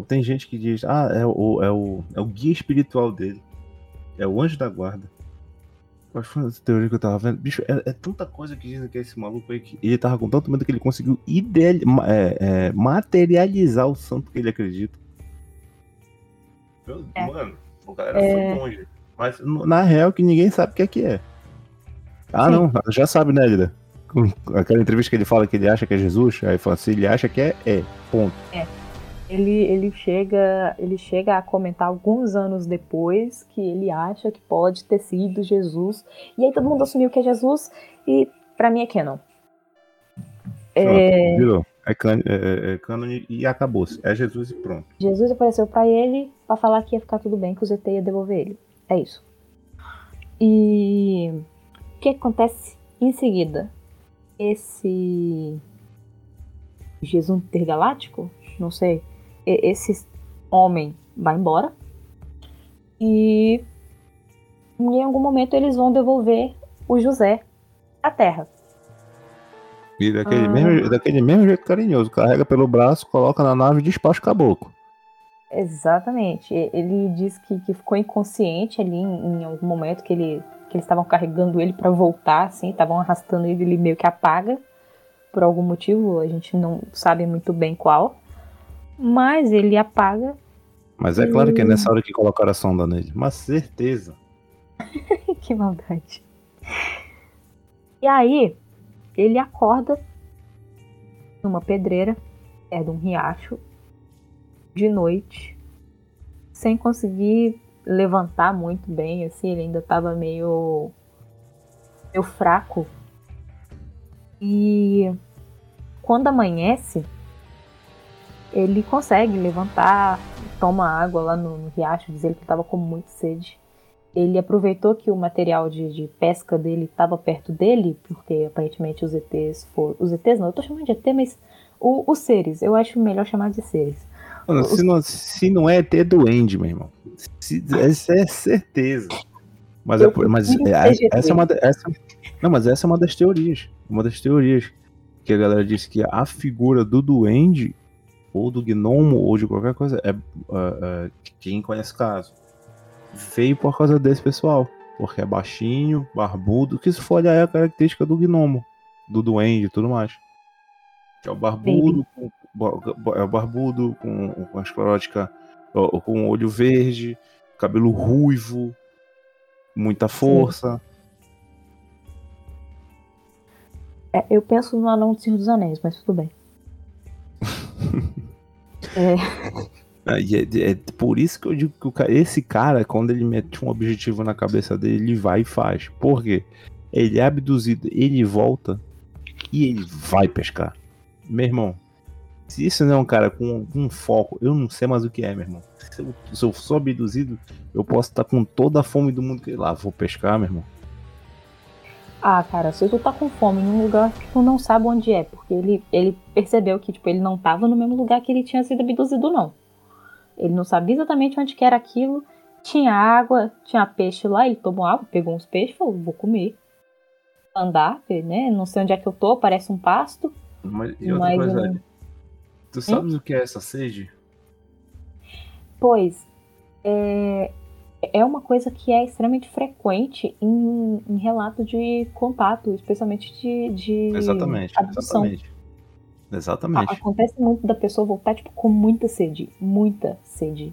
tem, 0.09 0.23
gente 0.23 0.47
que 0.47 0.59
diz, 0.59 0.85
ah, 0.85 1.11
é 1.15 1.27
o, 1.27 1.63
é, 1.63 1.71
o, 1.71 2.03
é 2.15 2.21
o 2.21 2.25
guia 2.25 2.53
espiritual 2.53 3.13
dele. 3.13 3.43
É 4.19 4.27
o 4.27 4.41
anjo 4.41 4.59
da 4.59 4.69
guarda. 4.69 5.11
Qual 6.13 6.25
foi 6.25 6.47
essa 6.47 6.61
teoria 6.61 6.89
que 6.89 6.95
eu 6.95 6.99
tava 6.99 7.19
vendo? 7.19 7.39
Bicho, 7.39 7.63
é, 7.69 7.91
é, 7.91 7.93
tanta 7.93 8.27
coisa 8.27 8.57
que 8.57 8.67
dizem 8.69 8.89
que 8.89 8.99
é 8.99 9.01
esse 9.01 9.19
maluco 9.19 9.53
aí 9.53 9.61
que 9.61 9.79
ele 9.83 9.97
tava 9.97 10.19
com 10.19 10.29
tanto 10.29 10.51
medo 10.51 10.65
que 10.65 10.73
ele 10.73 10.81
conseguiu 10.81 11.19
ideal, 11.27 12.05
é, 12.05 12.37
é, 12.41 12.73
materializar 12.73 13.87
o 13.87 13.95
santo 13.95 14.31
que 14.33 14.39
ele 14.39 14.49
acredita. 14.49 14.99
É. 17.15 17.27
Mano, 17.27 17.55
o 17.87 17.95
galera 17.95 18.19
foi 18.19 18.55
longe. 18.55 18.89
Mas 19.17 19.41
na 19.41 19.83
real 19.83 20.13
que 20.13 20.23
ninguém 20.23 20.51
sabe 20.51 20.73
o 20.73 20.75
que 20.75 20.83
é 20.83 20.87
que 20.87 21.05
é. 21.05 21.21
Ah, 22.33 22.47
Sim. 22.47 22.53
não, 22.53 22.73
já 22.91 23.07
sabe, 23.07 23.33
né, 23.33 23.47
Lida? 23.47 23.73
Aquela 24.55 24.81
entrevista 24.81 25.11
que 25.11 25.17
ele 25.17 25.25
fala 25.25 25.47
que 25.47 25.57
ele 25.57 25.69
acha 25.69 25.87
que 25.87 25.95
é 25.95 25.99
Jesus, 25.99 26.41
aí 26.43 26.59
fala 26.59 26.75
assim, 26.75 26.93
ele 26.93 27.07
acha 27.07 27.29
que 27.29 27.41
é, 27.41 27.55
é, 27.65 27.85
ponto. 28.11 28.35
É. 28.53 28.67
Ele, 29.31 29.63
ele, 29.63 29.93
chega, 29.93 30.75
ele 30.77 30.99
chega 30.99 31.39
a 31.39 31.43
comentar 31.43 31.87
alguns 31.87 32.35
anos 32.35 32.67
depois 32.67 33.45
que 33.51 33.61
ele 33.61 33.89
acha 33.89 34.31
que 34.31 34.41
pode 34.41 34.85
ter 34.85 34.99
sido 34.99 35.43
Jesus. 35.43 36.05
E 36.37 36.45
aí 36.45 36.53
todo 36.53 36.69
mundo 36.69 36.83
assumiu 36.83 37.09
que 37.09 37.21
é 37.21 37.23
Jesus 37.23 37.71
e 38.07 38.29
para 38.57 38.71
mim 38.71 38.83
é 38.83 38.87
canon. 38.87 39.19
É... 40.75 41.37
Virou. 41.37 41.65
É, 41.87 41.95
can, 41.95 42.21
é, 42.27 42.71
é, 42.71 42.75
é 42.75 42.79
canon 42.79 43.07
e 43.29 43.47
acabou-se. 43.47 44.01
É 44.03 44.15
Jesus 44.15 44.51
e 44.51 44.55
pronto. 44.55 44.85
Jesus 44.99 45.31
apareceu 45.31 45.67
para 45.67 45.87
ele 45.87 46.31
para 46.47 46.57
falar 46.57 46.83
que 46.83 46.97
ia 46.97 47.01
ficar 47.01 47.21
tudo 47.21 47.37
bem, 47.37 47.55
que 47.55 47.63
o 47.63 47.67
ZT 47.67 47.89
ia 47.89 48.03
devolver 48.03 48.39
ele. 48.39 48.59
É 48.89 48.99
isso. 48.99 49.25
E 50.41 51.31
o 51.97 52.01
que 52.01 52.09
acontece 52.09 52.77
em 53.01 53.13
seguida? 53.13 53.71
Esse 54.39 55.61
Jesus 57.03 57.43
intergaláctico, 57.45 58.31
não 58.59 58.71
sei, 58.71 59.03
esse 59.47 60.07
homem 60.51 60.95
vai 61.17 61.37
embora 61.37 61.73
e 63.01 63.63
em 64.79 65.03
algum 65.03 65.21
momento 65.21 65.55
eles 65.55 65.77
vão 65.77 65.93
devolver 65.93 66.55
o 66.89 66.99
José 66.99 67.41
à 68.03 68.11
Terra. 68.11 68.49
E 69.99 70.11
daquele, 70.13 70.47
ah. 70.47 70.49
mesmo, 70.49 70.91
daquele 70.91 71.21
mesmo 71.21 71.47
jeito 71.47 71.65
carinhoso, 71.65 72.11
carrega 72.11 72.45
pelo 72.45 72.67
braço, 72.67 73.07
coloca 73.07 73.43
na 73.43 73.55
nave 73.55 73.81
e 73.81 73.83
despacha 73.83 74.19
o 74.19 74.23
caboclo. 74.23 74.73
Exatamente. 75.53 76.55
Ele 76.73 77.09
diz 77.11 77.37
que, 77.39 77.61
que 77.61 77.75
ficou 77.75 77.99
inconsciente 77.99 78.81
ali 78.81 78.97
em, 78.97 79.41
em 79.41 79.45
algum 79.45 79.67
momento 79.67 80.03
que 80.03 80.13
ele 80.13 80.43
que 80.71 80.77
eles 80.77 80.85
estavam 80.85 81.05
carregando 81.05 81.61
ele 81.61 81.73
para 81.73 81.91
voltar, 81.91 82.47
assim, 82.47 82.71
estavam 82.71 83.01
arrastando 83.01 83.45
ele, 83.45 83.65
ele 83.65 83.77
meio 83.77 83.97
que 83.97 84.07
apaga 84.07 84.57
por 85.33 85.43
algum 85.43 85.63
motivo, 85.63 86.21
a 86.21 86.27
gente 86.27 86.57
não 86.57 86.81
sabe 86.93 87.27
muito 87.27 87.53
bem 87.53 87.75
qual. 87.75 88.20
Mas 89.01 89.51
ele 89.51 89.79
apaga. 89.79 90.37
Mas 90.99 91.19
é 91.19 91.27
claro 91.27 91.55
que 91.55 91.63
é 91.63 91.65
nessa 91.65 91.91
hora 91.91 92.03
que 92.03 92.13
colocaram 92.13 92.51
a 92.51 92.55
sonda 92.55 92.87
nele. 92.87 93.11
Uma 93.15 93.31
certeza. 93.31 94.15
que 95.41 95.55
maldade. 95.55 96.23
E 98.03 98.07
aí, 98.07 98.55
ele 99.17 99.39
acorda 99.39 99.99
numa 101.43 101.63
pedreira, 101.63 102.15
é 102.71 102.83
de 102.83 102.91
um 102.91 102.99
riacho, 102.99 103.59
de 104.75 104.89
noite, 104.91 105.57
sem 106.53 106.77
conseguir 106.77 107.59
levantar 107.87 108.53
muito 108.53 108.91
bem, 108.91 109.25
assim, 109.25 109.51
ele 109.51 109.63
ainda 109.63 109.79
estava 109.79 110.15
meio, 110.15 110.91
meio 112.13 112.23
fraco. 112.23 112.87
E 114.41 115.11
quando 116.03 116.27
amanhece, 116.27 117.05
ele 118.53 118.83
consegue 118.83 119.37
levantar, 119.39 120.19
toma 120.59 120.89
água 120.89 121.23
lá 121.23 121.37
no, 121.37 121.57
no 121.57 121.73
riacho, 121.77 122.13
diz 122.13 122.25
ele 122.25 122.35
que 122.35 122.43
estava 122.43 122.65
com 122.65 122.77
muita 122.77 123.09
sede. 123.09 123.59
Ele 124.15 124.39
aproveitou 124.39 124.95
que 124.95 125.11
o 125.11 125.17
material 125.17 125.71
de, 125.71 125.93
de 125.93 126.09
pesca 126.19 126.59
dele 126.59 126.87
estava 126.87 127.17
perto 127.17 127.53
dele, 127.53 127.97
porque 128.09 128.45
aparentemente 128.47 129.05
os 129.05 129.15
ETs 129.15 129.69
foram. 129.73 129.95
Os 130.01 130.13
ETs 130.13 130.41
não, 130.41 130.47
eu 130.47 130.53
tô 130.53 130.63
chamando 130.63 130.85
de 130.85 130.93
ET, 130.93 131.05
mas 131.15 131.39
o, 131.79 132.11
os 132.11 132.19
seres, 132.19 132.61
eu 132.61 132.75
acho 132.75 132.99
melhor 132.99 133.25
chamar 133.25 133.51
de 133.51 133.63
seres. 133.63 133.97
Mano, 134.49 134.65
se, 134.65 134.83
não, 134.83 135.01
se 135.01 135.51
não 135.51 135.71
é 135.71 135.79
ET, 135.79 135.95
é 135.95 136.03
doente, 136.03 136.59
meu 136.59 136.71
irmão. 136.71 136.91
Se, 137.39 137.65
essa 137.79 138.13
é 138.15 138.27
certeza. 138.27 139.09
Mas, 139.85 140.03
é, 140.03 140.13
mas 140.29 140.51
é, 140.51 141.09
essa 141.13 141.31
é 141.31 141.33
uma. 141.33 141.47
Essa, 141.63 141.91
não, 142.43 142.51
mas 142.51 142.67
essa 142.67 142.85
é 142.85 142.89
uma 142.89 142.99
das 142.99 143.15
teorias. 143.15 143.69
Uma 143.89 144.03
das 144.03 144.21
teorias. 144.21 144.73
Que 145.23 145.35
a 145.35 145.37
galera 145.37 145.65
disse 145.65 145.89
que 145.89 146.03
a 146.11 146.25
figura 146.25 146.85
do 146.85 147.03
duende, 147.03 147.75
ou 148.33 148.51
do 148.51 148.63
gnomo, 148.63 149.17
ou 149.17 149.37
de 149.37 149.47
qualquer 149.47 149.75
coisa, 149.75 150.01
é. 150.05 150.13
Uh, 150.13 150.17
uh, 150.17 151.11
quem 151.39 151.61
conhece 151.61 151.93
o 151.93 151.97
caso. 151.97 152.33
Veio 153.35 153.57
por 153.57 153.77
causa 153.77 153.99
desse 153.99 154.23
pessoal. 154.23 154.69
Porque 154.99 155.21
é 155.21 155.27
baixinho, 155.27 156.07
barbudo. 156.15 156.79
Que 156.79 156.93
se 156.93 157.01
for 157.01 157.17
olhar 157.17 157.35
é 157.35 157.43
a 157.43 157.49
característica 157.49 158.05
do 158.05 158.17
gnomo. 158.17 158.65
Do 159.09 159.23
duende 159.23 159.67
e 159.67 159.71
tudo 159.71 159.89
mais. 159.89 160.13
Que 161.23 161.29
é 161.29 161.33
o 161.33 161.37
barbudo, 161.37 162.07
com, 162.15 162.31
é 163.15 163.23
o 163.23 163.29
barbudo, 163.29 163.97
com, 164.01 164.33
com 164.47 164.59
a 164.59 164.63
esclerótica, 164.63 165.31
com 166.05 166.27
o 166.27 166.29
olho 166.29 166.49
verde, 166.49 167.19
cabelo 167.59 167.91
ruivo, 167.91 168.75
muita 169.77 170.09
força. 170.09 170.81
É, 174.13 174.25
eu 174.31 174.43
penso 174.43 174.79
no 174.79 174.89
anão 174.89 175.15
do 175.15 175.21
Senhor 175.21 175.37
dos 175.37 175.49
Anéis, 175.49 175.81
mas 175.83 175.97
tudo 176.03 176.17
bem. 176.17 176.31
É. 178.97 179.61
É, 180.07 180.71
é, 180.71 180.75
por 180.97 181.19
isso 181.19 181.39
que 181.39 181.47
eu 181.47 181.55
digo 181.55 181.73
que 181.93 182.03
esse 182.13 182.41
cara, 182.41 182.85
quando 182.85 183.11
ele 183.11 183.25
mete 183.25 183.65
um 183.65 183.69
objetivo 183.69 184.25
na 184.25 184.35
cabeça 184.35 184.77
dele, 184.77 185.05
ele 185.05 185.15
vai 185.15 185.43
e 185.43 185.45
faz. 185.45 185.89
Por 186.01 186.23
quê? 186.23 186.43
Ele 186.93 187.19
é 187.19 187.25
abduzido, 187.25 187.89
ele 187.93 188.25
volta 188.25 188.81
e 189.53 189.67
ele 189.67 189.85
vai 189.87 190.27
pescar. 190.27 190.75
Meu 191.29 191.47
irmão, 191.47 191.77
se 192.49 192.67
isso 192.67 192.85
não 192.85 192.95
é 192.95 192.97
um 192.97 193.05
cara 193.05 193.31
com 193.31 193.67
um 193.75 193.89
foco, 193.89 194.39
eu 194.41 194.55
não 194.55 194.69
sei 194.69 194.89
mais 194.89 195.05
o 195.05 195.11
que 195.11 195.23
é, 195.25 195.35
meu 195.35 195.45
irmão. 195.45 195.63
Se 195.91 196.01
eu, 196.01 196.15
se 196.33 196.45
eu 196.45 196.53
sou 196.53 196.79
abduzido, 196.79 197.39
eu 197.73 197.85
posso 197.85 198.09
estar 198.11 198.25
com 198.25 198.45
toda 198.45 198.81
a 198.81 198.83
fome 198.83 199.13
do 199.13 199.23
mundo 199.23 199.43
lá, 199.57 199.73
vou 199.73 199.93
pescar, 199.93 200.39
meu 200.39 200.49
irmão. 200.49 200.65
Ah, 202.23 202.43
cara, 202.43 202.71
se 202.73 202.89
tu 202.89 202.99
tá 202.99 203.13
com 203.13 203.31
fome 203.31 203.63
num 203.63 203.83
lugar 203.83 204.13
que 204.13 204.31
tu 204.33 204.43
não 204.43 204.59
sabe 204.59 204.87
onde 204.87 205.13
é, 205.13 205.25
porque 205.25 205.55
ele, 205.55 205.83
ele 205.91 206.19
percebeu 206.35 206.79
que, 206.79 206.93
tipo, 206.93 207.09
ele 207.09 207.19
não 207.19 207.39
tava 207.39 207.67
no 207.67 207.75
mesmo 207.75 207.97
lugar 207.97 208.21
que 208.21 208.31
ele 208.31 208.45
tinha 208.45 208.63
sido 208.63 208.83
abduzido, 208.83 209.31
não. 209.31 209.55
Ele 210.37 210.53
não 210.53 210.65
sabia 210.65 210.97
exatamente 210.97 211.41
onde 211.41 211.55
que 211.55 211.65
era 211.65 211.77
aquilo. 211.77 212.23
Tinha 212.63 212.93
água, 212.93 213.51
tinha 213.65 213.87
peixe 213.87 214.29
lá, 214.29 214.47
ele 214.47 214.57
tomou 214.57 214.85
água, 214.85 215.07
pegou 215.11 215.35
uns 215.35 215.47
peixes 215.47 215.75
e 215.75 215.79
falou, 215.79 215.95
vou 215.95 216.13
comer. 216.13 216.57
Andar, 217.57 218.03
né? 218.09 218.51
Não 218.51 218.67
sei 218.67 218.83
onde 218.83 218.93
é 218.93 218.97
que 218.97 219.07
eu 219.07 219.13
tô, 219.13 219.37
parece 219.37 219.73
um 219.73 219.79
pasto. 219.79 220.33
Mas, 220.63 220.95
e 221.01 221.11
outra 221.11 221.29
mas 221.29 221.37
coisa, 221.37 221.83
Tu 222.73 222.81
sabes 222.81 223.15
hum? 223.15 223.17
o 223.17 223.21
que 223.21 223.35
é 223.35 223.43
essa 223.43 223.61
sede? 223.61 224.11
Pois, 225.79 226.27
é, 226.85 227.53
é 228.13 228.25
uma 228.25 228.41
coisa 228.41 228.71
que 228.71 228.93
é 228.93 229.05
extremamente 229.05 229.49
frequente 229.49 230.37
em, 230.41 231.03
em 231.09 231.19
relato 231.19 231.65
de 231.65 232.09
contato, 232.15 232.75
especialmente 232.75 233.33
de, 233.41 233.75
de 233.75 234.17
exatamente, 234.17 234.79
abdução. 234.79 235.25
Exatamente. 235.25 235.61
Exatamente. 236.33 236.93
Acontece 236.93 237.41
muito 237.41 237.67
da 237.67 237.75
pessoa 237.75 238.07
voltar 238.07 238.35
tipo, 238.35 238.51
com 238.53 238.69
muita 238.69 239.09
sede, 239.09 239.49
muita 239.61 240.19
sede. 240.23 240.73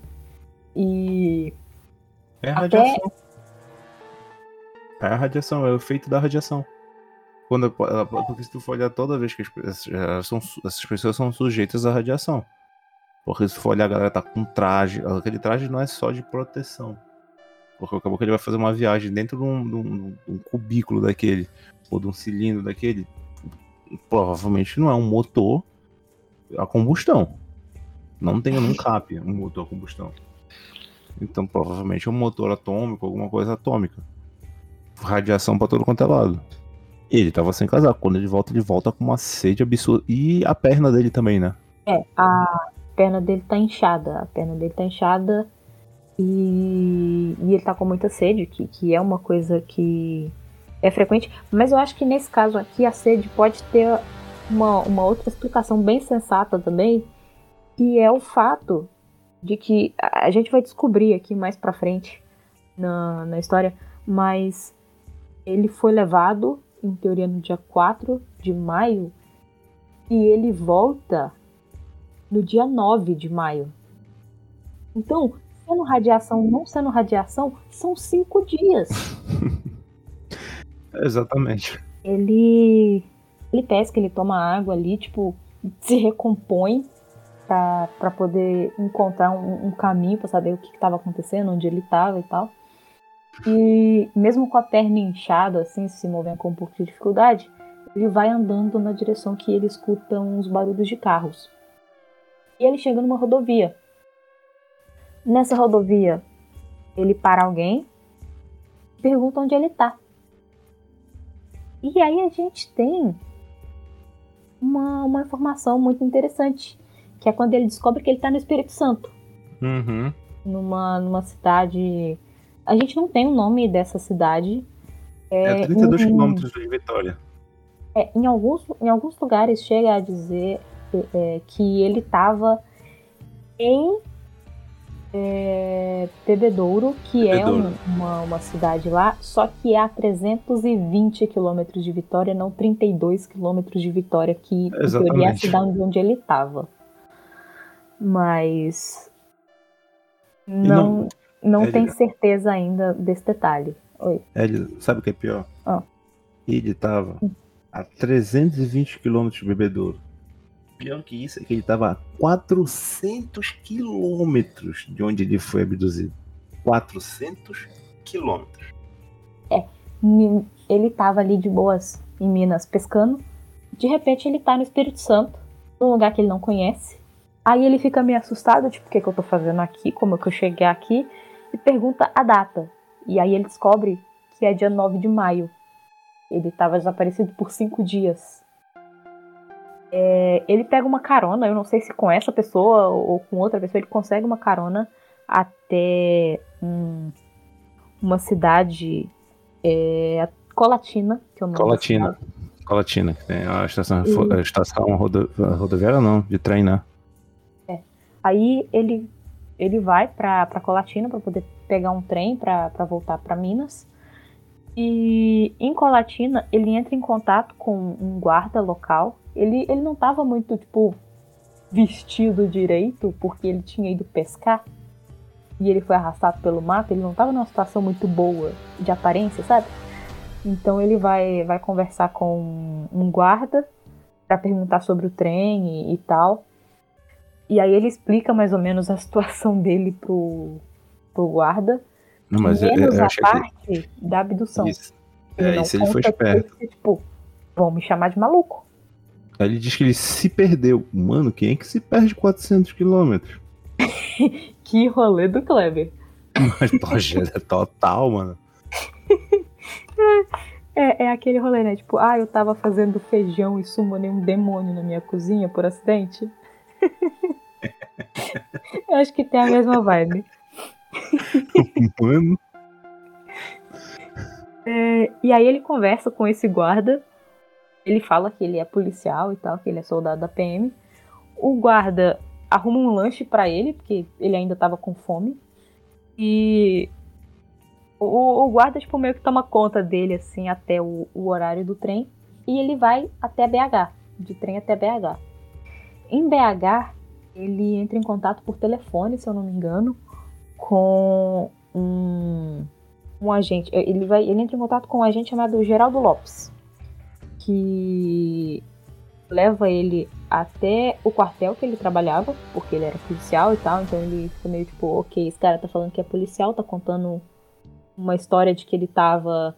E. 0.76 1.54
É 2.42 2.52
a 2.52 2.60
até... 2.60 2.78
radiação. 2.78 3.12
É 5.02 5.08
a 5.08 5.16
radiação, 5.16 5.66
é 5.66 5.72
o 5.72 5.76
efeito 5.76 6.10
da 6.10 6.20
radiação. 6.20 6.66
Quando, 7.48 7.72
porque 7.72 8.44
se 8.44 8.52
tu 8.52 8.60
for 8.60 8.74
olhar 8.74 8.90
toda 8.90 9.18
vez 9.18 9.34
que 9.34 9.44
as, 9.64 9.88
são, 10.28 10.38
essas 10.66 10.86
pessoas 10.86 11.16
são 11.16 11.32
sujeitas 11.32 11.86
à 11.86 11.92
radiação. 11.92 12.46
Porque 13.26 13.48
se 13.48 13.56
tu 13.56 13.62
for 13.62 13.70
olhar, 13.70 13.86
a 13.86 13.90
galera 13.90 14.12
tá 14.12 14.22
com 14.22 14.44
traje. 14.44 15.02
Aquele 15.06 15.40
traje 15.40 15.70
não 15.70 15.80
é 15.80 15.88
só 15.88 16.12
de 16.12 16.22
proteção. 16.24 16.98
Porque 17.80 17.96
acabou 17.96 18.18
que 18.18 18.24
ele 18.24 18.32
vai 18.32 18.40
fazer 18.40 18.58
uma 18.58 18.74
viagem 18.74 19.12
dentro 19.12 19.38
de 19.38 19.44
um, 19.44 19.68
de 19.68 19.76
um, 19.76 20.10
de 20.10 20.18
um 20.28 20.38
cubículo 20.38 21.02
daquele, 21.02 21.48
ou 21.90 22.00
de 22.00 22.08
um 22.08 22.14
cilindro 22.14 22.64
daquele, 22.64 23.08
provavelmente 24.10 24.80
não 24.80 24.90
é 24.90 24.96
um 24.96 25.08
motor 25.08 25.64
a 26.58 26.66
combustão. 26.66 27.38
Não 28.20 28.42
tem 28.42 28.58
um 28.58 28.74
cap 28.74 29.18
um 29.20 29.34
motor 29.34 29.66
a 29.66 29.70
combustão. 29.70 30.12
Então 31.22 31.46
provavelmente 31.46 32.08
é 32.08 32.12
um 32.12 32.16
motor 32.16 32.52
atômico, 32.52 33.06
alguma 33.06 33.30
coisa 33.30 33.54
atômica. 33.54 34.02
Radiação 35.00 35.58
para 35.58 35.68
todo 35.68 35.86
quanto 35.86 36.04
é 36.04 36.08
lado. 36.08 36.42
Ele 37.10 37.32
tava 37.32 37.54
sem 37.54 37.68
casaco. 37.68 38.00
Quando 38.00 38.18
ele 38.18 38.28
volta, 38.28 38.52
ele 38.52 38.60
volta 38.60 38.92
com 38.92 39.04
uma 39.04 39.18
sede 39.18 39.64
absurda. 39.64 40.04
E 40.08 40.44
a 40.46 40.54
perna 40.54 40.92
dele 40.92 41.10
também, 41.10 41.40
né? 41.40 41.56
É, 41.86 42.04
a 42.18 42.72
perna 42.96 43.22
dele 43.22 43.44
tá 43.48 43.56
inchada. 43.56 44.20
A 44.20 44.26
perna 44.26 44.56
dele 44.56 44.74
tá 44.74 44.84
inchada 44.84 45.48
e, 46.18 47.36
e 47.40 47.54
ele 47.54 47.64
tá 47.64 47.74
com 47.76 47.86
muita 47.86 48.10
sede, 48.10 48.46
que, 48.46 48.68
que 48.68 48.96
é 48.96 49.00
uma 49.00 49.20
coisa 49.20 49.62
que 49.62 50.32
é 50.82 50.90
frequente. 50.90 51.32
Mas 51.52 51.72
eu 51.72 51.78
acho 51.78 51.96
que 51.96 52.06
nesse 52.06 52.30
caso 52.30 52.58
aqui 52.58 52.86
a 52.86 52.92
sede 52.92 53.30
pode 53.30 53.62
ter 53.64 54.00
uma, 54.50 54.80
uma 54.82 55.04
outra 55.04 55.30
explicação 55.30 55.82
bem 55.82 56.00
sensata 56.00 56.58
também, 56.58 57.04
que 57.76 58.00
é 58.00 58.12
o 58.12 58.20
fato 58.20 58.90
de 59.42 59.56
que 59.56 59.94
a 60.00 60.32
gente 60.32 60.52
vai 60.52 60.62
descobrir 60.62 61.14
aqui 61.14 61.36
mais 61.36 61.56
pra 61.56 61.72
frente 61.72 62.24
na, 62.78 63.26
na 63.26 63.40
história, 63.40 63.74
mas 64.06 64.74
ele 65.46 65.68
foi 65.68 65.92
levado, 65.92 66.60
em 66.84 66.96
teoria, 66.96 67.28
no 67.28 67.40
dia 67.40 67.58
4 67.58 68.22
de 68.42 68.54
maio, 68.54 69.12
e 70.10 70.16
ele 70.16 70.52
volta 70.52 71.32
no 72.30 72.42
dia 72.42 72.66
9 72.66 73.14
de 73.16 73.30
maio. 73.30 73.72
Então, 74.96 75.34
sendo 75.68 75.84
radiação, 75.84 76.44
não 76.44 76.66
sendo 76.66 76.90
radiação, 76.90 77.54
são 77.70 77.96
cinco 77.96 78.46
dias. 78.46 78.90
Exatamente. 80.96 81.84
Ele, 82.04 83.04
ele 83.52 83.64
pesca, 83.64 84.00
ele 84.00 84.10
toma 84.10 84.38
água 84.38 84.74
ali, 84.74 84.98
tipo, 84.98 85.36
se 85.82 85.98
recompõe 85.98 86.86
para 87.48 88.12
poder 88.12 88.74
encontrar 88.78 89.32
um, 89.32 89.68
um 89.68 89.72
caminho 89.72 90.18
para 90.18 90.28
saber 90.28 90.54
o 90.54 90.58
que 90.58 90.74
estava 90.74 90.96
acontecendo, 90.96 91.52
onde 91.52 91.68
ele 91.68 91.80
estava 91.80 92.20
e 92.20 92.24
tal. 92.24 92.50
E 93.46 94.10
mesmo 94.16 94.50
com 94.50 94.58
a 94.58 94.64
perna 94.64 95.00
inchada, 95.00 95.62
assim, 95.62 95.88
se 95.88 96.08
movendo 96.08 96.38
com 96.38 96.50
um 96.50 96.56
pouco 96.56 96.74
de 96.76 96.86
dificuldade, 96.86 97.50
ele 97.96 98.08
vai 98.08 98.30
andando 98.30 98.80
na 98.80 98.92
direção 98.92 99.36
que 99.36 99.54
ele 99.54 99.68
escuta 99.68 100.20
uns 100.20 100.48
barulhos 100.48 100.88
de 100.88 100.96
carros. 100.96 101.50
E 102.60 102.66
ele 102.66 102.78
chega 102.78 103.02
numa 103.02 103.18
rodovia. 103.18 103.76
Nessa 105.28 105.58
rodovia, 105.58 106.24
ele 106.96 107.14
para 107.14 107.44
alguém, 107.44 107.86
pergunta 109.02 109.42
onde 109.42 109.54
ele 109.54 109.70
tá. 109.70 109.98
E 111.84 112.02
aí 112.02 112.22
a 112.22 112.30
gente 112.30 112.72
tem 112.74 113.14
uma, 114.62 115.04
uma 115.04 115.22
informação 115.24 115.78
muito 115.78 116.02
interessante, 116.02 116.80
que 117.20 117.28
é 117.28 117.34
quando 117.34 117.54
ele 117.56 117.66
descobre 117.66 118.02
que 118.02 118.10
ele 118.10 118.20
tá 118.20 118.32
no 118.32 118.38
Espírito 118.38 118.72
Santo. 118.72 119.12
Uhum. 119.62 120.14
Numa, 120.46 120.98
numa 121.02 121.22
cidade. 121.22 122.18
A 122.66 122.74
gente 122.78 122.96
não 122.96 123.10
tem 123.10 123.28
o 123.28 123.36
nome 123.36 123.68
dessa 123.68 124.00
cidade. 124.00 124.66
É, 125.30 125.64
é 125.64 125.66
32 125.68 126.02
em, 126.02 126.06
quilômetros 126.08 126.52
de 126.54 126.70
Vitória. 126.70 127.18
É, 127.94 128.10
em, 128.16 128.26
alguns, 128.26 128.66
em 128.82 128.88
alguns 128.88 129.20
lugares 129.20 129.62
chega 129.62 129.96
a 129.96 130.00
dizer 130.00 130.62
é, 131.14 131.42
que 131.46 131.82
ele 131.82 132.00
estava 132.00 132.64
em 133.60 134.00
é, 135.18 136.10
Bebedouro, 136.26 136.96
que 137.06 137.24
Bebedouro. 137.24 137.66
é 137.66 137.68
um, 137.68 137.96
uma, 137.96 138.22
uma 138.22 138.40
cidade 138.40 138.90
lá, 138.90 139.18
só 139.20 139.48
que 139.48 139.74
é 139.74 139.80
a 139.80 139.90
320 139.90 141.26
quilômetros 141.28 141.84
de 141.84 141.92
Vitória, 141.92 142.34
não 142.34 142.52
32 142.52 143.26
quilômetros 143.26 143.82
de 143.82 143.92
Vitória, 143.92 144.36
que 144.36 144.70
Exatamente. 144.76 145.26
é 145.26 145.30
a 145.30 145.38
cidade 145.38 145.82
onde 145.82 146.00
ele 146.00 146.14
estava. 146.14 146.68
Mas 148.00 149.12
não, 150.46 151.08
não, 151.44 151.62
não 151.62 151.72
tem 151.72 151.88
certeza 151.88 152.52
ainda 152.52 152.94
desse 152.94 153.26
detalhe. 153.26 153.76
Oi. 154.00 154.22
Hélio, 154.36 154.80
sabe 154.80 155.00
o 155.00 155.04
que 155.04 155.10
é 155.10 155.14
pior? 155.14 155.46
Ah. 155.66 155.82
Ele 156.48 156.72
estava 156.72 157.18
a 157.72 157.84
320 157.84 159.00
quilômetros 159.00 159.42
de 159.42 159.48
Bebedouro. 159.48 160.00
Pior 160.78 161.02
que 161.04 161.24
isso 161.24 161.40
é 161.40 161.44
que 161.44 161.54
ele 161.54 161.62
estava 161.62 161.92
a 161.92 161.96
400 162.20 163.52
quilômetros 163.64 164.86
de 164.90 165.04
onde 165.04 165.24
ele 165.24 165.40
foi 165.40 165.64
abduzido. 165.64 166.14
400 166.64 167.68
quilômetros. 168.06 168.74
É, 169.50 169.66
ele 170.70 170.88
estava 170.88 171.22
ali 171.22 171.38
de 171.38 171.50
boas 171.50 172.04
em 172.20 172.28
Minas 172.28 172.66
pescando. 172.66 173.20
De 173.74 173.88
repente 173.88 174.28
ele 174.28 174.38
está 174.38 174.56
no 174.56 174.64
Espírito 174.64 175.00
Santo, 175.00 175.40
num 175.80 175.92
lugar 175.92 176.14
que 176.14 176.22
ele 176.22 176.28
não 176.28 176.40
conhece. 176.40 177.00
Aí 177.44 177.66
ele 177.66 177.80
fica 177.80 178.04
meio 178.04 178.20
assustado, 178.20 178.70
tipo, 178.70 178.88
o 178.88 178.90
que, 178.90 179.00
que 179.00 179.08
eu 179.08 179.14
tô 179.14 179.22
fazendo 179.22 179.62
aqui? 179.62 179.92
Como 179.92 180.16
é 180.16 180.18
que 180.18 180.28
eu 180.28 180.32
cheguei 180.32 180.68
aqui? 180.68 181.08
E 181.54 181.58
pergunta 181.58 182.12
a 182.14 182.22
data. 182.22 182.70
E 183.08 183.20
aí 183.20 183.34
ele 183.34 183.46
descobre 183.46 183.98
que 184.38 184.46
é 184.46 184.54
dia 184.54 184.70
9 184.70 184.98
de 184.98 185.08
maio. 185.08 185.50
Ele 186.30 186.50
estava 186.50 186.78
desaparecido 186.78 187.34
por 187.36 187.52
cinco 187.52 187.84
dias. 187.84 188.44
É, 189.92 190.44
ele 190.48 190.64
pega 190.64 190.86
uma 190.86 191.00
carona, 191.00 191.48
eu 191.48 191.56
não 191.56 191.64
sei 191.64 191.80
se 191.82 191.94
com 191.94 192.12
essa 192.12 192.32
pessoa 192.32 192.88
ou 192.90 193.20
com 193.20 193.38
outra 193.38 193.60
pessoa, 193.60 193.80
ele 193.80 193.88
consegue 193.88 194.26
uma 194.26 194.38
carona 194.38 194.88
até 195.28 196.40
um, 196.62 197.12
uma 198.02 198.18
cidade 198.18 199.10
é, 199.64 200.28
Colatina, 200.54 201.22
que 201.36 201.44
é 201.44 201.46
o 201.46 201.48
nome 201.48 201.58
Colatina. 201.58 202.18
Colatina, 202.66 203.14
que 203.14 203.26
tem 203.26 203.48
a 203.48 203.66
estação, 203.66 204.04
e... 204.06 204.34
a 204.34 204.42
estação 204.42 204.96
rodo, 204.96 205.30
rodoviária 205.38 206.02
não, 206.02 206.22
de 206.22 206.38
trem, 206.38 206.64
né? 206.64 206.82
É. 207.68 207.80
Aí 208.22 208.68
ele, 208.74 209.10
ele 209.58 209.80
vai 209.80 210.08
pra, 210.08 210.46
pra 210.46 210.60
Colatina 210.60 211.08
para 211.08 211.20
poder 211.20 211.44
pegar 211.68 211.92
um 211.92 212.02
trem 212.02 212.36
para 212.36 212.70
voltar 212.90 213.18
para 213.20 213.36
Minas. 213.36 213.88
E 214.76 215.56
em 215.60 215.74
Colatina 215.74 216.46
ele 216.52 216.72
entra 216.72 216.94
em 216.94 217.00
contato 217.00 217.56
com 217.56 217.98
um 218.00 218.20
guarda 218.20 218.60
local 218.60 219.18
ele, 219.38 219.66
ele 219.70 219.82
não 219.82 219.96
tava 219.96 220.26
muito, 220.26 220.58
tipo, 220.58 220.96
vestido 221.72 222.48
direito, 222.48 223.14
porque 223.20 223.48
ele 223.48 223.62
tinha 223.62 223.92
ido 223.92 224.04
pescar 224.04 224.64
e 225.60 225.70
ele 225.70 225.82
foi 225.82 225.96
arrastado 225.96 226.40
pelo 226.42 226.62
mato, 226.62 226.92
ele 226.92 227.02
não 227.02 227.14
tava 227.14 227.32
numa 227.32 227.46
situação 227.46 227.82
muito 227.82 228.08
boa 228.08 228.52
de 228.80 228.92
aparência, 228.92 229.44
sabe? 229.44 229.66
Então 230.46 230.82
ele 230.82 230.98
vai, 230.98 231.44
vai 231.44 231.60
conversar 231.60 232.10
com 232.10 232.88
um 232.92 233.12
guarda 233.12 233.68
para 234.28 234.38
perguntar 234.38 234.82
sobre 234.82 235.08
o 235.08 235.10
trem 235.10 235.90
e, 235.90 235.94
e, 235.94 235.98
tal. 235.98 236.46
E 237.50 237.60
aí 237.60 237.74
ele 237.74 237.88
explica 237.88 238.34
mais 238.34 238.54
ou 238.54 238.60
menos 238.60 238.90
a 238.90 238.98
situação 238.98 239.58
dele 239.62 239.92
pro, 239.92 240.58
pro 241.14 241.28
guarda. 241.28 241.82
Não, 242.30 242.42
mas 242.42 242.62
menos 242.62 242.96
eu, 242.96 243.00
eu 243.00 243.06
a 243.06 243.08
parte 243.22 243.54
que... 243.62 243.90
da 244.02 244.20
abdução. 244.20 244.68
Isso. 244.68 244.94
Ele 245.38 245.58
é, 245.58 245.62
isso 245.62 245.78
ele 245.78 245.86
foi 245.88 246.02
esperto. 246.02 246.56
Que, 246.56 246.68
tipo, 246.68 247.02
vão 247.56 247.72
me 247.72 247.82
chamar 247.82 248.10
de 248.10 248.20
maluco. 248.20 248.67
Aí 249.40 249.48
ele 249.48 249.60
diz 249.60 249.76
que 249.76 249.84
ele 249.84 249.94
se 249.94 250.30
perdeu. 250.30 250.86
Mano, 250.92 251.32
quem 251.32 251.52
é 251.52 251.56
que 251.56 251.68
se 251.68 251.80
perde 251.80 252.16
400 252.16 252.74
quilômetros? 252.74 253.40
que 254.64 254.88
rolê 254.88 255.28
do 255.28 255.42
Kleber. 255.42 255.92
Mas 256.92 257.16
é 257.16 257.40
total, 257.40 258.12
mano. 258.12 258.38
É, 260.76 261.06
é 261.06 261.12
aquele 261.12 261.40
rolê, 261.40 261.64
né? 261.64 261.76
Tipo, 261.76 261.98
ah, 261.98 262.20
eu 262.20 262.28
tava 262.28 262.54
fazendo 262.54 263.00
feijão 263.00 263.60
e 263.60 263.64
summonei 263.64 264.10
um 264.10 264.22
demônio 264.22 264.76
na 264.76 264.84
minha 264.84 265.02
cozinha 265.02 265.50
por 265.50 265.66
acidente. 265.66 266.30
eu 268.88 268.96
acho 268.98 269.12
que 269.14 269.24
tem 269.24 269.40
a 269.40 269.48
mesma 269.48 269.82
vibe. 269.82 270.24
Mano. 272.00 272.38
É, 274.68 275.12
e 275.24 275.32
aí 275.32 275.48
ele 275.48 275.62
conversa 275.62 276.12
com 276.12 276.28
esse 276.28 276.48
guarda 276.48 277.04
ele 277.88 278.02
fala 278.02 278.30
que 278.30 278.44
ele 278.44 278.60
é 278.60 278.66
policial 278.66 279.32
e 279.32 279.38
tal, 279.38 279.58
que 279.60 279.70
ele 279.70 279.80
é 279.80 279.84
soldado 279.84 280.20
da 280.20 280.28
PM. 280.28 280.74
O 281.38 281.56
guarda 281.56 282.20
arruma 282.50 282.80
um 282.80 282.94
lanche 282.94 283.24
para 283.24 283.48
ele, 283.48 283.74
porque 283.74 284.06
ele 284.20 284.36
ainda 284.36 284.56
tava 284.56 284.76
com 284.76 284.94
fome. 284.94 285.40
E 286.18 286.90
o, 287.98 288.06
o, 288.44 288.50
guarda, 288.50 288.80
tipo, 288.80 288.98
meio 288.98 289.14
que 289.14 289.22
toma 289.22 289.42
conta 289.42 289.82
dele, 289.82 290.16
assim, 290.16 290.50
até 290.50 290.82
o, 290.82 291.08
o 291.14 291.30
horário 291.30 291.64
do 291.64 291.76
trem. 291.76 292.10
E 292.46 292.60
ele 292.60 292.76
vai 292.76 293.10
até 293.22 293.48
BH, 293.48 293.92
de 294.20 294.34
trem 294.34 294.58
até 294.58 294.76
BH. 294.76 295.18
Em 296.10 296.28
BH, 296.28 296.94
ele 297.36 297.76
entra 297.76 297.98
em 297.98 298.04
contato 298.04 298.44
por 298.44 298.58
telefone, 298.58 299.18
se 299.18 299.30
eu 299.30 299.34
não 299.34 299.44
me 299.44 299.52
engano, 299.52 299.96
com 300.58 301.50
um, 301.74 302.66
um 303.22 303.32
agente. 303.32 303.70
Ele, 303.74 304.06
vai, 304.06 304.24
ele 304.24 304.42
entra 304.42 304.58
em 304.58 304.60
contato 304.60 304.88
com 304.88 305.00
um 305.00 305.04
agente 305.04 305.30
chamado 305.30 305.64
Geraldo 305.64 306.00
Lopes 306.00 306.57
que 307.48 308.62
leva 309.30 309.70
ele 309.70 310.10
até 310.30 311.00
o 311.02 311.10
quartel 311.10 311.56
que 311.56 311.66
ele 311.66 311.78
trabalhava, 311.78 312.36
porque 312.54 312.76
ele 312.76 312.84
era 312.84 312.98
policial 313.08 313.54
e 313.54 313.58
tal, 313.58 313.82
então 313.84 313.98
ele 314.00 314.28
fica 314.28 314.50
meio 314.50 314.66
tipo, 314.66 314.88
ok, 315.00 315.30
esse 315.30 315.40
cara 315.40 315.58
tá 315.58 315.68
falando 315.68 315.92
que 315.92 316.02
é 316.02 316.04
policial, 316.04 316.54
tá 316.54 316.62
contando 316.62 317.22
uma 317.98 318.16
história 318.16 318.54
de 318.54 318.66
que 318.66 318.76
ele 318.76 318.86
tava 318.86 319.56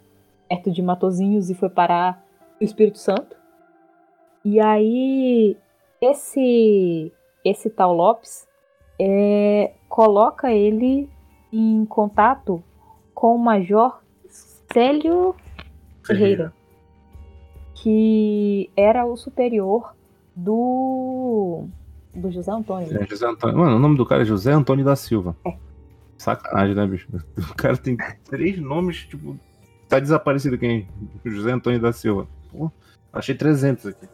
perto 0.48 0.72
de 0.72 0.84
Matozinhos 0.84 1.50
e 1.50 1.56
foi 1.56 1.70
parar 1.70 2.24
no 2.62 2.66
Espírito 2.66 3.00
Santo. 3.00 3.36
E 4.46 4.60
aí, 4.60 5.58
esse, 6.00 7.12
esse 7.44 7.72
tal 7.72 7.94
Lopes 7.94 8.48
é, 9.00 9.74
coloca 9.88 10.52
ele 10.52 11.10
em 11.52 11.86
contato 11.86 12.64
com 13.16 13.36
o 13.36 13.40
Major 13.40 14.00
Célio 14.72 15.36
Ferreira, 16.06 16.54
que 17.82 18.70
era 18.76 19.06
o 19.06 19.16
superior 19.16 19.96
do 20.36 21.66
do 22.14 22.32
José 22.32 22.52
Antônio. 22.52 23.02
É, 23.02 23.06
José 23.06 23.26
Antônio. 23.26 23.58
Mano, 23.58 23.76
o 23.76 23.80
nome 23.80 23.96
do 23.96 24.06
cara 24.06 24.24
é 24.24 24.26
José 24.26 24.52
Antônio 24.52 24.84
da 24.84 24.96
Silva. 24.96 25.36
É. 25.46 25.56
Sacanagem, 26.18 26.76
né, 26.76 26.86
bicho? 26.86 27.08
O 27.38 27.56
cara 27.56 27.78
tem 27.78 27.96
três 28.26 28.60
nomes, 28.60 29.06
tipo. 29.06 29.38
Tá 29.88 30.00
desaparecido 30.00 30.58
quem? 30.58 30.88
José 31.26 31.52
Antônio 31.52 31.80
da 31.80 31.94
Silva. 31.94 32.28
Pô, 32.52 32.70
achei 33.14 33.34
300 33.34 33.88
aqui. 33.88 34.08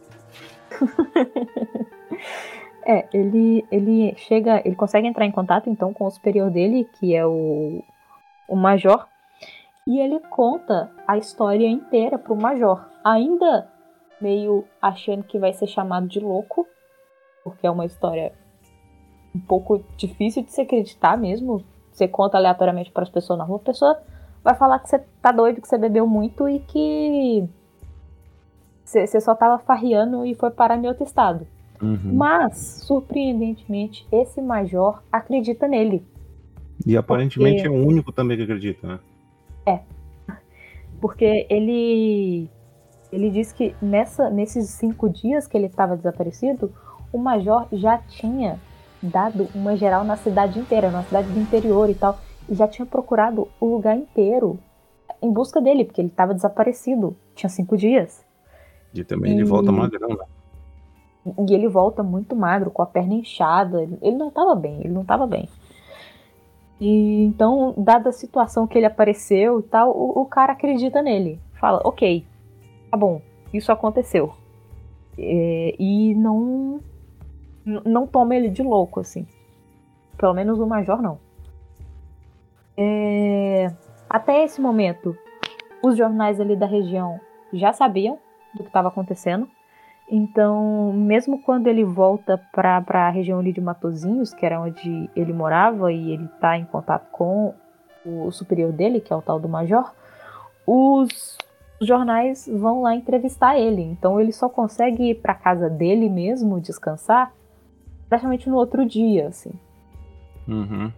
é, 2.86 3.08
ele, 3.12 3.66
ele 3.70 4.14
chega, 4.16 4.62
ele 4.64 4.76
consegue 4.76 5.06
entrar 5.06 5.26
em 5.26 5.32
contato 5.32 5.68
então 5.68 5.92
com 5.92 6.06
o 6.06 6.10
superior 6.10 6.50
dele, 6.50 6.88
que 6.98 7.14
é 7.14 7.26
o, 7.26 7.82
o 8.48 8.56
Major, 8.56 9.06
e 9.86 10.00
ele 10.00 10.18
conta 10.30 10.90
a 11.06 11.18
história 11.18 11.68
inteira 11.68 12.18
pro 12.18 12.34
Major, 12.34 12.84
ainda 13.06 13.68
meio 14.20 14.64
achando 14.82 15.22
que 15.22 15.38
vai 15.38 15.52
ser 15.52 15.68
chamado 15.68 16.08
de 16.08 16.18
louco, 16.18 16.66
porque 17.44 17.64
é 17.64 17.70
uma 17.70 17.86
história 17.86 18.32
um 19.32 19.38
pouco 19.38 19.84
difícil 19.96 20.42
de 20.42 20.50
se 20.50 20.62
acreditar 20.62 21.16
mesmo. 21.16 21.62
Você 21.92 22.08
conta 22.08 22.36
aleatoriamente 22.36 22.90
para 22.90 23.04
as 23.04 23.10
pessoas 23.10 23.38
na 23.38 23.44
rua, 23.44 23.58
a 23.58 23.66
pessoa 23.66 24.02
vai 24.42 24.54
falar 24.54 24.80
que 24.80 24.88
você 24.88 24.98
tá 25.22 25.30
doido, 25.30 25.60
que 25.60 25.68
você 25.68 25.78
bebeu 25.78 26.06
muito 26.06 26.48
e 26.48 26.58
que 26.60 27.48
você 28.84 29.20
só 29.20 29.34
tava 29.34 29.58
farriando 29.58 30.26
e 30.26 30.34
foi 30.34 30.50
parar 30.50 30.76
em 30.76 30.86
outro 30.86 31.04
estado. 31.04 31.46
Uhum. 31.80 32.14
Mas, 32.14 32.82
surpreendentemente, 32.86 34.06
esse 34.10 34.40
major 34.40 35.02
acredita 35.12 35.68
nele. 35.68 36.04
E 36.86 36.96
aparentemente 36.96 37.62
porque... 37.62 37.68
é 37.68 37.70
o 37.70 37.86
único 37.86 38.12
também 38.12 38.36
que 38.36 38.42
acredita, 38.42 38.86
né? 38.86 39.00
É. 39.66 39.80
Porque 41.00 41.46
ele 41.50 42.48
ele 43.16 43.30
diz 43.30 43.50
que 43.50 43.74
nessa, 43.80 44.28
nesses 44.28 44.68
cinco 44.68 45.08
dias 45.08 45.46
que 45.46 45.56
ele 45.56 45.66
estava 45.66 45.96
desaparecido, 45.96 46.70
o 47.10 47.16
major 47.16 47.66
já 47.72 47.96
tinha 47.96 48.60
dado 49.02 49.48
uma 49.54 49.74
geral 49.74 50.04
na 50.04 50.16
cidade 50.16 50.58
inteira, 50.58 50.90
na 50.90 51.02
cidade 51.02 51.28
do 51.28 51.40
interior 51.40 51.88
e 51.88 51.94
tal, 51.94 52.18
e 52.46 52.54
já 52.54 52.68
tinha 52.68 52.84
procurado 52.84 53.48
o 53.58 53.66
lugar 53.66 53.96
inteiro 53.96 54.58
em 55.22 55.32
busca 55.32 55.62
dele, 55.62 55.86
porque 55.86 56.02
ele 56.02 56.08
estava 56.08 56.34
desaparecido, 56.34 57.16
tinha 57.34 57.48
cinco 57.48 57.74
dias. 57.74 58.22
E 58.92 59.02
também 59.02 59.32
e... 59.32 59.36
ele 59.36 59.44
volta 59.44 59.72
magrão, 59.72 60.10
né? 60.10 60.24
E 61.48 61.54
ele 61.54 61.68
volta 61.68 62.02
muito 62.02 62.36
magro, 62.36 62.70
com 62.70 62.82
a 62.82 62.86
perna 62.86 63.14
inchada. 63.14 63.88
Ele 64.00 64.16
não 64.16 64.28
estava 64.28 64.54
bem, 64.54 64.80
ele 64.80 64.90
não 64.90 65.02
estava 65.02 65.26
bem. 65.26 65.48
E 66.78 67.24
então, 67.24 67.74
dada 67.76 68.10
a 68.10 68.12
situação 68.12 68.66
que 68.66 68.78
ele 68.78 68.86
apareceu 68.86 69.58
e 69.58 69.62
tal, 69.62 69.90
o, 69.90 70.20
o 70.20 70.26
cara 70.26 70.52
acredita 70.52 71.02
nele. 71.02 71.40
Fala, 71.54 71.80
ok, 71.82 72.24
tá 72.96 72.98
bom, 72.98 73.20
isso 73.52 73.70
aconteceu. 73.70 74.32
É, 75.18 75.74
e 75.78 76.14
não 76.14 76.80
não 77.64 78.06
toma 78.06 78.34
ele 78.34 78.48
de 78.48 78.62
louco, 78.62 79.00
assim. 79.00 79.26
Pelo 80.16 80.32
menos 80.32 80.58
o 80.58 80.66
Major 80.66 81.02
não. 81.02 81.18
É... 82.76 83.72
Até 84.08 84.44
esse 84.44 84.60
momento, 84.60 85.16
os 85.82 85.96
jornais 85.96 86.40
ali 86.40 86.56
da 86.56 86.66
região 86.66 87.20
já 87.52 87.72
sabiam 87.72 88.18
do 88.54 88.62
que 88.62 88.68
estava 88.68 88.88
acontecendo. 88.88 89.48
Então, 90.08 90.92
mesmo 90.92 91.42
quando 91.42 91.66
ele 91.66 91.84
volta 91.84 92.40
para 92.52 93.08
a 93.08 93.10
região 93.10 93.40
ali 93.40 93.52
de 93.52 93.60
Matozinhos, 93.60 94.32
que 94.32 94.46
era 94.46 94.60
onde 94.60 95.10
ele 95.16 95.32
morava 95.32 95.92
e 95.92 96.12
ele 96.12 96.26
está 96.26 96.56
em 96.56 96.64
contato 96.64 97.10
com 97.10 97.52
o 98.04 98.30
superior 98.30 98.70
dele, 98.70 99.00
que 99.00 99.12
é 99.12 99.16
o 99.16 99.22
tal 99.22 99.40
do 99.40 99.48
Major, 99.48 99.92
os 100.64 101.36
jornais 101.80 102.48
vão 102.52 102.82
lá 102.82 102.94
entrevistar 102.94 103.58
ele. 103.58 103.82
Então, 103.82 104.20
ele 104.20 104.32
só 104.32 104.48
consegue 104.48 105.10
ir 105.10 105.14
para 105.16 105.34
casa 105.34 105.68
dele 105.68 106.08
mesmo 106.08 106.60
descansar 106.60 107.32
praticamente 108.08 108.48
no 108.48 108.56
outro 108.56 108.86
dia, 108.86 109.28
assim. 109.28 109.52
Uhum. 110.46 110.92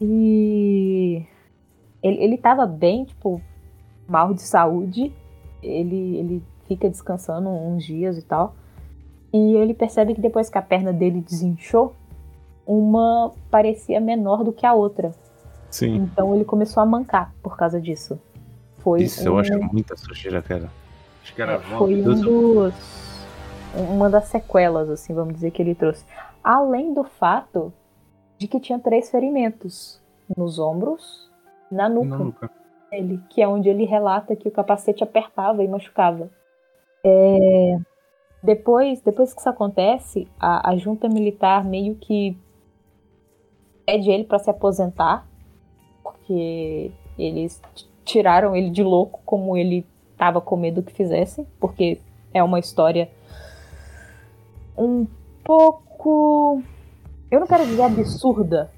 E 0.00 1.26
ele, 2.02 2.22
ele 2.22 2.38
tava 2.38 2.66
bem, 2.66 3.04
tipo, 3.04 3.40
mal 4.08 4.32
de 4.32 4.42
saúde. 4.42 5.12
Ele, 5.62 6.16
ele 6.16 6.42
fica 6.66 6.88
descansando 6.88 7.48
uns 7.48 7.84
dias 7.84 8.16
e 8.16 8.22
tal. 8.22 8.54
E 9.32 9.54
ele 9.56 9.74
percebe 9.74 10.14
que 10.14 10.20
depois 10.20 10.48
que 10.48 10.58
a 10.58 10.62
perna 10.62 10.92
dele 10.92 11.20
desinchou, 11.20 11.94
uma 12.66 13.32
parecia 13.50 14.00
menor 14.00 14.44
do 14.44 14.52
que 14.52 14.64
a 14.64 14.72
outra. 14.72 15.12
Sim. 15.70 15.96
Então 15.96 16.34
ele 16.34 16.44
começou 16.44 16.82
a 16.82 16.86
mancar 16.86 17.34
por 17.42 17.56
causa 17.56 17.80
disso. 17.80 18.18
Foi 18.88 19.02
Isso, 19.02 19.22
um... 19.22 19.26
eu 19.26 19.38
acho 19.38 19.52
muita 19.70 19.94
sujeira, 19.96 20.40
cara. 20.40 20.70
Acho 21.22 21.34
que 21.34 21.42
era 21.42 21.54
é, 21.54 21.58
Foi 21.58 21.94
um 22.00 22.02
dos. 22.02 22.72
Uma 23.74 24.08
das 24.08 24.24
sequelas, 24.28 24.88
assim, 24.88 25.12
vamos 25.12 25.34
dizer, 25.34 25.50
que 25.50 25.60
ele 25.60 25.74
trouxe 25.74 26.02
além 26.42 26.94
do 26.94 27.04
fato 27.04 27.70
de 28.38 28.48
que 28.48 28.58
tinha 28.58 28.78
três 28.78 29.10
ferimentos 29.10 30.00
nos 30.34 30.58
ombros, 30.58 31.30
na 31.70 31.86
nuca, 31.86 32.08
na 32.08 32.18
nuca. 32.18 32.50
Dele, 32.90 33.20
que 33.28 33.42
é 33.42 33.46
onde 33.46 33.68
ele 33.68 33.84
relata 33.84 34.34
que 34.34 34.48
o 34.48 34.50
capacete 34.50 35.04
apertava 35.04 35.62
e 35.62 35.68
machucava. 35.68 36.30
É... 37.04 37.78
Depois, 38.42 39.02
depois 39.02 39.34
que 39.34 39.40
isso 39.40 39.50
acontece, 39.50 40.26
a, 40.40 40.70
a 40.70 40.76
junta 40.78 41.10
militar 41.10 41.62
meio 41.62 41.94
que 41.96 42.38
pede 43.84 44.10
ele 44.10 44.24
para 44.24 44.38
se 44.38 44.48
aposentar, 44.48 45.26
porque 46.02 46.90
eles 47.18 47.60
tiraram 48.08 48.56
ele 48.56 48.70
de 48.70 48.82
louco, 48.82 49.20
como 49.24 49.56
ele 49.56 49.86
estava 50.12 50.40
com 50.40 50.56
medo 50.56 50.82
que 50.82 50.92
fizessem, 50.92 51.46
porque 51.60 52.00
é 52.34 52.42
uma 52.42 52.58
história 52.58 53.08
um 54.76 55.06
pouco 55.44 55.88
pouco. 55.98 56.62
Eu 57.30 57.40
não 57.40 57.46
quero 57.46 57.66
dizer 57.66 57.82
absurda. 57.82 58.70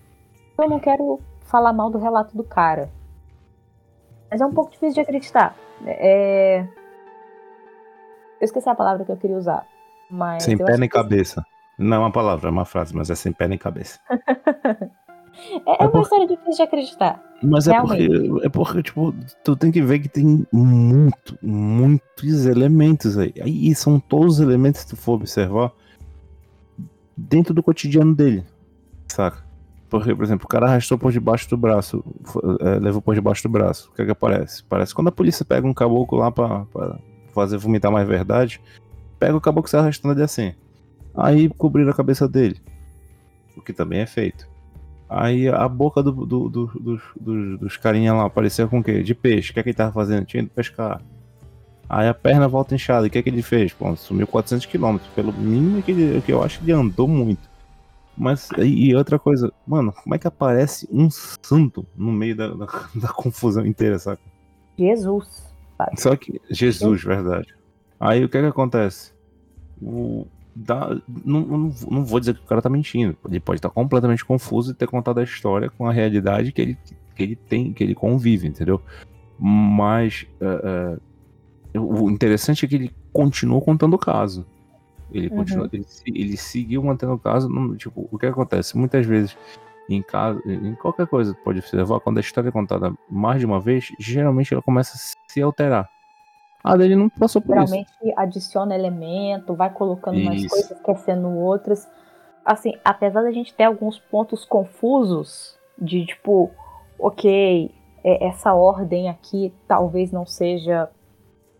Eu 0.59 0.69
não 0.69 0.81
quero 0.81 1.21
falar 1.43 1.73
mal 1.73 1.91
do 1.91 1.99
relato 1.99 2.37
do 2.37 2.43
cara. 2.43 2.91
Mas 4.31 4.41
é 4.41 4.47
um 4.47 4.53
pouco 4.53 4.71
difícil 4.71 4.95
de 4.95 5.01
acreditar. 5.01 5.55
É... 5.87 6.61
Eu 8.41 8.45
esqueci 8.45 8.69
a 8.69 8.75
palavra 8.75 9.05
que 9.05 9.13
eu 9.13 9.17
queria 9.17 9.37
usar. 9.37 9.67
Mas 10.11 10.43
sem 10.43 10.57
pé 10.57 10.77
nem 10.77 10.89
que... 10.89 10.95
cabeça. 10.95 11.45
Não 11.79 11.97
é 11.97 12.01
uma 12.01 12.13
palavra, 12.13 12.49
é 12.49 12.53
uma 12.53 12.65
frase, 12.65 12.95
mas 12.95 13.11
é 13.11 13.15
sem 13.15 13.33
pé 13.33 13.49
nem 13.49 13.59
cabeça. 13.59 13.99
é, 15.67 15.85
é, 15.85 15.87
uma 15.87 15.91
por... 15.91 16.03
história 16.03 16.27
difícil 16.27 16.55
de 16.55 16.63
acreditar. 16.63 17.23
Mas 17.43 17.67
é 17.69 17.81
porque, 17.81 18.09
é 18.43 18.49
porque, 18.49 18.83
tipo, 18.83 19.15
tu 19.43 19.57
tem 19.57 19.73
que 19.73 19.81
ver 19.81 20.01
que 20.01 20.09
tem 20.09 20.47
muito, 20.53 21.39
muitos 21.43 22.47
elementos 22.47 23.17
aí. 23.17 23.33
Aí 23.41 23.75
são 23.75 23.99
todos 23.99 24.35
os 24.35 24.41
elementos, 24.41 24.83
se 24.83 24.89
tu 24.89 24.97
for 24.97 25.15
observar, 25.15 25.73
dentro 27.17 27.55
do 27.55 27.63
cotidiano 27.63 28.15
dele, 28.15 28.45
saca? 29.09 29.51
Porque, 29.89 30.15
por 30.15 30.25
exemplo, 30.25 30.45
o 30.45 30.49
cara 30.49 30.67
arrastou 30.67 30.97
por 30.97 31.11
debaixo 31.11 31.51
do 31.51 31.57
braço, 31.57 32.05
é, 32.61 32.79
levou 32.79 33.03
por 33.03 33.15
debaixo 33.15 33.43
do 33.43 33.49
braço. 33.49 33.91
O 33.91 33.97
que 33.97 34.03
é 34.03 34.05
que 34.05 34.13
aparece? 34.13 34.63
Parece 34.65 34.95
quando 34.95 35.09
a 35.09 35.13
polícia 35.13 35.45
pega 35.45 35.67
um 35.67 35.75
caboclo 35.75 36.19
lá 36.19 36.31
pra, 36.31 36.65
pra 36.67 36.99
fazer 37.35 37.57
vomitar 37.57 37.91
mais 37.91 38.07
verdade, 38.07 38.61
pega 39.19 39.37
o 39.37 39.41
caboclo 39.41 39.69
se 39.69 39.77
arrastando 39.77 40.13
ali 40.13 40.23
assim. 40.23 40.55
Aí 41.15 41.49
cobriram 41.49 41.91
a 41.91 41.95
cabeça 41.95 42.29
dele. 42.29 42.61
O 43.57 43.61
que 43.61 43.73
também 43.73 44.01
é 44.01 44.07
feito. 44.07 44.49
Aí 45.11 45.49
a 45.49 45.69
boca 45.69 46.05
do, 46.05 46.13
do, 46.13 46.49
do, 46.49 46.67
dos, 46.67 47.01
dos, 47.21 47.59
dos 47.59 47.77
carinha 47.77 48.15
lá 48.15 48.27
apareceu 48.27 48.69
com 48.69 48.79
o 48.79 48.83
quê? 48.83 49.03
De 49.03 49.13
peixe. 49.13 49.51
O 49.51 49.55
que 49.55 49.59
é 49.59 49.63
que 49.65 49.71
ele 49.71 49.77
tava 49.77 49.91
fazendo? 49.91 50.25
Tinha 50.25 50.41
ido 50.41 50.51
pescar. 50.51 51.03
Aí 51.89 52.07
a 52.07 52.15
perna 52.15 52.47
volta 52.47 52.77
inchada. 52.77 53.09
O 53.09 53.11
que 53.11 53.19
é 53.19 53.23
que 53.23 53.29
ele 53.29 53.43
fez? 53.43 53.73
Pô, 53.73 53.97
sumiu 53.97 54.29
400 54.29 54.67
km. 54.67 54.99
Pelo 55.17 55.33
mínimo 55.33 55.83
que, 55.83 55.91
ele, 55.91 56.21
que 56.21 56.33
eu 56.33 56.41
acho 56.45 56.61
que 56.61 56.67
ele 56.67 56.73
andou 56.73 57.09
muito. 57.09 57.51
Mas, 58.17 58.51
e 58.59 58.95
outra 58.95 59.19
coisa, 59.19 59.53
mano, 59.67 59.93
como 59.93 60.15
é 60.15 60.19
que 60.19 60.29
aparece 60.29 60.87
um 60.93 61.09
santo 61.11 61.85
no 61.97 62.13
meio 62.13 62.37
da, 62.37 62.49
da, 62.49 62.67
da 62.95 63.09
confusão 63.09 63.67
inteira, 63.67 63.99
saca? 63.99 64.23
Jesus. 64.79 65.53
Só 65.97 66.15
que, 66.15 66.41
Jesus, 66.49 67.03
verdade. 67.03 67.53
Aí 67.99 68.25
o 68.25 68.29
que 68.29 68.39
é 68.39 68.43
que 68.43 68.47
acontece? 68.47 69.13
O, 69.83 70.27
dá, 70.61 71.01
não, 71.25 71.41
não, 71.41 71.75
não, 71.91 72.05
vou 72.05 72.21
dizer 72.21 72.35
que 72.35 72.43
o 72.43 72.47
cara 72.47 72.61
tá 72.61 72.69
mentindo. 72.69 73.17
Ele 73.29 73.41
pode 73.41 73.59
estar 73.59 73.71
completamente 73.71 74.25
confuso 74.25 74.73
e 74.73 74.75
ter 74.75 74.87
contado 74.87 75.19
a 75.19 75.25
história 75.25 75.71
com 75.71 75.87
a 75.87 75.93
realidade 75.93 76.53
que 76.53 76.61
ele, 76.61 76.79
que 77.15 77.23
ele 77.23 77.37
tem, 77.37 77.73
que 77.73 77.83
ele 77.83 77.95
convive, 77.95 78.47
entendeu? 78.47 78.81
Mas 79.39 80.27
uh, 80.41 80.99
uh, 81.79 82.05
o 82.05 82.11
interessante 82.11 82.65
é 82.65 82.69
que 82.69 82.75
ele 82.75 82.95
continuou 83.13 83.63
contando 83.63 83.95
o 83.95 83.99
caso. 83.99 84.47
Ele 85.11 85.29
uhum. 85.29 85.37
continua, 85.39 85.69
ele, 85.73 85.87
ele, 86.07 86.37
seguiu 86.37 86.83
mantendo 86.83 87.15
o 87.15 87.19
caso. 87.19 87.49
tipo, 87.77 88.09
o 88.11 88.19
que 88.19 88.27
acontece? 88.27 88.77
Muitas 88.77 89.07
vezes, 89.07 89.37
em 89.89 90.03
casa, 90.03 90.41
em 90.47 90.75
qualquer 90.75 91.07
coisa 91.07 91.35
pode 91.43 91.59
observar, 91.59 92.01
quando 92.01 92.19
a 92.19 92.21
história 92.21 92.49
é 92.49 92.53
contada 92.53 92.93
mais 93.11 93.41
de 93.41 93.47
uma 93.47 93.61
vez, 93.61 93.91
geralmente 93.99 94.53
ela 94.53 94.63
começa 94.63 94.95
a 94.95 95.33
se 95.33 95.43
alterar. 95.43 95.89
A 96.63 96.77
dele 96.77 96.95
não 96.95 97.09
passou 97.09 97.41
por 97.41 97.55
Geralmente 97.55 97.91
isso. 98.03 98.13
adiciona 98.17 98.75
elemento, 98.75 99.55
vai 99.55 99.71
colocando 99.71 100.19
umas 100.19 100.41
Isso. 100.41 100.49
coisas, 100.51 100.71
esquecendo 100.71 101.29
outras. 101.29 101.89
Assim, 102.45 102.75
apesar 102.85 103.23
da 103.23 103.31
gente 103.33 103.55
ter 103.55 103.65
alguns 103.65 103.99
pontos 103.99 104.45
confusos 104.45 105.59
de 105.79 106.05
tipo, 106.05 106.51
ok, 106.99 107.71
é- 108.05 108.27
essa 108.27 108.53
ordem 108.55 109.09
aqui 109.09 109.53
talvez 109.67 110.13
não 110.13 110.27
seja 110.27 110.89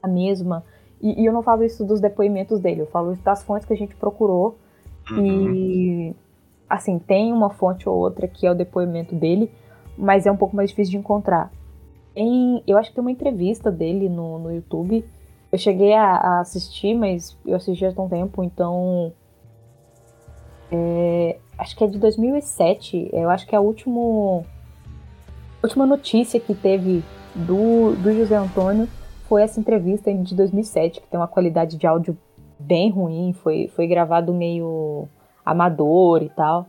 a 0.03 0.09
mesma. 0.09 0.65
E, 1.01 1.23
e 1.23 1.27
eu 1.27 1.33
não 1.33 1.43
falo 1.43 1.65
isso 1.65 1.85
dos 1.85 2.01
depoimentos 2.01 2.61
dele, 2.61 2.83
eu 2.83 2.87
falo 2.87 3.13
isso 3.13 3.23
das 3.23 3.43
fontes 3.43 3.67
que 3.67 3.73
a 3.73 3.77
gente 3.77 3.95
procurou. 3.97 4.59
Uhum. 5.11 5.55
E 5.55 6.17
assim, 6.69 6.99
tem 6.99 7.33
uma 7.33 7.51
fonte 7.51 7.89
ou 7.89 7.97
outra 7.97 8.29
que 8.29 8.47
é 8.47 8.51
o 8.51 8.55
depoimento 8.55 9.15
dele, 9.15 9.51
mas 9.97 10.27
é 10.27 10.31
um 10.31 10.37
pouco 10.37 10.55
mais 10.55 10.71
difícil 10.71 10.93
de 10.93 10.99
encontrar. 10.99 11.51
Em, 12.15 12.63
eu 12.67 12.77
acho 12.77 12.91
que 12.91 12.95
tem 12.97 13.03
uma 13.03 13.11
entrevista 13.11 13.71
dele 13.71 14.09
no, 14.09 14.39
no 14.39 14.53
YouTube. 14.53 15.05
Eu 15.51 15.59
cheguei 15.59 15.93
a, 15.93 16.05
a 16.05 16.41
assistir, 16.41 16.95
mas 16.95 17.37
eu 17.47 17.57
assisti 17.57 17.85
há 17.85 17.91
um 18.01 18.09
tempo, 18.09 18.43
então. 18.43 19.13
é, 20.71 21.39
acho 21.59 21.77
que 21.77 21.85
é 21.85 21.87
de 21.87 21.99
2007. 21.99 23.11
Eu 23.13 23.31
acho 23.31 23.47
que 23.47 23.55
é 23.55 23.59
a 23.59 23.61
último, 23.61 24.45
última 25.63 25.87
notícia 25.87 26.39
que 26.39 26.55
teve 26.55 27.03
do, 27.35 27.95
do 27.97 28.13
José 28.13 28.37
Antônio 28.37 28.89
foi 29.31 29.43
essa 29.43 29.61
entrevista 29.61 30.13
de 30.13 30.35
2007, 30.35 31.01
que 31.01 31.07
tem 31.07 31.19
uma 31.19 31.29
qualidade 31.29 31.77
de 31.77 31.87
áudio 31.87 32.19
bem 32.59 32.91
ruim, 32.91 33.33
foi, 33.33 33.69
foi 33.69 33.87
gravado 33.87 34.35
meio 34.35 35.09
amador 35.47 36.23
e 36.23 36.29
tal. 36.31 36.67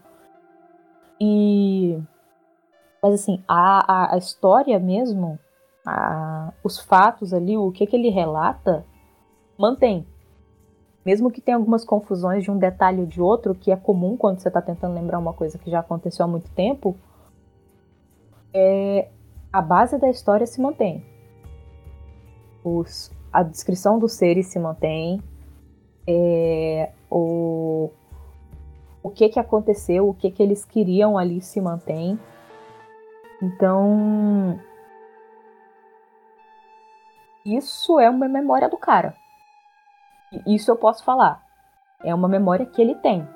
E. 1.20 1.98
Mas 3.02 3.16
assim, 3.16 3.44
a, 3.48 3.94
a, 3.94 4.14
a 4.16 4.18
história 4.18 4.78
mesmo, 4.80 5.40
a- 5.86 6.54
os 6.64 6.80
fatos 6.80 7.34
ali, 7.34 7.58
o 7.58 7.72
que, 7.72 7.88
que 7.88 7.96
ele 7.96 8.10
relata, 8.10 8.86
mantém. 9.58 10.06
Mesmo 11.04 11.32
que 11.32 11.42
tenha 11.42 11.58
algumas 11.58 11.84
confusões 11.84 12.44
de 12.44 12.52
um 12.52 12.58
detalhe 12.58 13.02
ou 13.02 13.08
de 13.08 13.20
outro, 13.20 13.56
que 13.56 13.72
é 13.72 13.76
comum 13.76 14.16
quando 14.16 14.40
você 14.40 14.50
está 14.50 14.62
tentando 14.62 14.94
lembrar 14.94 15.18
uma 15.18 15.34
coisa 15.34 15.58
que 15.58 15.72
já 15.72 15.80
aconteceu 15.80 16.26
há 16.26 16.28
muito 16.28 16.50
tempo, 16.52 16.96
é, 18.54 19.10
a 19.52 19.62
base 19.62 19.98
da 19.98 20.10
história 20.10 20.46
se 20.46 20.62
mantém. 20.62 21.04
Os, 22.64 23.12
a 23.34 23.42
descrição 23.42 23.98
dos 23.98 24.14
seres 24.14 24.48
se 24.48 24.60
mantém. 24.60 25.20
É, 26.06 26.92
o, 27.10 27.90
o 29.02 29.10
que 29.10 29.30
que 29.30 29.40
aconteceu, 29.40 30.08
o 30.08 30.14
que 30.14 30.30
que 30.30 30.44
eles 30.44 30.64
queriam 30.64 31.18
ali 31.18 31.42
se 31.42 31.60
mantém. 31.60 32.20
Então, 33.42 34.60
isso 37.46 38.00
é 38.00 38.10
uma 38.10 38.28
memória 38.28 38.70
do 38.70 38.78
cara. 38.78 39.16
Isso 40.46 40.70
eu 40.70 40.76
posso 40.76 41.04
falar. 41.04 41.42
É 42.04 42.14
uma 42.14 42.28
memória 42.28 42.66
que 42.66 42.82
ele 42.82 42.96
tem. 42.96 43.28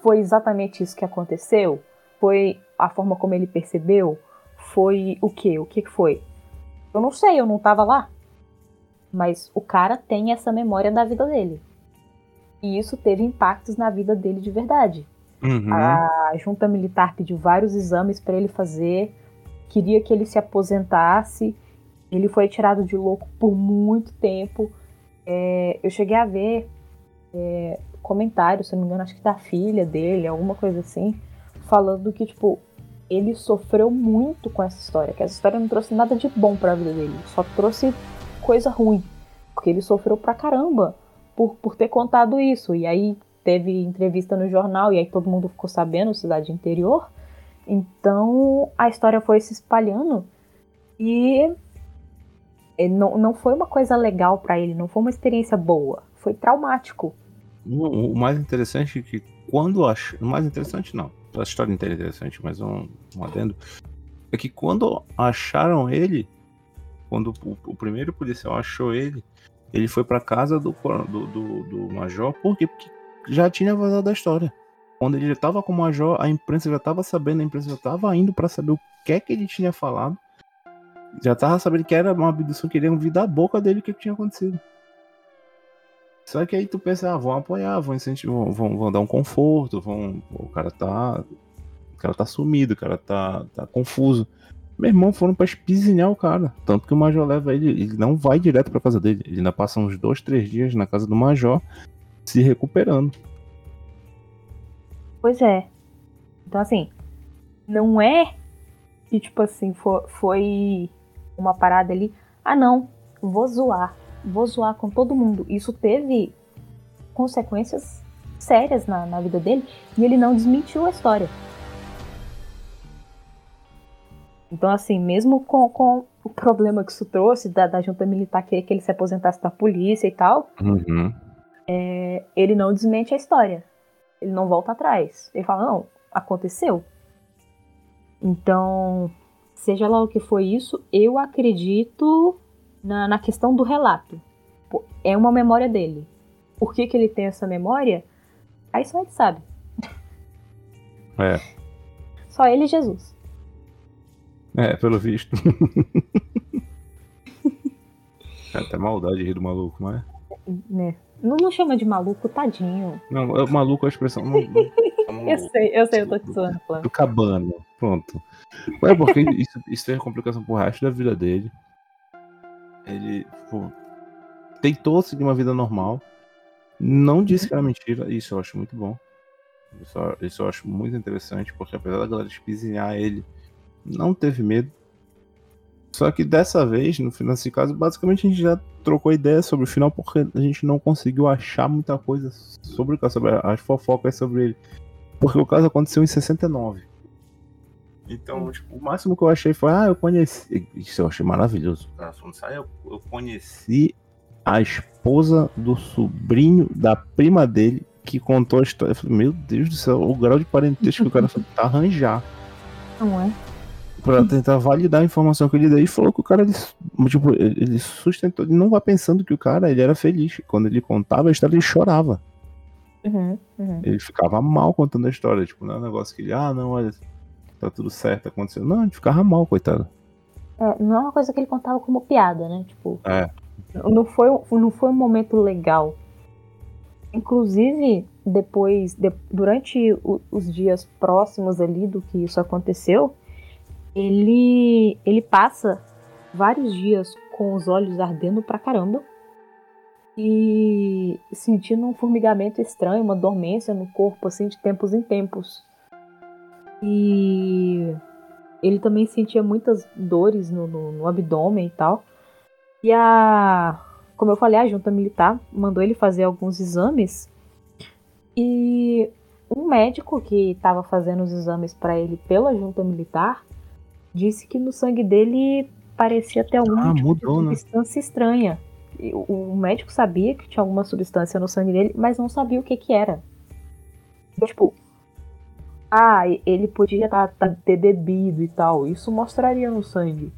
Foi 0.00 0.18
exatamente 0.18 0.82
isso 0.82 0.96
que 0.96 1.04
aconteceu? 1.04 1.82
Foi 2.20 2.60
a 2.78 2.88
forma 2.88 3.16
como 3.16 3.34
ele 3.34 3.46
percebeu? 3.46 4.18
Foi 4.56 5.18
o 5.22 5.30
quê? 5.30 5.58
O 5.58 5.64
que 5.64 5.82
que 5.82 5.90
foi? 5.90 6.22
Eu 6.92 7.00
não 7.00 7.10
sei, 7.10 7.40
eu 7.40 7.46
não 7.46 7.58
tava 7.58 7.82
lá. 7.82 8.08
Mas 9.12 9.50
o 9.54 9.60
cara 9.60 9.96
tem 9.96 10.32
essa 10.32 10.52
memória 10.52 10.92
da 10.92 11.04
vida 11.04 11.24
dele. 11.26 11.60
E 12.62 12.78
isso 12.78 12.96
teve 12.96 13.22
impactos 13.22 13.76
na 13.76 13.88
vida 13.88 14.14
dele 14.14 14.40
de 14.40 14.50
verdade. 14.50 15.06
Uhum. 15.42 15.72
A 15.72 16.08
junta 16.36 16.68
militar 16.68 17.14
pediu 17.14 17.36
vários 17.36 17.74
exames 17.74 18.20
para 18.20 18.34
ele 18.34 18.48
fazer, 18.48 19.14
queria 19.68 20.00
que 20.00 20.12
ele 20.12 20.26
se 20.26 20.38
aposentasse. 20.38 21.54
Ele 22.10 22.28
foi 22.28 22.48
tirado 22.48 22.84
de 22.84 22.96
louco 22.96 23.28
por 23.38 23.54
muito 23.54 24.12
tempo. 24.14 24.70
É, 25.26 25.78
eu 25.82 25.90
cheguei 25.90 26.16
a 26.16 26.24
ver 26.24 26.68
é, 27.34 27.78
comentários, 28.02 28.68
se 28.68 28.74
não 28.74 28.82
me 28.82 28.86
engano, 28.88 29.02
acho 29.02 29.14
que 29.14 29.22
da 29.22 29.34
filha 29.34 29.84
dele, 29.84 30.26
alguma 30.26 30.54
coisa 30.54 30.80
assim, 30.80 31.14
falando 31.62 32.12
que, 32.12 32.24
tipo, 32.24 32.58
ele 33.10 33.34
sofreu 33.34 33.90
muito 33.90 34.48
com 34.48 34.62
essa 34.62 34.78
história, 34.78 35.12
que 35.12 35.22
essa 35.22 35.34
história 35.34 35.58
não 35.58 35.68
trouxe 35.68 35.94
nada 35.94 36.16
de 36.16 36.28
bom 36.28 36.56
pra 36.56 36.74
vida 36.74 36.92
dele, 36.92 37.14
só 37.26 37.42
trouxe 37.54 37.92
coisa 38.40 38.70
ruim. 38.70 39.02
Porque 39.54 39.70
ele 39.70 39.82
sofreu 39.82 40.16
pra 40.16 40.34
caramba 40.34 40.94
por, 41.36 41.56
por 41.56 41.76
ter 41.76 41.88
contado 41.88 42.40
isso. 42.40 42.74
E 42.74 42.86
aí 42.86 43.16
teve 43.48 43.82
entrevista 43.82 44.36
no 44.36 44.46
jornal, 44.50 44.92
e 44.92 44.98
aí 44.98 45.06
todo 45.06 45.30
mundo 45.30 45.48
ficou 45.48 45.70
sabendo, 45.70 46.12
cidade 46.12 46.52
interior. 46.52 47.10
Então 47.66 48.70
a 48.76 48.90
história 48.90 49.22
foi 49.22 49.40
se 49.40 49.54
espalhando 49.54 50.26
e 51.00 51.50
não, 52.90 53.16
não 53.16 53.32
foi 53.32 53.54
uma 53.54 53.66
coisa 53.66 53.96
legal 53.96 54.36
pra 54.36 54.58
ele, 54.58 54.74
não 54.74 54.86
foi 54.86 55.00
uma 55.00 55.08
experiência 55.08 55.56
boa, 55.56 56.02
foi 56.16 56.34
traumático. 56.34 57.14
O, 57.64 58.12
o 58.12 58.14
mais 58.14 58.38
interessante 58.38 58.98
é 58.98 59.02
que 59.02 59.22
quando 59.50 59.86
ach... 59.86 60.12
O 60.20 60.26
mais 60.26 60.44
interessante 60.44 60.94
não. 60.94 61.10
A 61.34 61.42
história 61.42 61.72
inteira 61.72 61.94
é 61.94 61.96
interessante, 61.96 62.44
mas 62.44 62.60
um, 62.60 62.86
um 63.16 63.24
adendo. 63.24 63.56
É 64.30 64.36
que 64.36 64.50
quando 64.50 65.02
acharam 65.16 65.88
ele, 65.88 66.28
quando 67.08 67.32
o, 67.42 67.56
o 67.66 67.74
primeiro 67.74 68.12
policial 68.12 68.56
achou 68.56 68.94
ele, 68.94 69.24
ele 69.72 69.88
foi 69.88 70.04
pra 70.04 70.20
casa 70.20 70.60
do, 70.60 70.74
do, 71.08 71.26
do, 71.28 71.62
do 71.62 71.94
major, 71.94 72.34
por 72.42 72.54
quê? 72.54 72.66
Porque 72.66 72.97
já 73.26 73.50
tinha 73.50 73.74
vazado 73.74 74.08
a 74.08 74.12
história. 74.12 74.52
Quando 74.98 75.16
ele 75.16 75.28
já 75.28 75.36
tava 75.36 75.62
com 75.62 75.72
o 75.72 75.76
major, 75.76 76.16
a 76.20 76.28
imprensa 76.28 76.70
já 76.70 76.78
tava 76.78 77.02
sabendo, 77.02 77.40
a 77.40 77.44
imprensa 77.44 77.70
já 77.70 77.76
tava 77.76 78.14
indo 78.16 78.32
pra 78.32 78.48
saber 78.48 78.72
o 78.72 78.80
que 79.04 79.12
é 79.12 79.20
que 79.20 79.32
ele 79.32 79.46
tinha 79.46 79.72
falado. 79.72 80.18
Já 81.22 81.34
tava 81.34 81.58
sabendo 81.58 81.84
que 81.84 81.94
era 81.94 82.12
uma 82.12 82.28
abdução, 82.28 82.68
queriam 82.68 82.94
ouvir 82.94 83.10
da 83.10 83.26
boca 83.26 83.60
dele 83.60 83.80
o 83.80 83.82
que, 83.82 83.92
que 83.92 84.00
tinha 84.00 84.14
acontecido. 84.14 84.58
Só 86.26 86.44
que 86.44 86.54
aí 86.54 86.66
tu 86.66 86.78
pensa, 86.78 87.14
ah, 87.14 87.16
vão 87.16 87.32
apoiar, 87.32 87.80
vão 87.80 87.94
incentivar, 87.94 88.50
vão, 88.50 88.76
vão 88.76 88.92
dar 88.92 89.00
um 89.00 89.06
conforto, 89.06 89.80
vão. 89.80 90.22
O 90.30 90.48
cara 90.48 90.70
tá. 90.70 91.24
O 91.94 91.96
cara 91.96 92.12
tá 92.12 92.26
sumido, 92.26 92.74
o 92.74 92.76
cara 92.76 92.98
tá, 92.98 93.46
tá 93.54 93.66
confuso. 93.66 94.28
Meu 94.78 94.90
irmão 94.90 95.12
foram 95.12 95.34
pra 95.34 95.44
espizinhar 95.46 96.10
o 96.10 96.14
cara. 96.14 96.52
Tanto 96.66 96.86
que 96.86 96.92
o 96.92 96.96
Major 96.96 97.26
leva 97.26 97.54
ele, 97.54 97.70
ele 97.70 97.96
não 97.96 98.14
vai 98.14 98.38
direto 98.38 98.70
pra 98.70 98.80
casa 98.80 99.00
dele. 99.00 99.22
Ele 99.24 99.38
ainda 99.38 99.52
passa 99.52 99.80
uns 99.80 99.98
dois, 99.98 100.20
três 100.20 100.50
dias 100.50 100.74
na 100.74 100.86
casa 100.86 101.06
do 101.06 101.16
Major 101.16 101.62
se 102.28 102.42
recuperando. 102.42 103.16
Pois 105.20 105.40
é. 105.42 105.66
Então, 106.46 106.60
assim, 106.60 106.90
não 107.66 108.00
é 108.00 108.34
que, 109.06 109.18
tipo 109.20 109.42
assim, 109.42 109.74
fo- 109.74 110.04
foi 110.08 110.88
uma 111.36 111.54
parada 111.54 111.92
ali. 111.92 112.12
Ah, 112.44 112.54
não, 112.56 112.88
vou 113.20 113.46
zoar. 113.46 113.94
Vou 114.24 114.46
zoar 114.46 114.74
com 114.74 114.88
todo 114.90 115.14
mundo. 115.14 115.44
Isso 115.48 115.72
teve 115.72 116.34
consequências 117.14 118.04
sérias 118.38 118.86
na, 118.86 119.04
na 119.06 119.20
vida 119.20 119.40
dele 119.40 119.64
e 119.96 120.04
ele 120.04 120.16
não 120.16 120.34
desmentiu 120.34 120.86
a 120.86 120.90
história. 120.90 121.28
Então, 124.50 124.70
assim, 124.70 124.98
mesmo 124.98 125.40
com, 125.40 125.68
com 125.68 126.04
o 126.24 126.30
problema 126.30 126.82
que 126.84 126.90
isso 126.92 127.04
trouxe 127.04 127.48
da, 127.48 127.66
da 127.66 127.82
junta 127.82 128.06
militar 128.06 128.42
querer 128.42 128.62
que 128.62 128.72
ele 128.72 128.80
se 128.80 128.90
aposentasse 128.90 129.42
da 129.42 129.50
polícia 129.50 130.06
e 130.06 130.10
tal, 130.12 130.50
Uhum. 130.60 131.12
Ele 132.34 132.54
não 132.54 132.72
desmente 132.72 133.12
a 133.12 133.16
história. 133.16 133.62
Ele 134.20 134.32
não 134.32 134.48
volta 134.48 134.72
atrás. 134.72 135.30
Ele 135.34 135.44
fala, 135.44 135.66
não, 135.66 135.86
aconteceu. 136.10 136.82
Então, 138.22 139.10
seja 139.54 139.86
lá 139.86 140.02
o 140.02 140.08
que 140.08 140.18
foi 140.18 140.46
isso, 140.46 140.82
eu 140.92 141.18
acredito 141.18 142.40
na, 142.82 143.06
na 143.06 143.18
questão 143.18 143.54
do 143.54 143.62
relato. 143.62 144.20
É 145.04 145.16
uma 145.16 145.30
memória 145.30 145.68
dele. 145.68 146.06
Por 146.58 146.74
que, 146.74 146.86
que 146.86 146.96
ele 146.96 147.08
tem 147.08 147.26
essa 147.26 147.46
memória? 147.46 148.04
Aí 148.72 148.84
só 148.84 149.00
ele 149.00 149.10
sabe. 149.10 149.42
É. 151.20 151.40
Só 152.28 152.46
ele 152.46 152.62
e 152.62 152.68
Jesus. 152.68 153.12
É, 154.56 154.76
pelo 154.76 155.00
visto. 155.00 155.34
é 158.54 158.58
até 158.58 158.78
maldade 158.78 159.16
de 159.16 159.24
rir 159.24 159.34
do 159.34 159.42
maluco, 159.42 159.82
mas. 159.82 160.00
Né? 160.70 160.94
Não, 161.22 161.36
não 161.40 161.50
chama 161.50 161.76
de 161.76 161.84
maluco, 161.84 162.28
tadinho. 162.28 163.00
Não, 163.10 163.36
é 163.36 163.46
maluco 163.50 163.86
a 163.86 163.88
expressão. 163.88 164.24
Não, 164.24 164.40
não, 164.40 165.28
Eu 165.28 165.38
sei, 165.38 165.70
eu 165.74 165.86
sei, 165.86 166.02
eu 166.02 166.08
tô 166.08 166.18
te 166.18 166.30
zoando, 166.32 166.60
Flávio. 166.66 166.82
do 166.84 166.90
cabana. 166.90 167.52
Pronto. 167.78 168.22
É 168.84 168.94
porque 168.94 169.20
isso, 169.20 169.60
isso 169.68 169.86
teve 169.86 169.98
complicação 169.98 170.42
pro 170.44 170.54
resto 170.54 170.84
da 170.84 170.90
vida 170.90 171.14
dele. 171.16 171.50
Ele 172.86 173.26
pô, 173.50 173.70
tentou 174.62 175.02
seguir 175.02 175.24
uma 175.24 175.34
vida 175.34 175.52
normal. 175.52 176.00
Não 176.80 177.24
disse 177.24 177.48
que 177.48 177.54
era 177.54 177.62
mentira. 177.62 178.12
Isso 178.12 178.34
eu 178.34 178.38
acho 178.38 178.56
muito 178.56 178.74
bom. 178.76 178.96
Isso, 179.82 179.98
eu- 179.98 180.16
isso 180.22 180.42
eu 180.42 180.48
acho 180.48 180.68
muito 180.68 180.96
interessante, 180.96 181.52
porque 181.54 181.76
apesar 181.76 181.98
da 181.98 182.06
galera 182.06 182.28
espizinhar 182.28 182.94
ele, 182.96 183.24
não 183.84 184.14
teve 184.14 184.42
medo. 184.42 184.70
Só 185.92 186.10
que 186.12 186.24
dessa 186.24 186.64
vez, 186.64 186.98
no 186.98 187.10
final 187.10 187.34
desse 187.34 187.50
caso, 187.50 187.74
basicamente 187.74 188.26
a 188.26 188.30
gente 188.30 188.40
já 188.40 188.60
trocou 188.84 189.12
ideia 189.12 189.42
sobre 189.42 189.64
o 189.64 189.66
final, 189.66 189.90
porque 189.90 190.26
a 190.34 190.40
gente 190.40 190.64
não 190.64 190.78
conseguiu 190.78 191.26
achar 191.26 191.68
muita 191.68 191.98
coisa 191.98 192.30
sobre 192.62 192.96
o 192.96 192.98
caso, 192.98 193.14
sobre 193.14 193.30
as 193.42 193.60
fofocas 193.60 194.14
sobre 194.14 194.44
ele. 194.44 194.56
Porque 195.18 195.38
o 195.38 195.46
caso 195.46 195.66
aconteceu 195.66 196.02
em 196.02 196.06
69. 196.06 196.82
Então, 198.08 198.50
tipo, 198.50 198.76
o 198.76 198.82
máximo 198.82 199.16
que 199.16 199.22
eu 199.22 199.28
achei 199.28 199.52
foi, 199.52 199.72
ah, 199.72 199.86
eu 199.86 199.94
conheci. 199.94 200.66
Isso 200.74 201.02
eu 201.02 201.08
achei 201.08 201.24
maravilhoso. 201.24 201.90
Ah, 201.98 202.12
eu, 202.50 202.66
eu 202.90 203.00
conheci 203.10 203.94
a 204.44 204.60
esposa 204.62 205.50
do 205.56 205.76
sobrinho 205.76 206.70
da 206.74 206.96
prima 206.96 207.46
dele 207.46 207.86
que 208.02 208.18
contou 208.18 208.60
a 208.60 208.62
história. 208.62 208.92
Eu 208.92 208.96
falei, 208.96 209.16
meu 209.16 209.32
Deus 209.32 209.68
do 209.68 209.74
céu, 209.74 210.00
o 210.00 210.14
grau 210.14 210.38
de 210.38 210.44
parentesco 210.44 211.02
que 211.02 211.08
o 211.08 211.10
cara 211.10 211.28
tá 211.54 211.62
arranjar. 211.62 212.22
Não 212.98 213.20
é? 213.20 213.30
Pra 214.02 214.24
tentar 214.24 214.56
validar 214.58 215.02
a 215.02 215.04
informação 215.04 215.48
que 215.48 215.56
ele 215.56 215.68
deu. 215.68 215.78
E 215.78 215.86
falou 215.86 216.12
que 216.12 216.20
o 216.20 216.24
cara, 216.24 216.42
ele, 216.42 216.54
tipo, 217.08 217.32
ele 217.34 217.78
sustentou, 217.78 218.44
ele 218.44 218.54
não 218.54 218.70
vai 218.70 218.80
pensando 218.80 219.24
que 219.24 219.34
o 219.34 219.38
cara, 219.38 219.70
ele 219.70 219.80
era 219.82 219.94
feliz. 219.94 220.40
Quando 220.46 220.66
ele 220.66 220.80
contava 220.80 221.28
a 221.28 221.32
história, 221.32 221.54
ele 221.54 221.60
chorava. 221.62 222.20
Uhum, 223.04 223.38
uhum. 223.58 223.80
Ele 223.82 223.98
ficava 223.98 224.40
mal 224.40 224.72
contando 224.72 225.06
a 225.06 225.10
história. 225.10 225.44
Tipo, 225.44 225.64
não 225.66 225.74
é 225.74 225.78
um 225.78 225.82
negócio 225.82 226.14
que 226.14 226.22
ele, 226.22 226.32
ah, 226.32 226.54
não, 226.54 226.70
olha, 226.70 226.90
tá 227.60 227.70
tudo 227.70 227.90
certo, 227.90 228.28
aconteceu. 228.28 228.64
Não, 228.64 228.82
ele 228.82 228.90
ficava 228.90 229.22
mal, 229.24 229.46
coitado. 229.46 229.86
É, 230.58 230.82
não 230.82 230.96
é 230.96 230.98
uma 231.00 231.12
coisa 231.12 231.32
que 231.32 231.40
ele 231.40 231.46
contava 231.46 231.78
como 231.80 232.00
piada, 232.00 232.48
né? 232.48 232.64
Tipo, 232.68 233.00
É. 233.04 233.28
não 233.84 234.04
foi, 234.04 234.28
não 234.52 234.70
foi 234.70 234.90
um 234.90 234.94
momento 234.94 235.36
legal. 235.40 235.94
Inclusive, 237.12 238.04
depois, 238.24 238.94
de- 238.94 239.12
durante 239.30 239.92
o- 240.04 240.20
os 240.30 240.52
dias 240.52 240.86
próximos 241.00 241.60
ali 241.60 241.86
do 241.86 242.02
que 242.02 242.18
isso 242.24 242.38
aconteceu, 242.38 243.14
ele, 243.98 244.98
ele 245.04 245.20
passa 245.20 245.82
vários 246.32 246.72
dias 246.72 247.14
com 247.36 247.54
os 247.54 247.68
olhos 247.68 247.98
ardendo 247.98 248.42
pra 248.42 248.58
caramba 248.58 249.02
e 250.16 251.18
sentindo 251.32 251.86
um 251.86 251.94
formigamento 251.94 252.60
estranho, 252.60 253.02
uma 253.02 253.16
dormência 253.16 253.72
no 253.72 253.86
corpo, 253.92 254.26
assim, 254.26 254.48
de 254.48 254.58
tempos 254.58 254.92
em 254.92 255.02
tempos. 255.02 255.64
E 256.82 257.94
ele 258.62 258.78
também 258.78 259.06
sentia 259.06 259.42
muitas 259.42 259.88
dores 259.94 260.50
no, 260.50 260.66
no, 260.66 260.92
no 260.92 261.06
abdômen 261.06 261.66
e 261.66 261.70
tal. 261.70 262.02
E 262.82 262.92
a. 262.92 263.80
Como 264.16 264.32
eu 264.32 264.36
falei, 264.36 264.58
a 264.58 264.66
junta 264.66 264.90
militar 264.90 265.40
mandou 265.52 265.82
ele 265.82 265.94
fazer 265.94 266.24
alguns 266.24 266.58
exames. 266.58 267.28
E 268.36 269.10
um 269.54 269.66
médico 269.66 270.20
que 270.20 270.52
estava 270.52 270.82
fazendo 270.82 271.22
os 271.22 271.32
exames 271.32 271.72
para 271.72 271.98
ele 271.98 272.16
pela 272.28 272.54
junta 272.54 272.82
militar 272.82 273.44
disse 274.14 274.46
que 274.46 274.58
no 274.58 274.72
sangue 274.72 275.04
dele 275.04 275.70
parecia 275.96 276.44
ter 276.44 276.58
algum 276.58 276.78
Ah, 276.78 276.94
tipo 276.94 277.06
mudou, 277.08 277.40
de 277.42 277.48
né? 277.48 277.54
substância 277.54 278.00
estranha. 278.00 278.58
O- 279.00 279.52
o 279.52 279.56
médico 279.56 279.92
sabia 279.92 280.34
que 280.34 280.48
tinha 280.48 280.62
alguma 280.62 280.84
substância 280.84 281.38
no 281.38 281.46
sangue 281.48 281.72
dele, 281.72 281.94
mas 281.96 282.18
não 282.18 282.28
sabia 282.28 282.58
o 282.58 282.62
que 282.62 282.76
que 282.76 282.92
era. 282.92 283.22
Tipo, 284.44 284.72
ah, 285.90 286.22
ele 286.46 286.68
podia 286.68 287.08
tá- 287.08 287.28
tá- 287.28 287.56
ter 287.64 287.76
bebido 287.76 288.42
e 288.42 288.48
tal. 288.48 288.86
Isso 288.86 289.10
mostraria 289.10 289.70
no 289.70 289.82
sangue. 289.82 290.32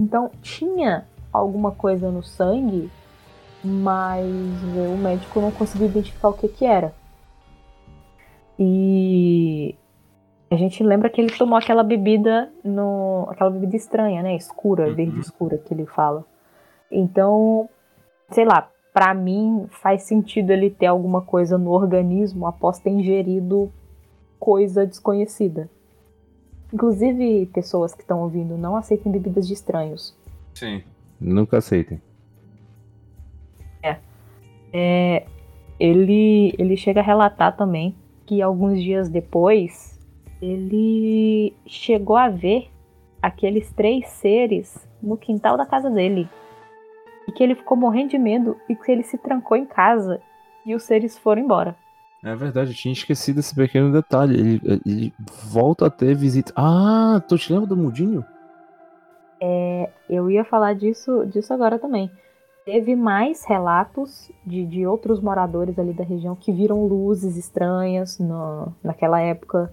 Então 0.00 0.30
tinha 0.42 1.06
alguma 1.32 1.72
coisa 1.72 2.10
no 2.10 2.22
sangue, 2.22 2.90
mas 3.64 4.24
o 4.92 4.96
médico 4.96 5.40
não 5.40 5.50
conseguiu 5.50 5.88
identificar 5.88 6.28
o 6.28 6.32
que 6.34 6.48
que 6.48 6.64
era. 6.64 6.94
E 8.58 9.74
a 10.50 10.56
gente 10.56 10.82
lembra 10.82 11.10
que 11.10 11.20
ele 11.20 11.36
tomou 11.36 11.58
aquela 11.58 11.82
bebida 11.82 12.50
no, 12.64 13.26
aquela 13.30 13.50
bebida 13.50 13.76
estranha, 13.76 14.22
né, 14.22 14.34
escura, 14.34 14.88
Uhum. 14.88 14.94
verde 14.94 15.20
escura 15.20 15.58
que 15.58 15.74
ele 15.74 15.86
fala. 15.86 16.24
Então, 16.90 17.68
sei 18.30 18.44
lá, 18.44 18.70
pra 18.92 19.12
mim 19.12 19.66
faz 19.68 20.02
sentido 20.04 20.50
ele 20.50 20.70
ter 20.70 20.86
alguma 20.86 21.20
coisa 21.22 21.58
no 21.58 21.70
organismo 21.70 22.46
após 22.46 22.78
ter 22.78 22.90
ingerido 22.90 23.70
coisa 24.38 24.86
desconhecida. 24.86 25.68
Inclusive, 26.72 27.46
pessoas 27.52 27.94
que 27.94 28.02
estão 28.02 28.22
ouvindo, 28.22 28.56
não 28.56 28.76
aceitem 28.76 29.10
bebidas 29.12 29.46
de 29.46 29.54
estranhos. 29.54 30.16
Sim. 30.54 30.82
Nunca 31.20 31.58
aceitem. 31.58 32.00
É, 34.70 35.24
ele, 35.80 36.54
ele 36.58 36.76
chega 36.76 37.00
a 37.00 37.02
relatar 37.02 37.56
também 37.56 37.94
que 38.26 38.42
alguns 38.42 38.82
dias 38.82 39.08
depois 39.08 39.97
ele 40.40 41.54
chegou 41.66 42.16
a 42.16 42.28
ver 42.28 42.70
aqueles 43.22 43.72
três 43.72 44.08
seres 44.08 44.86
no 45.02 45.16
quintal 45.16 45.56
da 45.56 45.66
casa 45.66 45.90
dele. 45.90 46.28
E 47.26 47.32
que 47.32 47.42
ele 47.42 47.54
ficou 47.54 47.76
morrendo 47.76 48.10
de 48.10 48.18
medo 48.18 48.56
e 48.68 48.74
que 48.74 48.90
ele 48.90 49.02
se 49.02 49.18
trancou 49.18 49.56
em 49.56 49.66
casa 49.66 50.20
e 50.64 50.74
os 50.74 50.82
seres 50.82 51.18
foram 51.18 51.42
embora. 51.42 51.76
É 52.24 52.34
verdade, 52.34 52.70
eu 52.70 52.76
tinha 52.76 52.92
esquecido 52.92 53.38
esse 53.38 53.54
pequeno 53.54 53.92
detalhe. 53.92 54.34
Ele, 54.34 54.60
ele 54.84 55.14
volta 55.44 55.86
a 55.86 55.90
ter 55.90 56.14
visita. 56.14 56.52
Ah, 56.56 57.22
tu 57.28 57.38
te 57.38 57.52
lembra 57.52 57.68
do 57.68 57.76
Mudinho? 57.76 58.24
Eu 60.08 60.30
ia 60.30 60.44
falar 60.44 60.74
disso, 60.74 61.26
disso 61.26 61.52
agora 61.52 61.78
também. 61.78 62.10
Teve 62.64 62.96
mais 62.96 63.44
relatos 63.44 64.30
de, 64.44 64.64
de 64.66 64.86
outros 64.86 65.20
moradores 65.20 65.78
ali 65.78 65.92
da 65.92 66.02
região 66.04 66.34
que 66.34 66.52
viram 66.52 66.86
luzes 66.86 67.36
estranhas 67.36 68.18
no- 68.18 68.74
naquela 68.82 69.20
época. 69.20 69.72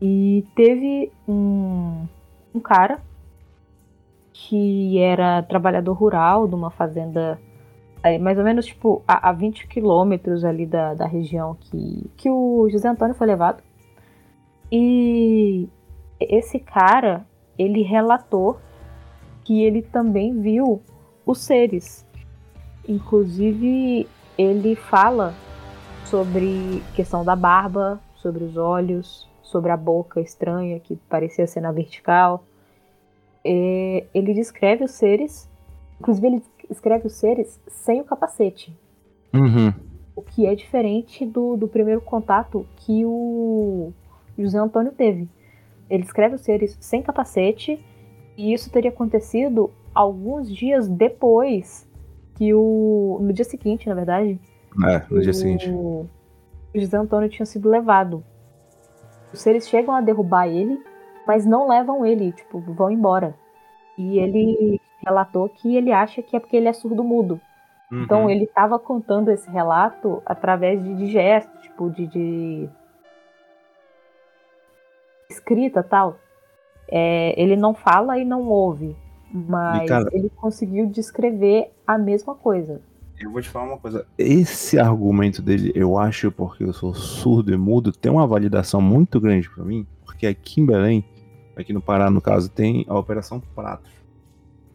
E 0.00 0.44
teve 0.54 1.10
um, 1.26 2.06
um 2.54 2.60
cara 2.60 3.00
que 4.32 4.98
era 4.98 5.42
trabalhador 5.42 5.92
rural 5.92 6.48
de 6.48 6.54
uma 6.54 6.70
fazenda 6.70 7.40
aí, 8.02 8.18
mais 8.18 8.36
ou 8.36 8.44
menos 8.44 8.66
tipo 8.66 9.02
a, 9.06 9.30
a 9.30 9.32
20 9.32 9.66
quilômetros 9.66 10.44
ali 10.44 10.66
da, 10.66 10.92
da 10.94 11.06
região 11.06 11.56
que, 11.58 12.10
que 12.16 12.28
o 12.28 12.68
José 12.68 12.88
Antônio 12.88 13.14
foi 13.14 13.26
levado. 13.26 13.62
E 14.70 15.68
esse 16.20 16.58
cara, 16.58 17.24
ele 17.58 17.82
relatou 17.82 18.58
que 19.44 19.62
ele 19.62 19.82
também 19.82 20.40
viu 20.40 20.82
os 21.24 21.38
seres. 21.38 22.04
Inclusive, 22.88 24.08
ele 24.36 24.74
fala 24.74 25.34
sobre 26.04 26.82
questão 26.94 27.24
da 27.24 27.36
barba, 27.36 28.00
sobre 28.16 28.44
os 28.44 28.56
olhos, 28.56 29.28
sobre 29.54 29.70
a 29.70 29.76
boca 29.76 30.20
estranha 30.20 30.80
que 30.80 30.96
parecia 31.08 31.46
ser 31.46 31.60
na 31.60 31.70
vertical. 31.70 32.44
É, 33.44 34.04
ele 34.12 34.34
descreve 34.34 34.82
os 34.84 34.90
seres, 34.90 35.48
inclusive 36.00 36.26
ele 36.26 36.42
escreve 36.68 37.06
os 37.06 37.12
seres 37.14 37.60
sem 37.68 38.00
o 38.00 38.04
capacete, 38.04 38.76
Uhum. 39.32 39.72
o 40.16 40.22
que 40.22 40.44
é 40.46 40.54
diferente 40.56 41.24
do, 41.24 41.56
do 41.56 41.68
primeiro 41.68 42.00
contato 42.00 42.66
que 42.78 43.04
o 43.04 43.92
José 44.36 44.58
Antônio 44.58 44.90
teve. 44.90 45.28
Ele 45.88 46.02
escreve 46.02 46.34
os 46.34 46.40
seres 46.40 46.76
sem 46.80 47.00
capacete 47.00 47.78
e 48.36 48.52
isso 48.52 48.70
teria 48.72 48.90
acontecido 48.90 49.70
alguns 49.94 50.50
dias 50.52 50.88
depois 50.88 51.88
que 52.34 52.52
o. 52.52 53.18
No 53.20 53.32
dia 53.32 53.44
seguinte, 53.44 53.88
na 53.88 53.94
verdade. 53.94 54.40
É, 54.88 55.04
no 55.08 55.20
dia 55.20 55.30
o- 55.30 55.34
seguinte. 55.34 55.70
O 55.70 56.08
José 56.74 56.96
Antônio 56.96 57.28
tinha 57.28 57.46
sido 57.46 57.68
levado. 57.68 58.24
Os 59.34 59.40
seres 59.40 59.68
chegam 59.68 59.94
a 59.94 60.00
derrubar 60.00 60.46
ele, 60.48 60.80
mas 61.26 61.44
não 61.44 61.66
levam 61.68 62.06
ele, 62.06 62.30
tipo, 62.32 62.60
vão 62.60 62.88
embora. 62.90 63.34
E 63.98 64.18
ele 64.18 64.80
relatou 65.04 65.48
que 65.48 65.76
ele 65.76 65.92
acha 65.92 66.22
que 66.22 66.36
é 66.36 66.40
porque 66.40 66.56
ele 66.56 66.68
é 66.68 66.72
surdo-mudo. 66.72 67.40
Então 67.92 68.22
Uhum. 68.24 68.30
ele 68.30 68.44
estava 68.44 68.78
contando 68.78 69.30
esse 69.30 69.50
relato 69.50 70.22
através 70.24 70.82
de, 70.82 70.94
de 70.94 71.06
gestos, 71.06 71.60
tipo, 71.62 71.90
de, 71.90 72.06
de 72.06 72.68
escrita 75.28 75.82
tal. 75.82 76.16
É, 76.88 77.34
ele 77.40 77.56
não 77.56 77.74
fala 77.74 78.18
e 78.18 78.24
não 78.24 78.48
ouve, 78.48 78.96
mas 79.32 79.88
cara- 79.88 80.08
ele 80.12 80.30
conseguiu 80.30 80.86
descrever 80.86 81.72
a 81.86 81.96
mesma 81.98 82.34
coisa. 82.34 82.80
Eu 83.24 83.30
vou 83.30 83.40
te 83.40 83.48
falar 83.48 83.64
uma 83.64 83.78
coisa. 83.78 84.06
Esse 84.18 84.78
argumento 84.78 85.40
dele, 85.40 85.72
eu 85.74 85.98
acho, 85.98 86.30
porque 86.30 86.62
eu 86.62 86.74
sou 86.74 86.94
surdo 86.94 87.54
e 87.54 87.56
mudo, 87.56 87.90
tem 87.90 88.12
uma 88.12 88.26
validação 88.26 88.82
muito 88.82 89.18
grande 89.18 89.48
pra 89.48 89.64
mim, 89.64 89.86
porque 90.04 90.26
aqui 90.26 90.60
em 90.60 90.66
Belém, 90.66 91.02
aqui 91.56 91.72
no 91.72 91.80
Pará, 91.80 92.10
no 92.10 92.20
caso, 92.20 92.50
tem 92.50 92.84
a 92.86 92.98
Operação 92.98 93.40
Pratos. 93.40 93.90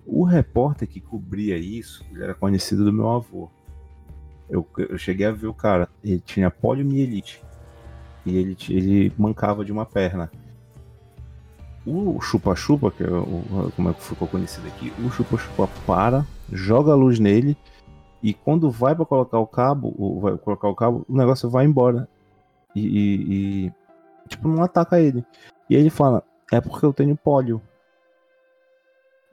O 0.04 0.24
repórter 0.24 0.88
que 0.88 1.00
cobria 1.00 1.60
isso, 1.60 2.04
ele 2.12 2.24
era 2.24 2.34
conhecido 2.34 2.84
do 2.84 2.92
meu 2.92 3.08
avô. 3.08 3.52
Eu, 4.50 4.68
eu 4.80 4.98
cheguei 4.98 5.28
a 5.28 5.32
ver 5.32 5.46
o 5.46 5.54
cara, 5.54 5.88
ele 6.04 6.20
tinha 6.20 6.50
poliomielite. 6.50 7.44
E 8.26 8.36
ele, 8.36 8.58
ele 8.68 9.14
mancava 9.16 9.64
de 9.64 9.72
uma 9.72 9.86
perna. 9.86 10.32
O 11.86 12.20
chupa-chupa, 12.20 12.90
que 12.90 13.04
é 13.04 13.12
o, 13.12 13.72
como 13.76 13.90
é 13.90 13.94
que 13.94 14.04
ficou 14.04 14.28
conhecido 14.28 14.68
aqui, 14.68 14.92
o 15.06 15.12
chupa-chupa 15.12 15.70
para, 15.86 16.26
joga 16.52 16.92
a 16.92 16.96
luz 16.96 17.20
nele 17.20 17.56
e 18.22 18.34
quando 18.34 18.70
vai 18.70 18.96
pra 18.96 19.06
colocar 19.06 19.40
o 19.40 19.48
cabo, 19.48 19.94
o- 19.98 20.20
vai 20.20 20.38
colocar 20.38 20.68
o 20.68 20.76
cabo, 20.76 21.06
o 21.08 21.16
negócio 21.16 21.50
vai 21.50 21.66
embora. 21.66 22.08
E, 22.76 22.82
e- 22.86 23.66
e, 23.68 23.74
tipo, 24.28 24.48
não 24.48 24.64
ataca 24.64 25.00
ele. 25.00 25.26
E 25.70 25.76
ele 25.76 25.90
fala, 25.90 26.24
é 26.52 26.60
porque 26.62 26.86
eu 26.86 26.94
tenho 26.94 27.16
pólio. 27.16 27.62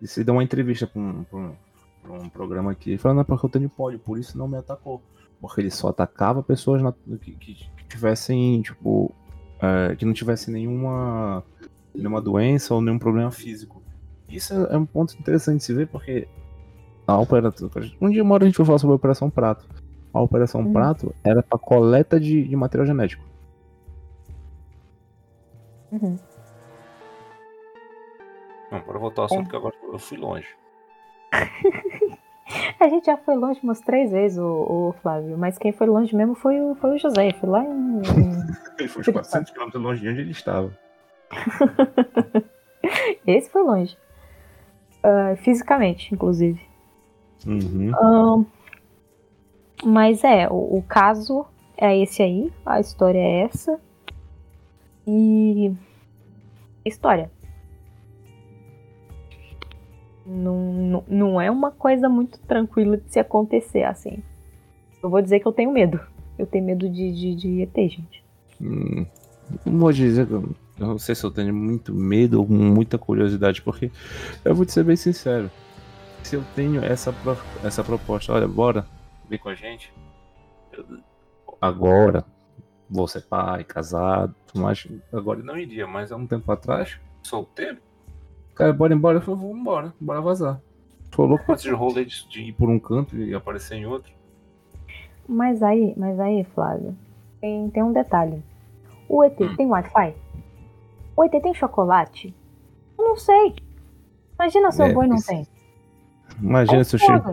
E 0.00 0.06
se 0.06 0.22
dá 0.22 0.32
uma 0.32 0.42
entrevista 0.44 0.86
pra 0.86 1.00
um, 1.00 1.24
pra 1.24 1.38
um- 1.38 1.54
pra 2.02 2.12
um 2.12 2.28
programa 2.28 2.70
aqui, 2.72 2.90
ele 2.90 2.98
fala, 2.98 3.14
não 3.14 3.20
é 3.22 3.24
porque 3.24 3.46
eu 3.46 3.50
tenho 3.50 3.68
pólio, 3.68 3.98
por 3.98 4.18
isso 4.18 4.36
não 4.38 4.46
me 4.46 4.56
atacou. 4.56 5.02
Porque 5.40 5.60
ele 5.60 5.70
só 5.70 5.88
atacava 5.88 6.42
pessoas 6.42 6.82
na- 6.82 6.92
que, 6.92 7.32
que- 7.32 7.54
que 7.54 7.84
tivessem, 7.88 8.62
tipo, 8.62 9.12
é, 9.60 9.94
que 9.96 10.04
não 10.04 10.12
tivessem 10.12 10.52
nenhuma 10.54 11.42
nenhuma 11.94 12.20
doença 12.20 12.74
ou 12.74 12.82
nenhum 12.82 12.98
problema 12.98 13.30
físico. 13.30 13.82
Isso 14.28 14.52
é, 14.52 14.74
é 14.74 14.76
um 14.76 14.84
ponto 14.84 15.16
interessante 15.18 15.58
de 15.58 15.64
se 15.64 15.72
ver 15.72 15.88
porque 15.88 16.28
a 17.06 17.18
operação. 17.18 17.70
Um 18.00 18.10
dia 18.10 18.22
uma 18.22 18.34
hora 18.34 18.44
a 18.44 18.46
gente 18.46 18.56
vai 18.56 18.66
falar 18.66 18.78
sobre 18.78 18.92
a 18.92 18.96
Operação 18.96 19.30
Prato. 19.30 19.66
A 20.12 20.20
Operação 20.20 20.62
Uhum. 20.62 20.72
Prato 20.72 21.14
era 21.22 21.42
para 21.42 21.58
coleta 21.58 22.18
de, 22.18 22.48
de 22.48 22.56
material 22.56 22.86
genético. 22.86 23.22
Uhum. 25.92 26.16
Não, 28.72 28.80
para 28.80 28.98
voltar 28.98 29.22
ao 29.22 29.26
assunto 29.26 29.48
que 29.48 29.56
agora 29.56 29.74
eu 29.92 29.98
fui 29.98 30.18
longe. 30.18 30.48
A 32.78 32.88
gente 32.88 33.06
já 33.06 33.16
foi 33.16 33.34
longe 33.34 33.58
umas 33.62 33.80
três 33.80 34.12
vezes, 34.12 34.38
o, 34.38 34.94
Flávio, 35.02 35.36
mas 35.36 35.58
quem 35.58 35.72
foi 35.72 35.86
longe 35.86 36.14
mesmo 36.14 36.34
foi 36.34 36.60
o, 36.60 36.76
foi 36.76 36.94
o 36.94 36.98
José. 36.98 37.32
Foi 37.32 37.48
lá 37.48 37.64
em. 37.64 38.02
Ele 38.78 38.88
foi 38.88 39.00
uns 39.00 39.08
400 39.08 39.52
km 39.52 39.78
longe 39.78 40.00
de 40.00 40.08
onde 40.08 40.20
ele 40.20 40.30
estava. 40.30 40.70
Esse 43.26 43.50
foi 43.50 43.62
longe. 43.62 43.98
Ah, 45.02 45.34
fisicamente, 45.36 46.14
inclusive. 46.14 46.60
Uhum. 47.44 47.92
Ahn, 47.94 48.46
mas 49.84 50.24
é, 50.24 50.48
o, 50.48 50.78
o 50.78 50.82
caso 50.82 51.46
é 51.76 51.96
esse 51.98 52.22
aí, 52.22 52.52
a 52.64 52.80
história 52.80 53.18
é 53.18 53.42
essa. 53.42 53.78
E. 55.06 55.72
História. 56.84 57.30
Não, 60.24 60.72
não, 60.72 61.04
não 61.08 61.40
é 61.40 61.50
uma 61.50 61.70
coisa 61.70 62.08
muito 62.08 62.38
tranquila 62.40 62.96
de 62.96 63.12
se 63.12 63.18
acontecer 63.18 63.84
assim. 63.84 64.22
Eu 65.02 65.10
vou 65.10 65.22
dizer 65.22 65.40
que 65.40 65.46
eu 65.46 65.52
tenho 65.52 65.70
medo. 65.70 66.00
Eu 66.38 66.46
tenho 66.46 66.64
medo 66.64 66.88
de, 66.88 67.12
de, 67.12 67.34
de 67.34 67.62
ET, 67.62 67.74
gente. 67.76 68.24
Hum, 68.60 69.06
não 69.64 69.78
vou 69.78 69.92
dizer 69.92 70.26
que 70.26 70.32
eu, 70.32 70.48
eu 70.78 70.86
não 70.86 70.98
sei 70.98 71.14
se 71.14 71.24
eu 71.24 71.30
tenho 71.30 71.54
muito 71.54 71.94
medo 71.94 72.40
ou 72.40 72.48
muita 72.48 72.98
curiosidade, 72.98 73.62
porque 73.62 73.90
eu 74.44 74.54
vou 74.54 74.66
te 74.66 74.72
ser 74.72 74.84
bem 74.84 74.96
sincero. 74.96 75.50
Se 76.26 76.34
eu 76.34 76.42
tenho 76.56 76.84
essa, 76.84 77.12
pro- 77.12 77.36
essa 77.62 77.84
proposta, 77.84 78.32
olha, 78.32 78.48
bora, 78.48 78.84
vem 79.28 79.38
com 79.38 79.48
a 79.48 79.54
gente. 79.54 79.92
Eu- 80.72 80.84
agora, 81.60 82.24
vou 82.90 83.06
ser 83.06 83.22
pai, 83.22 83.62
casado, 83.62 84.34
mais. 84.52 84.88
Agora 85.12 85.40
não 85.40 85.56
iria, 85.56 85.86
mas 85.86 86.10
há 86.10 86.16
um 86.16 86.26
tempo 86.26 86.50
atrás, 86.50 86.98
solteiro. 87.22 87.78
Cara, 88.56 88.72
bora 88.72 88.92
embora. 88.92 89.18
Eu 89.18 89.22
falei, 89.22 89.40
vamos 89.40 89.56
embora, 89.56 89.94
bora 90.00 90.20
vazar. 90.20 90.60
Tô 91.12 91.24
louco 91.24 91.44
pra 91.46 91.54
esse 91.54 91.70
rolê 91.70 92.04
de, 92.04 92.40
ir 92.40 92.52
por 92.54 92.68
um 92.68 92.78
canto 92.80 93.16
e 93.16 93.32
aparecer 93.32 93.76
em 93.76 93.86
outro. 93.86 94.12
Mas 95.28 95.62
aí, 95.62 95.94
mas 95.96 96.18
aí, 96.18 96.42
Flávio, 96.42 96.96
tem, 97.40 97.70
tem 97.70 97.82
um 97.84 97.92
detalhe. 97.92 98.42
O 99.08 99.22
ET 99.22 99.36
tem 99.56 99.66
Wi-Fi? 99.66 100.14
O 101.16 101.24
ET 101.24 101.40
tem 101.40 101.54
chocolate? 101.54 102.34
Eu 102.98 103.04
não 103.04 103.16
sei. 103.16 103.54
Imagina 104.34 104.72
se 104.72 104.82
o 104.82 104.86
É, 104.86 104.92
boi 104.92 105.06
não 105.06 105.16
isso- 105.16 105.28
tem. 105.28 105.46
Imagina 106.40 106.84
se 106.84 106.96
eu 106.96 107.32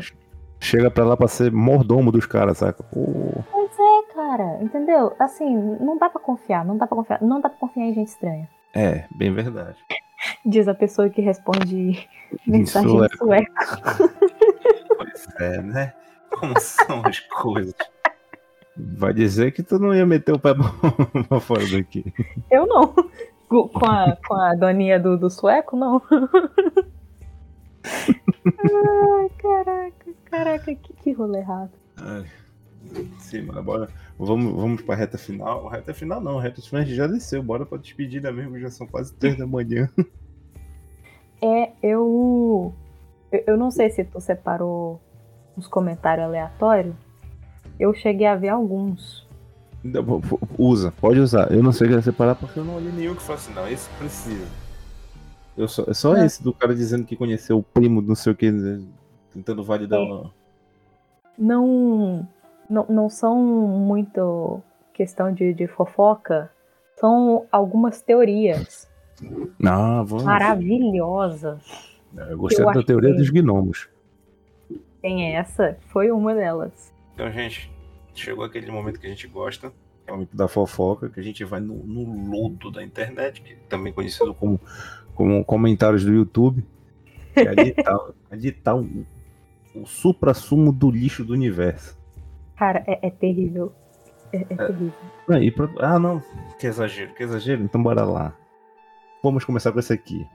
chega 0.59 0.89
pra 0.91 1.03
lá 1.03 1.17
pra 1.17 1.27
ser 1.27 1.51
mordomo 1.51 2.11
dos 2.11 2.25
caras, 2.25 2.57
saca? 2.59 2.83
Pô, 2.83 3.43
Pois 3.51 3.71
é, 3.79 4.13
cara, 4.13 4.59
entendeu? 4.61 5.13
Assim, 5.19 5.55
não 5.79 5.97
dá 5.97 6.09
pra 6.09 6.21
confiar, 6.21 6.63
não 6.65 6.77
dá 6.77 6.87
pra 6.87 6.95
confiar, 6.95 7.21
não 7.21 7.41
dá 7.41 7.49
pra 7.49 7.59
confiar 7.59 7.85
em 7.85 7.93
gente 7.93 8.07
estranha. 8.09 8.47
é, 8.73 9.05
bem 9.15 9.33
verdade. 9.33 9.77
Diz 10.45 10.67
a 10.69 10.73
pessoa 10.73 11.09
que 11.09 11.21
responde 11.21 12.07
mensagem 12.47 12.89
em 12.89 13.09
sueco. 13.17 13.17
sueco. 13.17 14.13
Pois 14.95 15.27
é, 15.41 15.61
né? 15.61 15.93
Como 16.31 16.53
são 16.59 17.01
as 17.05 17.19
coisas? 17.19 17.75
Vai 18.77 19.13
dizer 19.13 19.51
que 19.51 19.61
tu 19.61 19.77
não 19.77 19.93
ia 19.93 20.05
meter 20.05 20.33
o 20.33 20.39
pé 20.39 20.53
pra 21.27 21.39
fora 21.41 21.63
daqui. 21.69 22.05
Eu 22.49 22.65
não. 22.65 22.93
Com 23.49 23.67
com 23.67 23.85
a, 23.85 24.15
com 24.25 24.33
a 24.33 24.55
doninha 24.55 24.97
do, 24.99 25.17
do 25.17 25.29
sueco, 25.29 25.75
não. 25.75 26.01
Ai, 27.86 29.29
caraca, 29.38 30.11
caraca, 30.25 30.75
que, 30.75 30.93
que 30.93 31.11
rolê 31.11 31.39
errado. 31.39 31.71
Ai, 31.97 32.25
sim, 33.19 33.41
mas 33.41 33.63
bora. 33.63 33.89
Vamos, 34.17 34.53
vamos 34.55 34.81
pra 34.81 34.95
reta 34.95 35.17
final. 35.17 35.67
Reta 35.67 35.93
final 35.93 36.21
não, 36.21 36.38
reta 36.38 36.61
final 36.61 36.86
já 36.86 37.07
desceu. 37.07 37.41
Bora 37.43 37.65
pra 37.65 37.77
despedida 37.77 38.31
mesmo, 38.31 38.59
já 38.59 38.69
são 38.69 38.88
quase 38.88 39.13
três 39.13 39.38
da 39.38 39.45
manhã. 39.47 39.89
É, 41.45 41.73
eu. 41.84 42.73
eu- 43.29 43.43
não 43.57 43.69
sei 43.69 43.89
se 43.89 44.01
tu 44.05 44.21
separou 44.21 45.01
uns 45.57 45.67
comentários 45.67 46.25
aleatórios. 46.25 46.95
Eu 47.77 47.93
cheguei 47.93 48.25
a 48.25 48.36
ver 48.38 48.47
alguns. 48.47 49.27
Usa, 50.57 50.89
pode 51.01 51.19
usar. 51.19 51.51
Eu 51.51 51.61
não 51.61 51.73
sei 51.73 51.88
o 51.88 51.89
que 51.89 51.97
é 51.97 52.01
separar 52.01 52.36
porque 52.36 52.57
eu 52.57 52.63
não 52.63 52.75
olhei 52.77 52.93
nenhum 52.93 53.13
que 53.13 53.21
assim, 53.36 53.53
não, 53.53 53.67
esse 53.67 53.89
precisa. 53.99 54.47
Eu 55.58 55.68
só, 55.68 55.84
é 55.88 55.93
só 55.93 56.16
É. 56.16 56.26
esse 56.26 56.43
do 56.43 56.54
cara 56.54 56.74
dizendo 56.76 57.06
que 57.06 57.16
conheceu 57.16 57.58
o 57.60 57.64
primo, 57.64 58.01
não 58.01 58.16
sei 58.16 58.34
o 58.34 58.36
que, 58.36 58.51
tentando 59.32 59.64
validar 59.64 59.99
É. 59.99 60.04
uma. 60.04 60.32
Não. 61.38 62.28
Não, 62.70 62.86
não 62.89 63.10
são 63.10 63.38
muito 63.43 64.62
questão 64.93 65.32
de, 65.34 65.54
de 65.54 65.68
fofoca. 65.68 66.49
São 66.99 67.45
algumas 67.51 68.01
teorias 68.01 68.89
Ah, 69.66 70.01
vamos. 70.06 70.24
maravilhosas. 70.24 71.60
Eu 72.16 72.38
gostei 72.38 72.64
Eu 72.66 72.72
da 72.74 72.84
teoria 72.84 73.10
achei. 73.10 73.22
dos 73.22 73.30
gnomos. 73.30 73.89
Tem 75.01 75.36
essa, 75.36 75.78
foi 75.89 76.12
uma 76.12 76.34
delas. 76.34 76.93
Então, 77.14 77.30
gente, 77.32 77.70
chegou 78.16 78.45
aquele 78.45 78.72
momento 78.72 78.99
que 78.99 79.08
a 79.08 79.10
gente 79.10 79.28
gosta, 79.28 79.70
que 80.06 80.10
é 80.10 80.12
o 80.12 80.16
momento 80.16 80.36
da 80.36 80.47
fofoca, 80.47 81.10
que 81.10 81.20
a 81.20 81.24
gente 81.24 81.43
vai 81.43 81.60
no, 81.60 81.74
no 81.76 82.30
lodo 82.32 82.72
da 82.72 82.84
internet, 82.84 83.41
que 83.41 83.54
é 83.54 83.58
também 83.68 83.91
conhecido 83.91 84.34
como, 84.34 84.60
como 85.16 85.43
comentários 85.45 86.03
do 86.03 86.14
YouTube. 86.14 86.64
Que 87.34 87.47
ali 87.47 87.72
tá, 87.74 87.99
ali 88.32 88.51
tá 88.51 88.76
o, 88.76 88.88
o 89.76 89.86
supra-sumo 89.86 90.72
do 90.72 90.91
lixo 90.91 91.24
do 91.24 91.34
universo. 91.34 91.97
Cara, 92.55 92.84
é, 92.86 93.07
é 93.07 93.09
terrível. 93.09 93.74
É, 94.32 94.38
é 94.38 94.55
terrível. 94.55 94.93
Ah, 95.30 95.39
e 95.39 95.49
pra- 95.51 95.70
ah, 95.80 95.97
não, 95.99 96.22
que 96.59 96.68
exagero, 96.68 97.14
que 97.16 97.24
exagero, 97.24 97.64
então 97.64 97.82
bora 97.82 98.03
lá. 98.03 98.36
Vamos 99.24 99.43
começar 99.45 99.72
com 99.72 99.80
esse 99.80 99.93
aqui. 99.93 100.26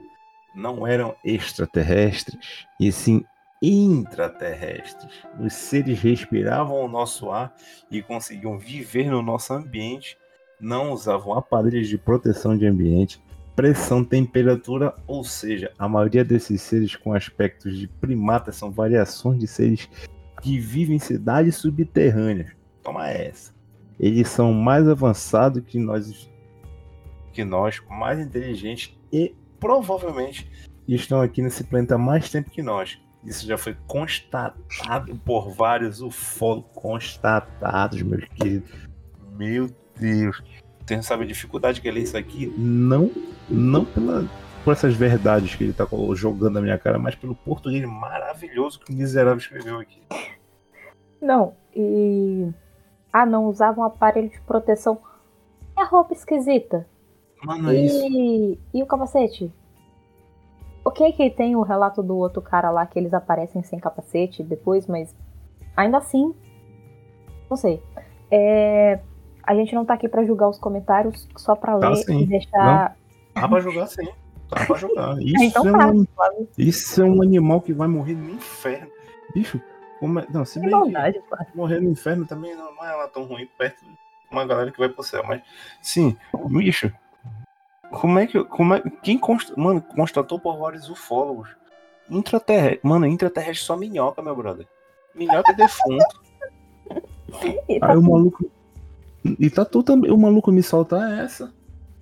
Não 0.55 0.85
eram 0.85 1.15
extraterrestres, 1.23 2.65
e 2.79 2.91
sim 2.91 3.23
intraterrestres. 3.61 5.11
Os 5.39 5.53
seres 5.53 5.99
respiravam 6.01 6.83
o 6.83 6.87
nosso 6.87 7.29
ar 7.31 7.53
e 7.91 8.01
conseguiam 8.01 8.57
viver 8.57 9.09
no 9.09 9.21
nosso 9.21 9.53
ambiente, 9.53 10.17
não 10.59 10.91
usavam 10.91 11.33
aparelhos 11.33 11.87
de 11.87 11.97
proteção 11.97 12.57
de 12.57 12.65
ambiente, 12.65 13.21
pressão, 13.59 14.05
temperatura, 14.05 14.95
ou 15.05 15.21
seja, 15.21 15.73
a 15.77 15.85
maioria 15.85 16.23
desses 16.23 16.61
seres 16.61 16.95
com 16.95 17.13
aspectos 17.13 17.77
de 17.77 17.89
primatas 17.89 18.55
são 18.55 18.71
variações 18.71 19.37
de 19.37 19.47
seres 19.47 19.89
que 20.41 20.57
vivem 20.57 20.95
em 20.95 20.99
cidades 20.99 21.57
subterrâneas. 21.57 22.53
Toma 22.81 23.09
essa. 23.09 23.53
Eles 23.99 24.29
são 24.29 24.53
mais 24.53 24.87
avançados 24.87 25.61
que 25.65 25.77
nós, 25.77 26.31
que 27.33 27.43
nós, 27.43 27.81
mais 27.89 28.17
inteligentes 28.17 28.97
e 29.11 29.35
provavelmente 29.59 30.49
estão 30.87 31.21
aqui 31.21 31.41
nesse 31.41 31.65
planeta 31.65 31.95
há 31.95 31.97
mais 31.97 32.29
tempo 32.29 32.49
que 32.49 32.61
nós. 32.61 32.97
Isso 33.25 33.45
já 33.45 33.57
foi 33.57 33.75
constatado 33.87 35.17
por 35.25 35.49
vários 35.49 36.01
ufólogos 36.01 36.71
constatados, 36.73 38.01
meus 38.03 38.23
queridos. 38.29 38.71
Meu 39.37 39.69
Deus. 39.99 40.41
Tem 40.89 41.03
sabe 41.03 41.23
a 41.23 41.27
dificuldade 41.27 41.81
que 41.81 41.87
é 41.87 41.91
ler 41.91 42.01
isso 42.01 42.17
aqui? 42.17 42.51
Não, 42.57 43.11
não 43.47 43.85
pela, 43.85 44.25
por 44.65 44.71
essas 44.73 44.95
verdades 44.95 45.53
que 45.53 45.63
ele 45.63 45.71
tá 45.71 45.87
jogando 46.15 46.55
na 46.55 46.61
minha 46.61 46.79
cara, 46.79 46.97
mas 46.97 47.13
pelo 47.13 47.35
português 47.35 47.85
maravilhoso 47.85 48.79
que 48.79 48.91
o 48.91 48.95
miserável 48.95 49.37
escreveu 49.37 49.79
aqui. 49.79 50.01
Não, 51.21 51.53
e. 51.75 52.49
Ah, 53.13 53.23
não 53.23 53.45
usavam 53.45 53.83
aparelho 53.83 54.31
de 54.31 54.41
proteção. 54.41 54.99
E 55.77 55.79
a 55.79 55.85
roupa 55.85 56.13
esquisita? 56.13 56.87
Mano, 57.43 57.69
é 57.69 57.81
isso. 57.81 58.07
E, 58.09 58.59
e 58.73 58.81
o 58.81 58.87
capacete? 58.87 59.53
Ok 60.83 61.11
que 61.11 61.29
tem 61.29 61.55
o 61.55 61.61
relato 61.61 62.01
do 62.01 62.17
outro 62.17 62.41
cara 62.41 62.71
lá 62.71 62.83
que 62.87 62.97
eles 62.97 63.13
aparecem 63.13 63.61
sem 63.61 63.77
capacete 63.77 64.41
depois, 64.41 64.87
mas 64.87 65.15
ainda 65.77 65.99
assim. 65.99 66.33
Não 67.47 67.57
sei. 67.57 67.79
É, 68.31 68.99
a 69.49 69.55
gente 69.55 69.73
não 69.73 69.83
tá 69.83 69.95
aqui 69.95 70.07
pra 70.07 70.23
julgar 70.23 70.47
os 70.47 70.59
comentários, 70.59 71.27
só 71.35 71.55
pra 71.55 71.75
Tá 71.79 71.89
ler 71.89 71.95
sim. 71.95 72.19
e 72.21 72.25
deixar. 72.27 72.95
Dá 73.33 73.47
pra 73.47 73.59
jogar 73.59 73.87
sim. 73.87 74.07
Dá 74.47 74.63
pra 74.63 74.75
jogar. 74.77 75.17
Isso, 75.21 75.43
então 75.43 75.67
é 75.67 75.71
tá, 75.71 75.91
um, 75.91 76.05
isso 76.55 77.01
é 77.01 77.05
um 77.05 77.23
animal 77.23 77.59
que 77.59 77.73
vai 77.73 77.87
morrer 77.87 78.13
no 78.13 78.29
inferno. 78.29 78.91
Bicho, 79.33 79.59
como 79.99 80.19
é... 80.19 80.27
não, 80.31 80.45
se 80.45 80.59
bem 80.59 80.69
maldade, 80.69 81.19
Flávio. 81.27 81.47
morrer 81.55 81.79
no 81.79 81.89
inferno 81.89 82.27
também 82.27 82.55
não, 82.55 82.75
não 82.75 82.85
é 82.85 82.95
lá 82.95 83.07
tão 83.07 83.23
ruim 83.23 83.49
perto 83.57 83.83
de 83.83 83.91
uma 84.29 84.45
galera 84.45 84.71
que 84.71 84.77
vai 84.77 84.87
pro 84.89 85.01
céu, 85.03 85.23
mas 85.27 85.41
sim, 85.81 86.15
bicho. 86.49 86.91
Como 87.89 88.19
é 88.19 88.27
que. 88.27 88.43
Como 88.43 88.75
é, 88.75 88.83
quem 89.01 89.17
consta, 89.17 89.51
mano, 89.59 89.81
constatou 89.81 90.39
por 90.39 90.59
vários 90.59 90.91
ufólogos? 90.91 91.49
Intraterrestre. 92.07 92.81
Mano, 92.83 93.07
intraterrestre 93.07 93.65
só 93.65 93.75
minhoca, 93.75 94.21
meu 94.21 94.35
brother. 94.35 94.67
Minhoca 95.15 95.51
é 95.51 95.55
defunto. 95.55 96.29
Tá 97.79 97.91
Aí 97.91 97.95
o 97.95 98.01
maluco. 98.01 98.49
E 99.23 99.49
tá 99.49 99.65
tu 99.65 99.83
também. 99.83 100.11
O 100.11 100.17
maluco 100.17 100.51
me 100.51 100.63
solta 100.63 100.97
essa. 101.21 101.51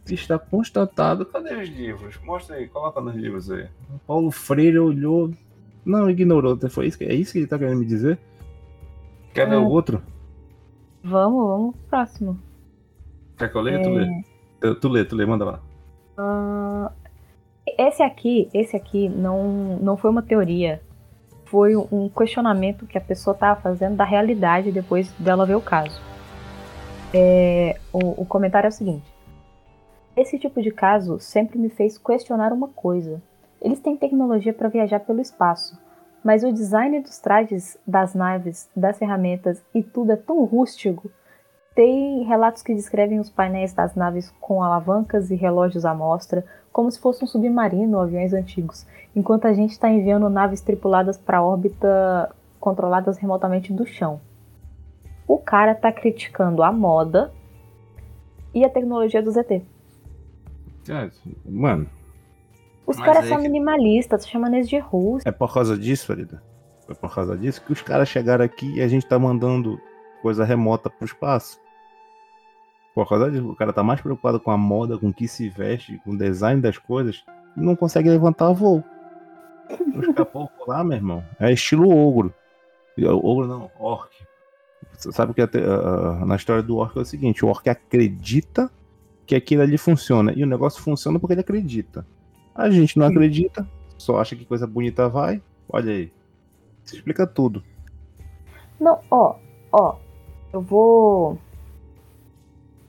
Está 0.08 0.40
constatado. 0.40 1.26
Cadê 1.26 1.54
os 1.56 1.68
livros? 1.70 2.18
Mostra 2.24 2.56
aí, 2.56 2.68
coloca 2.68 3.02
nos 3.02 3.16
livros 3.16 3.52
aí. 3.52 3.68
Paulo 4.06 4.32
Freire 4.32 4.80
olhou. 4.80 5.32
Não, 5.86 6.10
ignorou. 6.10 6.58
Foi 6.70 6.88
isso, 6.88 6.98
é 7.04 7.14
isso 7.14 7.34
que 7.34 7.40
ele 7.40 7.48
tá 7.48 7.58
querendo 7.58 7.80
me 7.80 7.86
dizer? 7.86 8.18
Quer 9.34 9.50
ler 9.50 9.56
É. 9.56 9.60
o 9.60 9.68
outro? 9.68 10.02
Vamos, 11.04 11.46
vamos 11.48 11.76
pro 11.76 11.84
próximo. 11.90 12.40
Quer 13.38 13.52
que 13.52 13.58
eu 13.58 13.62
leia? 13.62 13.82
Tu 13.82 13.90
lê. 13.90 14.24
Tu, 14.62 14.76
tu 14.76 14.88
lê, 14.90 15.06
tu 15.06 15.16
lê, 15.16 15.26
manda 15.26 15.46
lá. 15.46 15.60
Ah, 16.18 16.92
esse 17.78 18.02
aqui, 18.02 18.50
esse 18.54 18.76
aqui 18.76 19.08
não, 19.10 19.78
não 19.82 19.98
foi 19.98 20.10
uma 20.10 20.22
teoria. 20.22 20.82
Foi 21.46 21.76
um 21.76 22.10
questionamento 22.10 22.86
que 22.86 22.98
a 22.98 23.02
pessoa 23.02 23.34
estava 23.34 23.60
fazendo 23.62 23.96
da 23.96 24.04
realidade 24.04 24.72
depois 24.72 25.12
dela 25.20 25.46
ver 25.46 25.56
o 25.56 25.62
caso. 25.62 26.02
É, 27.14 27.80
o, 27.94 28.22
o 28.22 28.26
comentário 28.26 28.68
é 28.68 28.70
o 28.70 28.72
seguinte: 28.72 29.06
Esse 30.16 30.38
tipo 30.38 30.62
de 30.62 30.72
caso 30.72 31.20
sempre 31.20 31.58
me 31.58 31.70
fez 31.70 31.98
questionar 31.98 32.52
uma 32.52 32.68
coisa. 32.68 33.22
Eles 33.62 33.80
têm 33.80 33.96
tecnologia 33.96 34.54
para 34.54 34.68
viajar 34.68 35.00
pelo 35.00 35.22
espaço, 35.22 35.80
mas 36.24 36.44
o 36.44 36.52
design 36.52 37.00
dos 37.00 37.18
trajes, 37.20 37.78
das 37.88 38.14
naves, 38.14 38.70
das 38.76 38.98
ferramentas 38.98 39.64
e 39.74 39.82
tudo 39.82 40.12
é 40.12 40.16
tão 40.16 40.44
rústico. 40.44 41.10
Tem 41.74 42.24
relatos 42.24 42.62
que 42.62 42.74
descrevem 42.74 43.20
os 43.20 43.30
painéis 43.30 43.72
das 43.72 43.96
naves 43.96 44.34
com 44.42 44.62
alavancas 44.62 45.30
e 45.30 45.36
relógios 45.36 45.86
à 45.86 45.94
mostra, 45.94 46.44
como 46.74 46.92
se 46.92 47.00
fosse 47.00 47.24
um 47.24 47.28
submarino 47.28 47.98
ou 47.98 48.04
aviões 48.04 48.34
antigos, 48.34 48.86
enquanto 49.16 49.46
a 49.46 49.54
gente 49.54 49.72
está 49.72 49.90
enviando 49.90 50.30
naves 50.30 50.62
tripuladas 50.62 51.18
para 51.18 51.42
órbita 51.42 52.36
controladas 52.60 53.18
remotamente 53.18 53.72
do 53.72 53.86
chão. 53.86 54.20
O 55.28 55.38
cara 55.38 55.76
tá 55.76 55.92
criticando 55.92 56.64
a 56.64 56.72
moda 56.72 57.34
e 58.54 58.64
a 58.66 58.70
tecnologia 58.70 59.22
do 59.22 59.32
ZT. 59.32 59.62
É, 60.90 61.10
mano, 61.46 61.88
Os 62.86 62.98
caras 62.98 63.24
aí 63.24 63.30
são 63.30 63.38
que- 63.38 63.44
minimalistas, 63.44 64.28
chamando 64.28 64.54
eles 64.56 64.70
de 64.70 64.78
russo. 64.80 65.28
é 65.28 65.32
por 65.32 65.54
causa 65.54 65.78
disso, 65.78 66.08
Farida? 66.08 66.42
É 66.90 66.94
por 66.94 67.14
causa 67.14 67.38
disso 67.38 67.62
que 67.62 67.74
os 67.74 67.82
caras 67.82 68.08
chegaram 68.08 68.46
aqui 68.46 68.76
e 68.76 68.82
a 68.82 68.88
gente 68.88 69.06
tá 69.06 69.20
mandando 69.20 69.78
coisa 70.22 70.46
remota 70.46 70.90
pro 70.90 71.06
espaço. 71.06 71.60
Por 72.96 73.08
causa 73.08 73.30
disso, 73.30 73.52
o 73.52 73.56
cara 73.56 73.74
tá 73.74 73.84
mais 73.84 74.00
preocupado 74.00 74.40
com 74.40 74.50
a 74.50 74.58
moda, 74.58 74.98
com 74.98 75.10
o 75.10 75.14
que 75.14 75.28
se 75.28 75.50
veste, 75.50 76.00
com 76.06 76.12
o 76.12 76.18
design 76.18 76.62
das 76.62 76.78
coisas, 76.78 77.24
e 77.56 77.60
não 77.62 77.76
consegue 77.76 78.10
levantar 78.10 78.52
voo. 78.54 78.82
Os 79.98 80.16
capocos 80.16 80.66
lá, 80.66 80.82
meu 80.84 80.96
irmão, 80.96 81.24
é 81.40 81.52
estilo 81.52 81.90
ogro. 81.90 82.34
E, 82.98 83.06
Ogro 83.06 83.46
não, 83.46 83.70
orc. 83.78 84.10
Você 84.94 85.12
sabe 85.12 85.34
que 85.34 85.42
até, 85.42 85.60
ah, 85.64 86.24
na 86.26 86.36
história 86.36 86.64
do 86.64 86.78
orc 86.78 86.98
é 86.98 87.02
o 87.02 87.06
seguinte: 87.06 87.46
o 87.46 87.48
orc 87.48 87.68
acredita 87.70 88.72
que 89.26 89.36
aquilo 89.36 89.62
ali 89.62 89.78
funciona. 89.78 90.34
E 90.36 90.44
o 90.44 90.48
negócio 90.48 90.82
funciona 90.82 91.20
porque 91.20 91.34
ele 91.34 91.42
acredita. 91.42 92.06
A 92.56 92.70
gente 92.70 92.98
não 92.98 93.06
acredita, 93.06 93.68
só 93.98 94.20
acha 94.20 94.36
que 94.36 94.46
coisa 94.46 94.66
bonita 94.66 95.08
vai. 95.08 95.42
Olha 95.70 95.92
aí. 95.94 96.12
Isso 96.84 96.96
explica 96.96 97.28
tudo. 97.28 97.62
Não, 98.80 99.00
ó, 99.12 99.36
ó, 99.72 99.96
eu 100.54 100.62
vou. 100.62 101.38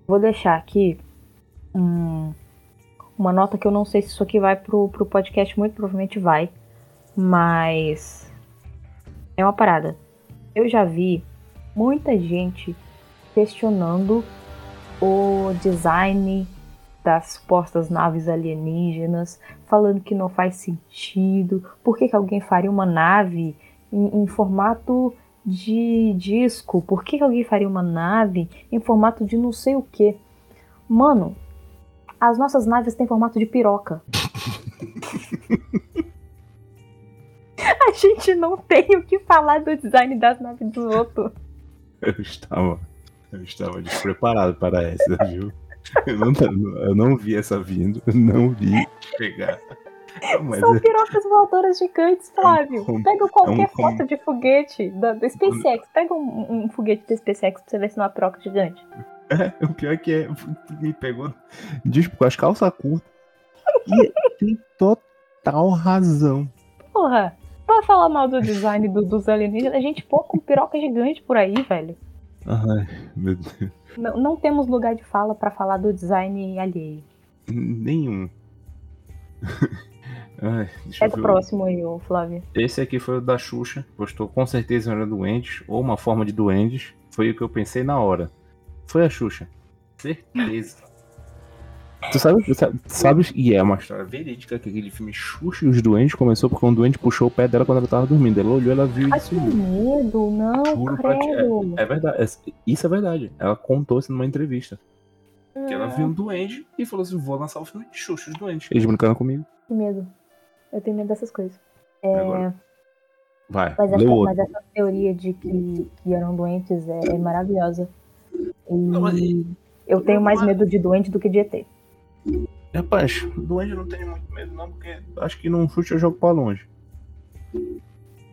Vou 0.06 0.18
deixar 0.18 0.56
aqui 0.56 0.98
um- 1.74 2.32
uma 3.18 3.32
nota 3.32 3.58
que 3.58 3.66
eu 3.66 3.70
não 3.70 3.84
sei 3.84 4.00
se 4.00 4.08
isso 4.08 4.22
aqui 4.22 4.38
vai 4.40 4.56
pro, 4.56 4.88
pro 4.88 5.04
podcast, 5.04 5.58
muito 5.58 5.74
provavelmente 5.74 6.18
vai. 6.18 6.48
Mas. 7.16 8.32
É 9.36 9.44
uma 9.44 9.52
parada. 9.52 9.96
Eu 10.54 10.68
já 10.68 10.84
vi 10.84 11.22
muita 11.78 12.18
gente 12.18 12.74
questionando 13.32 14.24
o 15.00 15.52
design 15.62 16.44
das 17.04 17.34
supostas 17.34 17.88
naves 17.88 18.28
alienígenas, 18.28 19.40
falando 19.66 20.00
que 20.00 20.12
não 20.12 20.28
faz 20.28 20.56
sentido. 20.56 21.64
Por 21.84 21.96
que, 21.96 22.08
que 22.08 22.16
alguém 22.16 22.40
faria 22.40 22.68
uma 22.68 22.84
nave 22.84 23.54
em, 23.92 24.22
em 24.22 24.26
formato 24.26 25.14
de 25.46 26.12
disco? 26.18 26.82
Por 26.82 27.04
que, 27.04 27.16
que 27.16 27.22
alguém 27.22 27.44
faria 27.44 27.68
uma 27.68 27.82
nave 27.82 28.50
em 28.72 28.80
formato 28.80 29.24
de 29.24 29.36
não 29.36 29.52
sei 29.52 29.76
o 29.76 29.82
que? 29.82 30.16
Mano, 30.88 31.36
as 32.20 32.36
nossas 32.36 32.66
naves 32.66 32.96
têm 32.96 33.06
formato 33.06 33.38
de 33.38 33.46
piroca. 33.46 34.02
A 37.88 37.92
gente 37.92 38.34
não 38.34 38.56
tem 38.56 38.96
o 38.96 39.02
que 39.04 39.20
falar 39.20 39.60
do 39.60 39.76
design 39.76 40.16
das 40.16 40.40
naves 40.40 40.68
dos 40.70 40.92
outros. 40.92 41.30
Eu 42.02 42.14
estava. 42.20 42.78
Eu 43.32 43.42
estava 43.42 43.82
despreparado 43.82 44.54
para 44.54 44.82
essa, 44.82 45.16
viu? 45.26 45.52
Eu 46.06 46.16
não, 46.18 46.32
eu 46.82 46.94
não 46.94 47.16
vi 47.16 47.34
essa 47.36 47.58
vindo, 47.60 48.02
eu 48.06 48.14
não 48.14 48.50
vi 48.50 48.72
chegar. 49.16 49.58
Mas 50.42 50.60
São 50.60 50.74
é- 50.74 50.80
pirocas 50.80 51.22
voadoras 51.24 51.78
gigantes, 51.78 52.30
Flávio. 52.34 52.84
como- 52.84 53.02
Pega 53.04 53.28
qualquer 53.28 53.60
é 53.60 53.64
um 53.64 53.68
foto 53.68 54.06
de 54.06 54.16
foguete 54.18 54.90
da, 54.90 55.12
da 55.12 55.28
SpaceX. 55.28 55.86
Pega 55.94 56.12
um, 56.14 56.64
um 56.64 56.68
foguete 56.68 57.04
da 57.08 57.16
SpaceX 57.16 57.60
pra 57.62 57.70
você 57.70 57.78
ver 57.78 57.90
se 57.90 57.96
não 57.98 58.04
é 58.04 58.06
uma 58.08 58.12
piroca 58.12 58.40
gigante. 58.40 58.84
É, 59.30 59.64
o 59.64 59.72
pior 59.74 59.92
é 59.92 59.96
que 59.96 60.12
é, 60.12 60.28
me 60.80 60.92
pegou 60.94 61.32
diz, 61.84 62.06
com 62.08 62.24
as 62.24 62.34
calças 62.34 62.70
curtas. 62.70 63.08
E 63.86 64.12
tem 64.38 64.58
total 64.78 65.68
razão. 65.70 66.50
Porra, 66.92 67.36
pra 67.68 67.82
falar 67.82 68.08
mal 68.08 68.26
do 68.26 68.40
design 68.40 68.88
do- 68.88 69.04
dos 69.04 69.28
alienígenas, 69.28 69.74
a 69.76 69.80
gente 69.80 70.02
pô 70.02 70.20
com 70.24 70.38
piroca 70.38 70.80
gigante 70.80 71.22
por 71.22 71.36
aí, 71.36 71.54
velho. 71.62 71.96
Ai, 72.46 72.86
meu 73.14 73.36
Deus. 73.36 73.70
Não, 73.96 74.16
não 74.16 74.36
temos 74.36 74.66
lugar 74.66 74.94
de 74.94 75.04
fala 75.04 75.34
pra 75.34 75.50
falar 75.50 75.76
do 75.76 75.92
design 75.92 76.58
alheio. 76.58 77.02
Nenhum. 77.48 78.28
Ai, 80.40 80.68
deixa 80.84 81.04
É 81.04 81.08
eu 81.08 81.12
do 81.12 81.22
próximo 81.22 81.64
aí, 81.64 81.84
ô 81.84 81.98
Flávio. 81.98 82.42
Esse 82.54 82.80
aqui 82.80 82.98
foi 82.98 83.18
o 83.18 83.20
da 83.20 83.36
Xuxa. 83.36 83.84
Postou 83.96 84.28
com 84.28 84.46
certeza 84.46 84.92
era 84.92 85.04
duendes, 85.06 85.62
ou 85.66 85.80
uma 85.80 85.96
forma 85.96 86.24
de 86.24 86.32
duendes. 86.32 86.94
Foi 87.10 87.30
o 87.30 87.34
que 87.36 87.42
eu 87.42 87.48
pensei 87.48 87.82
na 87.82 87.98
hora. 88.00 88.30
Foi 88.86 89.04
a 89.04 89.10
Xuxa. 89.10 89.48
Certeza. 89.96 90.87
Tu 92.12 92.18
sabe, 92.18 92.42
tu 92.44 92.54
sabes, 92.86 93.32
e 93.34 93.52
é 93.54 93.62
uma 93.62 93.74
história 93.76 94.04
verídica 94.04 94.58
que 94.58 94.68
aquele 94.68 94.88
filme 94.90 95.12
Xuxa 95.12 95.66
e 95.66 95.68
os 95.68 95.82
Duendes 95.82 96.14
começou 96.14 96.48
porque 96.48 96.64
um 96.64 96.72
duende 96.72 96.96
puxou 96.98 97.26
o 97.28 97.30
pé 97.30 97.48
dela 97.48 97.64
quando 97.66 97.78
ela 97.78 97.88
tava 97.88 98.06
dormindo. 98.06 98.38
Ela 98.38 98.50
olhou, 98.50 98.70
ela 98.72 98.86
viu 98.86 99.08
Ai, 99.12 99.18
isso. 99.18 99.30
que 99.30 99.34
medo, 99.36 100.30
não, 100.30 100.64
Juro 100.76 100.96
pra 100.96 101.18
ti, 101.18 101.26
credo. 101.26 101.74
É 101.76 101.84
verdade, 101.84 102.22
é- 102.22 102.52
isso 102.66 102.86
é 102.86 102.88
verdade. 102.88 103.32
Ela 103.38 103.56
contou 103.56 103.98
isso 103.98 104.12
numa 104.12 104.24
entrevista. 104.24 104.78
Que 105.66 105.74
ela 105.74 105.88
viu 105.88 106.06
um 106.06 106.12
duende 106.12 106.64
e 106.78 106.86
falou 106.86 107.02
assim: 107.02 107.18
vou 107.18 107.36
lançar 107.36 107.58
o 107.60 107.64
filme 107.64 107.84
de 107.90 107.98
Xuxa 107.98 108.30
e 108.30 108.32
os 108.32 108.38
Duendes. 108.38 108.68
Eles 108.70 108.86
brincando 108.86 109.16
comigo. 109.16 109.44
Que 109.66 109.74
medo. 109.74 110.06
Eu 110.72 110.80
tenho 110.80 110.96
medo 110.96 111.08
dessas 111.08 111.30
coisas. 111.32 111.58
É, 112.00 112.20
Agora, 112.20 112.54
Vai, 113.50 113.74
mas, 113.76 113.92
essa, 113.92 114.04
mas 114.06 114.38
essa 114.38 114.60
teoria 114.72 115.12
de 115.14 115.32
que, 115.32 115.90
que 116.04 116.14
eram 116.14 116.36
doentes 116.36 116.88
é, 116.88 117.00
é 117.14 117.18
maravilhosa. 117.18 117.88
E 118.70 118.74
Não, 118.74 119.00
mas- 119.00 119.18
eu 119.86 120.00
tenho 120.02 120.20
mais 120.20 120.38
Mas- 120.38 120.46
medo 120.48 120.64
de 120.64 120.78
doente 120.78 121.10
do 121.10 121.18
que 121.18 121.28
de 121.28 121.38
ET. 121.40 121.66
Rapaz, 122.74 123.26
duende 123.36 123.72
eu 123.72 123.78
não 123.78 123.88
tenho 123.88 124.10
muito 124.10 124.32
medo, 124.32 124.54
não, 124.54 124.70
porque 124.70 124.98
acho 125.20 125.38
que 125.40 125.48
num 125.48 125.68
chute 125.68 125.92
eu 125.92 125.98
jogo 125.98 126.16
pra 126.18 126.30
longe. 126.30 126.68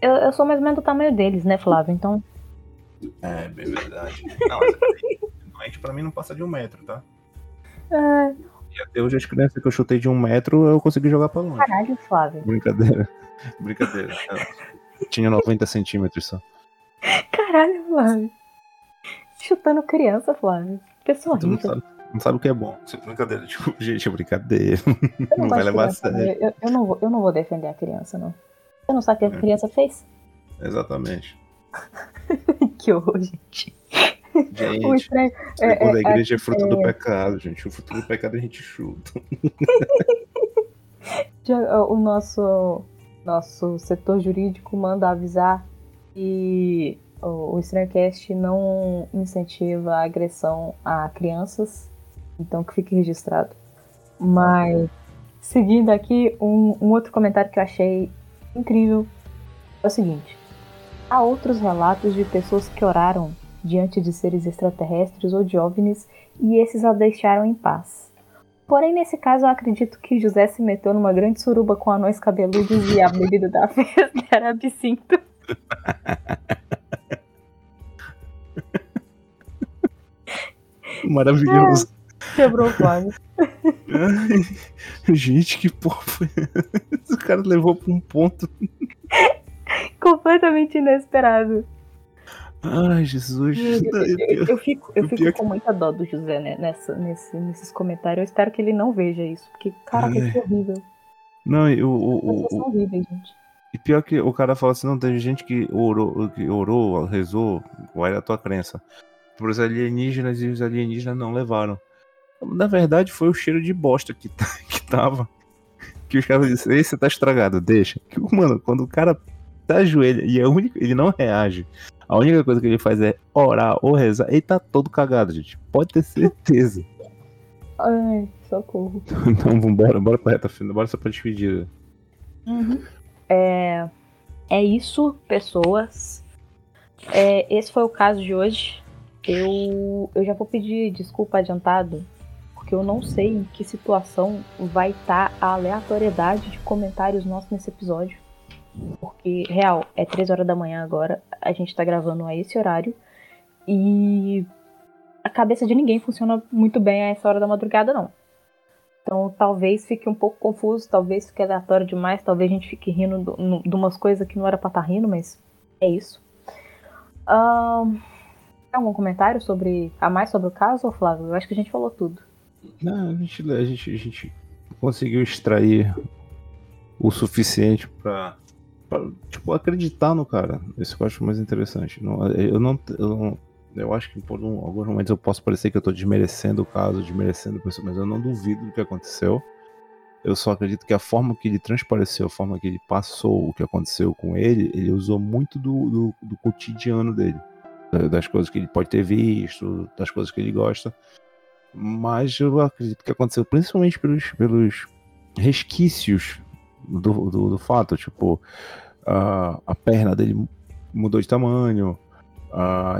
Eu, 0.02 0.12
eu 0.12 0.34
sou 0.34 0.45
mais 0.45 0.60
ou 0.60 0.64
menos 0.64 0.78
do 0.78 0.84
tamanho 0.84 1.16
deles, 1.16 1.45
né, 1.45 1.57
Flávio? 1.57 1.94
Então, 1.94 2.22
É, 3.22 3.48
bem 3.48 3.66
verdade. 3.66 4.24
Não, 4.48 4.60
mas 4.60 4.76
peraí, 4.76 5.20
doente 5.48 5.80
pra 5.80 5.94
mim 5.94 6.02
não 6.03 6.12
passa 6.12 6.36
de 6.36 6.44
um 6.44 6.48
metro, 6.48 6.84
tá? 6.86 7.02
ah, 7.91 8.32
E 8.76 8.82
até 8.82 9.02
hoje 9.02 9.16
as 9.16 9.26
crianças 9.26 9.62
que 9.62 9.68
eu 9.68 9.72
chutei 9.72 9.99
de 9.99 10.10
um 10.10 10.18
metro 10.20 10.68
eu 10.68 10.82
consegui 10.82 11.10
jogar 11.10 11.30
pra 11.30 11.41
longe. 11.41 11.57
caralho, 11.57 11.95
Flávio. 11.95 12.41
Brincadeira. 12.45 13.07
Brincadeira. 13.60 14.14
Tinha 15.10 15.30
90 15.30 15.66
centímetros 15.66 16.26
só. 16.26 16.41
Caralho, 17.32 17.86
Flávio. 17.88 18.32
Chutando 19.40 19.82
criança, 19.84 20.34
Flávio. 20.34 20.80
Pessoa 21.06 21.38
Tu 21.38 21.48
não 21.48 21.56
rica. 21.56 21.82
Não 22.16 22.20
sabe 22.22 22.38
o 22.38 22.40
que 22.40 22.48
é 22.48 22.54
bom. 22.54 22.78
Isso 22.86 22.96
é 22.96 23.00
Brincadeira, 23.02 23.46
tipo, 23.46 23.74
gente, 23.80 24.08
é 24.08 24.12
brincadeira. 24.12 24.80
Eu 25.20 25.28
Não 25.38 25.38
não 25.46 25.50
vai 25.50 25.64
levar 25.64 25.86
a 25.86 25.92
sério. 25.92 26.18
eu, 26.42 26.48
eu- 26.50 26.54
eu 26.62 26.72
não 26.72 26.86
vou, 26.86 26.98
eu 27.02 27.10
não 27.10 27.22
vou 27.22 27.32
defender 27.32 27.68
a 27.68 27.74
criança, 27.74 28.18
não. 28.18 28.34
Você 28.86 28.94
não 28.94 29.02
sabe 29.02 29.18
o 29.18 29.20
que 29.30 29.36
a 29.36 29.38
É. 29.38 29.42
criança 29.42 29.68
fez? 29.68 30.06
Exatamente. 30.62 31.38
Que 32.80 32.92
horror, 32.94 33.20
gente. 33.22 33.76
O 34.34 34.40
Gente, 34.56 34.96
estranho. 34.96 35.32
o 35.60 35.64
é- 35.64 35.92
da 35.92 35.98
é- 35.98 36.02
igreja 36.02 36.36
é 36.36 36.38
fruto 36.38 36.68
do 36.68 36.80
é- 36.82 36.84
pecado, 36.94 37.40
gente. 37.40 37.68
O 37.68 37.72
fruto 37.72 37.94
do 37.94 38.04
pecado 38.08 38.36
a 38.36 38.40
gente 38.40 38.62
chuta. 38.62 39.12
O 41.90 41.96
nosso, 41.98 42.82
nosso 43.24 43.78
setor 43.80 44.20
jurídico 44.20 44.76
manda 44.76 45.10
avisar 45.10 45.66
que 46.14 46.98
o, 47.22 47.56
o 47.56 47.60
Estranhocast 47.60 48.34
não 48.34 49.08
incentiva 49.14 49.96
a 49.96 50.04
agressão 50.04 50.74
a 50.84 51.08
crianças, 51.10 51.90
então 52.40 52.64
que 52.64 52.74
fique 52.74 52.95
registrado. 52.95 53.49
Mas, 54.20 54.90
seguindo 55.41 55.90
aqui, 55.90 56.36
um, 56.40 56.78
um 56.82 56.91
outro 56.91 57.12
comentário 57.12 57.52
que 57.52 57.60
eu 57.60 57.64
achei 57.64 58.10
incrível 58.56 59.06
é 59.84 59.88
o 59.88 59.90
seguinte: 59.90 60.38
há 61.10 61.22
outros 61.22 61.60
relatos 61.60 62.14
de 62.14 62.24
pessoas 62.26 62.70
que 62.70 62.84
oraram 62.84 63.32
diante 63.64 63.99
de 63.99 64.14
seres 64.14 64.45
extraterrestres 64.45 65.34
ou 65.34 65.44
de 65.44 65.57
OVNIs 65.57 66.07
e 66.40 66.62
esses 66.62 66.86
a 66.86 66.94
deixaram 66.94 67.45
em 67.45 67.53
paz. 67.53 68.12
Porém, 68.68 68.94
nesse 68.94 69.18
caso, 69.18 69.45
eu 69.45 69.49
acredito 69.49 69.99
que 69.99 70.20
José 70.20 70.48
se 70.48 70.62
meteu 70.62 70.94
numa 70.94 71.14
grande 71.14 71.41
suruba 71.41 71.76
com 71.76 71.91
anões 71.91 72.20
cabeludos 72.20 72.94
e 72.94 73.02
a 73.02 73.10
bebida 73.10 73.49
da 73.49 73.68
festa 73.74 74.24
era 74.32 74.49
absinto. 74.49 75.20
Maravilhoso. 81.07 81.88
Quebrou 82.36 82.70
o 82.70 82.74
quadro. 82.74 83.14
Gente, 85.14 85.58
que 85.58 85.70
porra 85.70 86.02
foi 86.02 86.28
essa? 86.38 87.14
O 87.14 87.18
cara 87.18 87.42
levou 87.46 87.76
pra 87.76 87.94
um 87.94 88.00
ponto. 88.00 88.50
Completamente 90.00 90.78
inesperado. 90.78 91.66
Ai, 92.64 93.06
Jesus. 93.06 93.58
Eu, 93.58 94.46
eu 94.48 94.58
fico, 94.58 94.92
eu 94.96 95.08
fico 95.08 95.34
com 95.34 95.46
muita 95.46 95.72
dó 95.72 95.92
do 95.92 96.06
José, 96.06 96.40
né? 96.40 96.58
Nessa, 96.58 96.96
nesse, 96.96 97.38
nesses 97.38 97.72
comentários. 97.72 98.20
Eu 98.20 98.24
espero 98.24 98.52
que 98.52 98.62
ele 98.62 98.74
não 98.74 98.92
veja 98.92 99.24
isso. 99.24 99.48
Porque, 99.52 99.72
cara, 99.86 100.08
Ai. 100.08 100.32
que 100.32 100.40
horrível. 100.40 100.82
Não, 101.46 101.70
e 101.70 101.84
o, 101.84 101.92
horríveis, 102.52 103.06
gente. 103.08 103.36
e 103.72 103.78
pior 103.78 104.02
que 104.02 104.20
o 104.20 104.34
cara 104.34 104.56
fala 104.56 104.72
assim, 104.72 104.88
não, 104.88 104.98
teve 104.98 105.20
gente 105.20 105.44
que 105.44 105.70
orou, 105.72 106.28
que 106.30 106.50
orou, 106.50 107.06
rezou, 107.06 107.64
qual 107.94 108.08
era 108.08 108.18
a 108.18 108.22
tua 108.22 108.38
crença? 108.38 108.82
Para 109.38 109.52
os 109.52 109.60
alienígenas 109.60 110.42
e 110.42 110.48
os 110.48 110.60
alienígenas 110.62 111.16
não 111.16 111.32
levaram. 111.32 111.78
Na 112.54 112.68
verdade, 112.68 113.12
foi 113.12 113.30
o 113.30 113.34
cheiro 113.34 113.62
de 113.62 113.74
bosta 113.74 114.14
que, 114.14 114.30
tá- 114.30 114.46
que 114.70 114.82
tava. 114.86 115.28
Que 116.08 116.18
os 116.18 116.26
caras 116.26 116.48
disseram, 116.48 116.76
esse 116.78 116.98
tá 116.98 117.08
estragado, 117.08 117.60
deixa. 117.60 118.00
Que, 118.10 118.20
mano, 118.36 118.60
quando 118.60 118.84
o 118.84 118.88
cara 118.88 119.18
tá 119.68 119.78
ajoelha 119.78 120.24
e 120.26 120.40
é 120.40 120.44
a 120.44 120.50
única, 120.50 120.78
ele 120.82 120.94
não 120.96 121.14
reage. 121.18 121.66
A 122.08 122.18
única 122.18 122.44
coisa 122.44 122.62
que 122.62 122.68
ele 122.68 122.78
faz 122.78 123.02
é 123.02 123.16
orar 123.34 123.78
ou 123.82 123.96
rezar. 123.96 124.28
Ele 124.30 124.42
tá 124.42 124.60
todo 124.60 124.90
cagado, 124.90 125.34
gente. 125.34 125.58
Pode 125.72 125.94
ter 125.94 126.04
certeza. 126.04 126.84
Ai, 127.80 128.30
socorro. 128.48 129.02
Então, 129.28 129.60
vambora, 129.60 130.00
bora 130.00 130.18
pra 130.18 130.34
reta 130.34 130.48
final, 130.48 130.74
bora 130.74 130.88
só 130.88 130.98
pra 130.98 131.10
despedida. 131.10 131.68
É, 133.28 133.90
é 134.50 134.64
isso, 134.64 135.16
pessoas. 135.28 136.24
É, 137.12 137.52
esse 137.54 137.72
foi 137.72 137.84
o 137.84 137.90
caso 137.90 138.22
de 138.22 138.34
hoje. 138.34 138.84
Eu, 139.28 140.10
eu 140.14 140.24
já 140.24 140.34
vou 140.34 140.46
pedir 140.46 140.92
desculpa 140.92 141.40
adiantado, 141.40 142.06
porque 142.66 142.74
eu 142.74 142.84
não 142.84 143.00
sei 143.00 143.28
em 143.28 143.44
que 143.44 143.64
situação 143.64 144.44
vai 144.58 144.90
estar 144.90 145.32
a 145.40 145.54
aleatoriedade 145.54 146.50
de 146.50 146.58
comentários 146.60 147.24
nossos 147.24 147.52
nesse 147.52 147.70
episódio. 147.70 148.18
Porque, 149.00 149.44
real, 149.48 149.86
é 149.96 150.04
3 150.04 150.32
horas 150.32 150.48
da 150.48 150.56
manhã 150.56 150.84
agora, 150.84 151.22
a 151.40 151.52
gente 151.52 151.76
tá 151.76 151.84
gravando 151.86 152.26
a 152.26 152.36
esse 152.36 152.58
horário. 152.58 152.96
E 153.68 154.44
a 155.24 155.30
cabeça 155.30 155.68
de 155.68 155.76
ninguém 155.76 156.00
funciona 156.00 156.42
muito 156.52 156.80
bem 156.80 157.04
a 157.04 157.10
essa 157.10 157.30
hora 157.30 157.40
da 157.40 157.46
madrugada, 157.46 157.94
não. 157.94 158.12
Então 159.04 159.32
talvez 159.38 159.86
fique 159.86 160.10
um 160.10 160.16
pouco 160.16 160.38
confuso, 160.40 160.90
talvez 160.90 161.28
fique 161.30 161.44
aleatório 161.44 161.86
demais, 161.86 162.24
talvez 162.24 162.50
a 162.50 162.54
gente 162.56 162.68
fique 162.68 162.90
rindo 162.90 163.38
de 163.64 163.76
umas 163.76 163.96
coisas 163.96 164.28
que 164.28 164.40
não 164.40 164.48
era 164.48 164.58
pra 164.58 164.70
estar 164.70 164.82
rindo, 164.82 165.08
mas 165.08 165.40
é 165.80 165.88
isso. 165.88 166.20
Tem 167.28 168.74
algum 168.74 168.92
comentário 168.92 169.40
sobre 169.40 169.94
a 170.02 170.10
mais 170.10 170.32
sobre 170.32 170.48
o 170.48 170.52
caso, 170.52 170.92
Flávio? 170.94 171.28
Eu 171.28 171.36
acho 171.36 171.48
que 171.48 171.54
a 171.54 171.58
gente 171.58 171.70
falou 171.70 171.92
tudo. 171.92 172.24
Não, 172.82 173.10
a 173.12 173.14
gente, 173.16 173.52
a 173.52 173.66
gente, 173.66 173.92
a 173.94 173.98
gente 173.98 174.34
conseguiu 174.80 175.22
extrair 175.22 175.94
o 177.00 177.12
suficiente 177.12 177.88
pra, 177.88 178.38
tipo, 179.30 179.52
acreditar 179.54 180.14
no 180.16 180.26
cara. 180.26 180.62
Isso 180.78 180.96
que 180.96 181.04
eu 181.04 181.08
acho 181.08 181.24
mais 181.24 181.40
interessante. 181.40 182.04
Não, 182.04 182.28
eu 182.32 182.60
não. 182.60 182.80
Eu, 182.98 183.10
não- 183.10 183.38
eu 183.76 183.94
acho 183.94 184.12
que 184.14 184.22
por 184.22 184.40
um- 184.42 184.60
alguns 184.66 184.88
momentos 184.88 185.10
eu 185.10 185.18
posso 185.18 185.44
parecer 185.44 185.70
que 185.70 185.76
eu 185.78 185.82
tô 185.82 185.92
desmerecendo 185.92 186.62
o 186.62 186.66
caso, 186.66 187.02
desmerecendo 187.02 187.58
a 187.58 187.62
pessoa, 187.62 187.86
mas 187.86 187.98
eu 187.98 188.06
não 188.06 188.22
duvido 188.22 188.64
do 188.66 188.72
que 188.72 188.80
aconteceu. 188.80 189.42
Eu 190.24 190.36
só 190.36 190.52
acredito 190.52 190.86
que 190.86 190.94
a 190.94 190.98
forma 191.00 191.36
que 191.36 191.48
ele 191.50 191.60
transpareceu, 191.60 192.26
a 192.28 192.30
forma 192.30 192.58
que 192.60 192.68
ele 192.68 192.80
passou 192.88 193.50
o 193.50 193.54
que 193.54 193.62
aconteceu 193.62 194.16
com 194.16 194.36
ele, 194.38 194.72
ele 194.74 194.92
usou 194.92 195.20
muito 195.20 195.60
do, 195.60 195.90
do, 195.90 196.14
do 196.24 196.38
cotidiano 196.38 197.14
dele. 197.14 197.40
da- 197.92 198.08
Das 198.08 198.28
coisas 198.28 198.50
que 198.50 198.58
ele 198.58 198.68
pode 198.68 198.90
ter 198.90 199.04
visto, 199.04 199.88
das 199.98 200.10
coisas 200.10 200.32
que 200.32 200.40
ele 200.42 200.52
gosta. 200.54 200.96
Mas 201.76 202.40
eu 202.40 202.60
acredito 202.62 203.04
que 203.04 203.12
aconteceu 203.12 203.44
principalmente 203.44 204.00
pelos, 204.00 204.32
pelos 204.32 204.88
resquícios 205.38 206.40
do, 206.88 207.30
do, 207.30 207.50
do 207.50 207.58
fato. 207.58 207.98
Tipo, 207.98 208.42
a, 209.06 209.60
a 209.66 209.76
perna 209.76 210.16
dele 210.16 210.48
mudou 210.94 211.20
de 211.20 211.28
tamanho, 211.28 211.98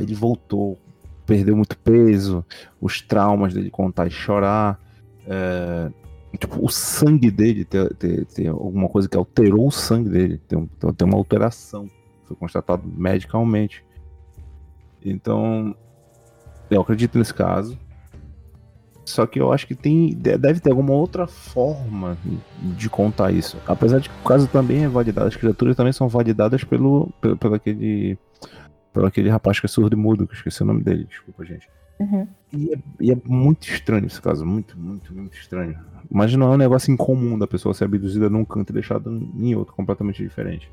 ele 0.02 0.14
voltou, 0.14 0.78
perdeu 1.26 1.56
muito 1.56 1.78
peso, 1.78 2.46
os 2.80 3.02
traumas 3.02 3.54
dele 3.54 3.70
contar 3.70 4.08
e 4.08 4.12
chorar. 4.12 4.80
é, 5.26 5.90
tipo, 6.38 6.64
o 6.64 6.70
sangue 6.70 7.32
dele 7.32 7.64
tem, 7.64 7.88
tem, 7.98 8.26
tem 8.26 8.48
alguma 8.48 8.90
coisa 8.90 9.08
que 9.08 9.16
alterou 9.18 9.68
o 9.68 9.72
sangue 9.72 10.10
dele, 10.10 10.38
tem, 10.38 10.70
tem 10.98 11.08
uma 11.08 11.18
alteração, 11.18 11.90
foi 12.26 12.36
constatado 12.36 12.84
medicalmente. 12.86 13.86
Então, 15.04 15.76
eu 16.70 16.82
acredito 16.82 17.18
nesse 17.18 17.34
caso. 17.34 17.78
Só 19.06 19.28
que 19.28 19.40
eu 19.40 19.54
acho 19.54 19.68
que 19.68 19.76
tem 19.76 20.10
de- 20.10 20.38
deve 20.38 20.60
ter 20.60 20.72
alguma 20.72 20.94
outra 20.94 21.28
forma 21.28 22.18
de 22.76 22.90
contar 22.90 23.32
isso. 23.32 23.58
Apesar 23.68 24.00
de 24.00 24.10
que 24.10 24.16
o 24.20 24.28
caso 24.28 24.48
também 24.48 24.84
é 24.84 24.88
validado, 24.88 25.28
as 25.28 25.36
criaturas 25.36 25.76
também 25.76 25.94
são 25.94 26.08
validadas 26.08 26.64
pelo, 26.64 27.10
pelo, 27.22 27.38
pelo 27.38 27.54
aquele 27.56 28.18
pelo 28.92 29.06
aquele 29.06 29.30
rapaz 29.30 29.60
que 29.60 29.66
é 29.66 29.70
surdo 29.70 29.96
e 29.96 30.00
mudo, 30.00 30.26
que 30.26 30.34
eu 30.34 30.38
esqueci 30.38 30.64
o 30.64 30.66
nome 30.66 30.82
dele, 30.82 31.04
desculpa, 31.04 31.46
gente. 31.46 31.70
Uhum. 32.00 32.28
E 32.52 32.74
é, 32.74 32.78
e 33.00 33.12
é 33.12 33.18
muito 33.26 33.68
estranho 33.68 34.06
esse 34.06 34.22
caso, 34.22 34.46
muito, 34.46 34.78
muito, 34.80 35.14
muito 35.14 35.38
estranho. 35.38 35.78
Mas 36.10 36.34
não 36.36 36.52
é 36.52 36.56
um 36.56 36.58
negócio 36.58 36.92
incomum 36.92 37.38
da 37.38 37.46
pessoa 37.46 37.74
ser 37.74 37.86
abduzida 37.86 38.30
num 38.30 38.46
canto 38.46 38.72
e 38.72 38.74
deixada 38.74 39.10
em 39.10 39.54
outro, 39.56 39.74
completamente 39.76 40.24
diferente. 40.24 40.72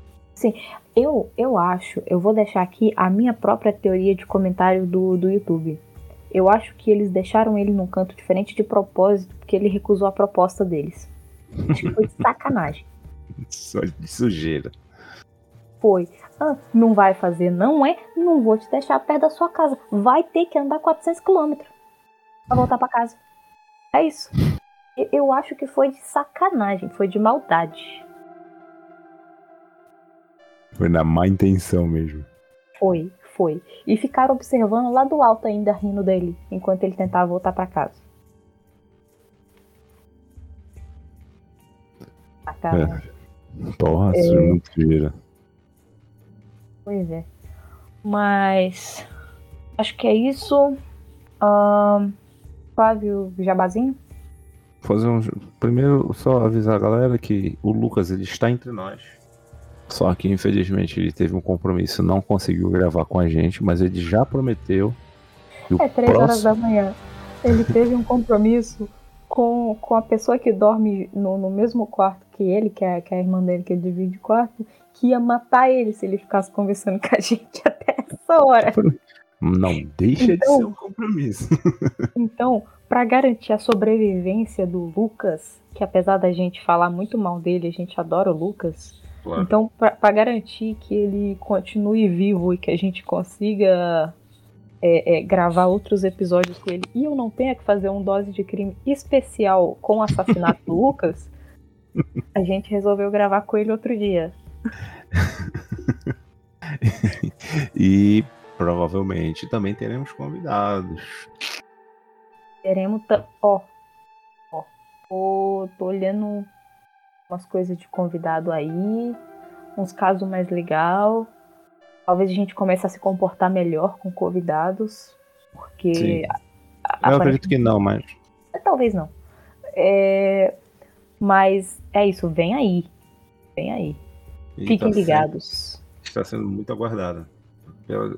Eu, 0.95 1.29
eu 1.37 1.57
acho, 1.57 2.01
eu 2.07 2.19
vou 2.19 2.33
deixar 2.33 2.61
aqui 2.61 2.91
a 2.95 3.09
minha 3.09 3.33
própria 3.33 3.71
teoria 3.71 4.15
de 4.15 4.25
comentário 4.25 4.85
do, 4.85 5.15
do 5.17 5.29
YouTube. 5.29 5.79
Eu 6.33 6.49
acho 6.49 6.73
que 6.75 6.89
eles 6.89 7.11
deixaram 7.11 7.57
ele 7.57 7.71
num 7.71 7.85
canto 7.85 8.15
diferente 8.15 8.55
de 8.55 8.63
propósito, 8.63 9.35
porque 9.35 9.55
ele 9.55 9.67
recusou 9.67 10.07
a 10.07 10.11
proposta 10.11 10.65
deles. 10.65 11.07
Acho 11.69 11.81
que 11.81 11.93
foi 11.93 12.07
de 12.07 12.13
sacanagem. 12.21 12.85
Só 13.49 13.81
de 13.81 14.07
sujeira. 14.07 14.71
Foi. 15.79 16.07
Ah, 16.39 16.55
não 16.73 16.93
vai 16.93 17.13
fazer, 17.13 17.51
não 17.51 17.85
é? 17.85 17.97
Não 18.17 18.41
vou 18.41 18.57
te 18.57 18.69
deixar 18.71 18.99
perto 18.99 19.21
da 19.21 19.29
sua 19.29 19.49
casa. 19.49 19.77
Vai 19.91 20.23
ter 20.23 20.45
que 20.47 20.57
andar 20.57 20.79
400 20.79 21.19
quilômetros 21.19 21.69
pra 22.47 22.57
voltar 22.57 22.77
pra 22.77 22.87
casa. 22.87 23.15
É 23.93 24.03
isso. 24.03 24.29
Eu 25.11 25.31
acho 25.31 25.55
que 25.55 25.67
foi 25.67 25.89
de 25.89 25.97
sacanagem, 25.97 26.89
foi 26.89 27.07
de 27.07 27.19
maldade. 27.19 28.03
Foi 30.73 30.89
na 30.89 31.03
má 31.03 31.27
intenção 31.27 31.87
mesmo. 31.87 32.25
Foi, 32.79 33.11
foi. 33.35 33.61
E 33.85 33.97
ficaram 33.97 34.35
observando 34.35 34.91
lá 34.91 35.03
do 35.03 35.21
alto 35.21 35.47
ainda, 35.47 35.71
rindo 35.73 36.03
dele, 36.03 36.35
enquanto 36.49 36.83
ele 36.83 36.95
tentava 36.95 37.27
voltar 37.27 37.51
pra 37.51 37.67
casa. 37.67 38.01
Porra, 43.77 44.17
isso 44.17 44.35
é 44.35 44.39
muito 44.39 44.71
sujeira. 44.73 45.13
Pois 46.83 47.09
é. 47.11 47.25
Mas. 48.03 49.07
Acho 49.77 49.95
que 49.97 50.07
é 50.07 50.13
isso. 50.13 50.77
Ahn, 51.39 52.11
Flávio 52.75 53.33
Jabazinho? 53.37 53.95
Fazer 54.81 55.07
um. 55.07 55.21
Primeiro, 55.59 56.13
só 56.13 56.45
avisar 56.45 56.75
a 56.75 56.79
galera 56.79 57.17
que 57.17 57.57
o 57.61 57.71
Lucas 57.71 58.11
ele 58.11 58.23
está 58.23 58.49
entre 58.49 58.71
nós. 58.71 59.01
Só 59.93 60.13
que 60.15 60.27
infelizmente 60.27 60.99
ele 60.99 61.11
teve 61.11 61.35
um 61.35 61.41
compromisso, 61.41 62.01
não 62.01 62.19
conseguiu 62.19 62.67
gravar 62.71 63.05
com 63.05 63.19
a 63.19 63.29
gente, 63.29 63.63
mas 63.63 63.79
ele 63.79 64.01
já 64.01 64.25
prometeu. 64.25 64.91
É 65.79 65.87
três 65.87 66.09
horas 66.09 66.41
próximo- 66.41 66.43
da 66.43 66.55
manhã. 66.55 66.93
Ele 67.43 67.63
teve 67.63 67.93
um 67.93 68.03
compromisso 68.03 68.89
com, 69.29 69.77
com 69.79 69.93
a 69.93 70.01
pessoa 70.01 70.39
que 70.39 70.51
dorme 70.51 71.09
no, 71.13 71.37
no 71.37 71.49
mesmo 71.51 71.85
quarto 71.85 72.25
que 72.31 72.41
ele, 72.43 72.71
que 72.71 72.83
é, 72.83 73.01
que 73.01 73.13
é 73.13 73.17
a 73.17 73.21
irmã 73.21 73.39
dele, 73.43 73.61
que 73.61 73.73
ele 73.73 73.81
divide 73.83 74.17
quarto, 74.17 74.65
que 74.95 75.09
ia 75.09 75.19
matar 75.19 75.69
ele 75.69 75.93
se 75.93 76.05
ele 76.07 76.17
ficasse 76.17 76.49
conversando 76.51 76.99
com 76.99 77.15
a 77.15 77.19
gente 77.19 77.61
até 77.65 77.95
essa 78.11 78.43
hora. 78.43 78.73
Não 79.39 79.73
deixa 79.95 80.33
Então- 80.33 80.57
de 80.57 80.57
ser 80.57 80.65
um 80.65 80.73
compromisso. 80.73 81.49
Então, 82.17 82.63
para 82.89 83.05
garantir 83.05 83.53
a 83.53 83.59
sobrevivência 83.59 84.65
do 84.65 84.91
Lucas, 84.95 85.61
que 85.75 85.83
apesar 85.83 86.17
da 86.17 86.31
gente 86.31 86.63
falar 86.65 86.89
muito 86.89 87.15
mal 87.17 87.39
dele, 87.39 87.67
a 87.67 87.71
gente 87.71 87.99
adora 87.99 88.31
o 88.31 88.35
Lucas. 88.37 89.01
Claro. 89.23 89.41
Então, 89.41 89.71
para 89.77 90.11
garantir 90.11 90.75
que 90.81 90.93
ele 90.93 91.37
continue 91.39 92.09
vivo 92.09 92.53
e 92.53 92.57
que 92.57 92.69
a 92.69 92.77
gente 92.77 93.03
consiga 93.03 94.13
é, 94.81 95.19
é, 95.19 95.21
gravar 95.23 95.67
outros 95.67 96.03
episódios 96.03 96.59
com 96.59 96.69
ele 96.69 96.83
e 96.93 97.05
eu 97.05 97.15
não 97.15 97.29
tenha 97.29 97.55
que 97.55 97.63
fazer 97.63 97.89
um 97.89 98.03
dose 98.03 98.31
de 98.31 98.43
crime 98.43 98.75
especial 98.85 99.77
com 99.81 99.97
o 99.97 100.03
assassinato 100.03 100.59
do 100.65 100.75
Lucas, 100.75 101.31
a 102.35 102.43
gente 102.43 102.69
resolveu 102.69 103.09
gravar 103.09 103.41
com 103.41 103.57
ele 103.57 103.71
outro 103.71 103.97
dia. 103.97 104.33
E 107.75 108.23
provavelmente 108.57 109.47
também 109.49 109.75
teremos 109.75 110.11
convidados. 110.11 111.01
Teremos. 112.61 113.01
Ó, 113.41 113.61
ó, 114.51 114.63
Tô, 115.09 115.69
tô 115.77 115.85
olhando 115.85 116.45
umas 117.33 117.45
coisas 117.45 117.77
de 117.77 117.87
convidado 117.87 118.51
aí, 118.51 119.15
uns 119.77 119.91
casos 119.91 120.27
mais 120.27 120.49
legal. 120.49 121.27
Talvez 122.05 122.29
a 122.29 122.33
gente 122.33 122.53
comece 122.53 122.85
a 122.85 122.89
se 122.89 122.99
comportar 122.99 123.49
melhor 123.49 123.97
com 123.97 124.11
convidados, 124.11 125.15
porque. 125.51 125.93
Sim. 125.93 126.21
Eu 127.03 127.15
acredito 127.15 127.47
que 127.47 127.57
não, 127.57 127.79
mas. 127.79 128.03
Talvez 128.63 128.93
não. 128.93 129.09
É... 129.75 130.53
Mas 131.19 131.81
é 131.93 132.05
isso, 132.05 132.29
vem 132.29 132.53
aí. 132.53 132.85
Vem 133.55 133.71
aí. 133.71 133.95
E 134.57 134.67
Fiquem 134.67 134.91
tá 134.91 134.95
ligados. 134.95 135.45
Sendo, 135.45 136.03
está 136.03 136.23
sendo 136.23 136.47
muito 136.47 136.71
aguardada. 136.71 137.27
Pela, 137.87 138.17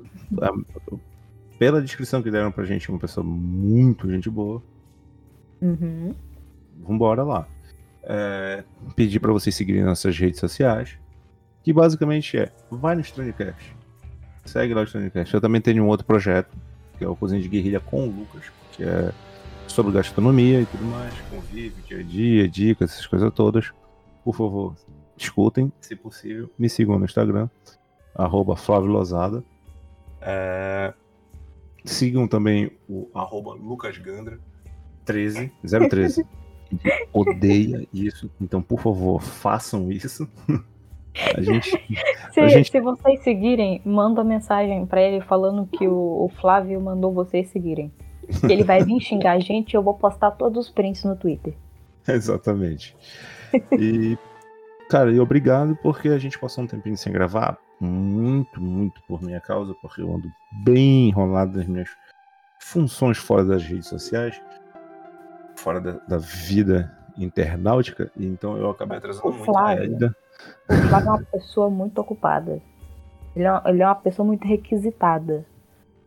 pela 1.58 1.82
descrição 1.82 2.22
que 2.22 2.30
deram 2.30 2.52
pra 2.52 2.64
gente, 2.64 2.90
uma 2.90 2.98
pessoa 2.98 3.24
muito 3.24 4.10
gente 4.10 4.28
boa. 4.28 4.62
Uhum. 5.62 6.14
Vambora 6.80 7.22
lá. 7.22 7.46
É, 8.08 8.62
pedir 8.94 9.18
para 9.18 9.32
vocês 9.32 9.54
seguirem 9.54 9.82
nossas 9.82 10.16
redes 10.16 10.40
sociais. 10.40 10.96
Que 11.62 11.72
basicamente 11.72 12.38
é, 12.38 12.52
vai 12.70 12.94
no 12.94 13.00
Strandcast. 13.00 13.76
Segue 14.44 14.72
lá 14.72 14.82
o 14.82 14.84
Strandcast. 14.84 15.34
Eu 15.34 15.40
também 15.40 15.60
tenho 15.60 15.82
um 15.82 15.88
outro 15.88 16.06
projeto, 16.06 16.56
que 16.96 17.04
é 17.04 17.08
o 17.08 17.16
Cozinha 17.16 17.42
de 17.42 17.48
Guerrilha 17.48 17.80
com 17.80 18.06
o 18.06 18.10
Lucas, 18.10 18.44
que 18.72 18.84
é 18.84 19.12
sobre 19.66 19.92
gastronomia 19.92 20.60
e 20.60 20.66
tudo 20.66 20.84
mais, 20.84 21.12
convívio, 21.30 21.82
dia 21.86 21.98
a 21.98 22.02
dia, 22.02 22.48
dicas, 22.48 22.92
essas 22.92 23.06
coisas 23.06 23.32
todas. 23.34 23.72
Por 24.24 24.34
favor, 24.34 24.74
escutem, 25.16 25.72
se 25.80 25.94
possível. 25.96 26.50
Me 26.58 26.68
sigam 26.68 26.98
no 26.98 27.04
Instagram, 27.04 27.48
arroba 28.14 28.56
Flávio 28.56 28.90
Lozada. 28.90 29.44
É... 30.20 30.94
Sigam 31.84 32.26
também 32.26 32.70
o 32.88 33.08
arroba 33.14 33.54
Lucas 33.54 33.98
Gandra, 33.98 34.40
13, 35.04 35.52
013. 35.62 36.26
Odeia 37.12 37.86
isso, 37.92 38.30
então 38.40 38.62
por 38.62 38.80
favor, 38.80 39.22
façam 39.22 39.90
isso. 39.90 40.28
A 41.36 41.40
gente, 41.40 41.70
se, 42.32 42.40
a 42.40 42.48
gente... 42.48 42.70
se 42.70 42.80
vocês 42.80 43.22
seguirem, 43.22 43.80
manda 43.84 44.22
mensagem 44.22 44.84
para 44.86 45.00
ele 45.00 45.20
falando 45.20 45.66
que 45.66 45.86
o, 45.86 46.24
o, 46.24 46.28
Flávio 46.28 46.80
mandou 46.80 47.12
vocês 47.12 47.48
seguirem. 47.48 47.92
Ele 48.42 48.64
vai 48.64 48.82
vir 48.84 49.00
xingar 49.00 49.32
a 49.32 49.38
gente 49.38 49.72
e 49.72 49.76
eu 49.76 49.82
vou 49.82 49.94
postar 49.94 50.32
todos 50.32 50.66
os 50.66 50.70
prints 50.70 51.04
no 51.04 51.16
Twitter. 51.16 51.54
Exatamente. 52.06 52.96
E, 53.78 54.18
cara, 54.90 55.10
e 55.10 55.18
obrigado 55.20 55.76
porque 55.82 56.08
a 56.08 56.18
gente 56.18 56.38
passou 56.38 56.64
um 56.64 56.66
tempinho 56.66 56.96
sem 56.96 57.12
gravar. 57.12 57.58
Muito, 57.80 58.60
muito 58.60 59.00
por 59.06 59.22
minha 59.22 59.40
causa, 59.40 59.74
porque 59.80 60.00
eu 60.00 60.14
ando 60.14 60.28
bem 60.64 61.08
enrolado 61.08 61.58
nas 61.58 61.66
minhas 61.66 61.90
funções 62.58 63.18
fora 63.18 63.44
das 63.44 63.62
redes 63.62 63.86
sociais, 63.86 64.40
fora 65.66 65.80
da, 65.80 65.98
da 66.06 66.18
vida 66.18 66.96
internautica, 67.18 68.08
e 68.16 68.24
então 68.24 68.56
eu 68.56 68.70
acabei 68.70 68.98
atrasando 68.98 69.30
muito 69.30 69.44
Flávio. 69.44 69.82
ainda. 69.82 70.16
O 70.70 70.88
Flávio 70.88 71.08
é 71.08 71.10
uma 71.10 71.22
pessoa 71.24 71.68
muito 71.68 72.00
ocupada. 72.00 72.62
Ele 73.34 73.44
é, 73.44 73.62
ele 73.66 73.82
é 73.82 73.86
uma 73.86 73.96
pessoa 73.96 74.24
muito 74.24 74.46
requisitada. 74.46 75.44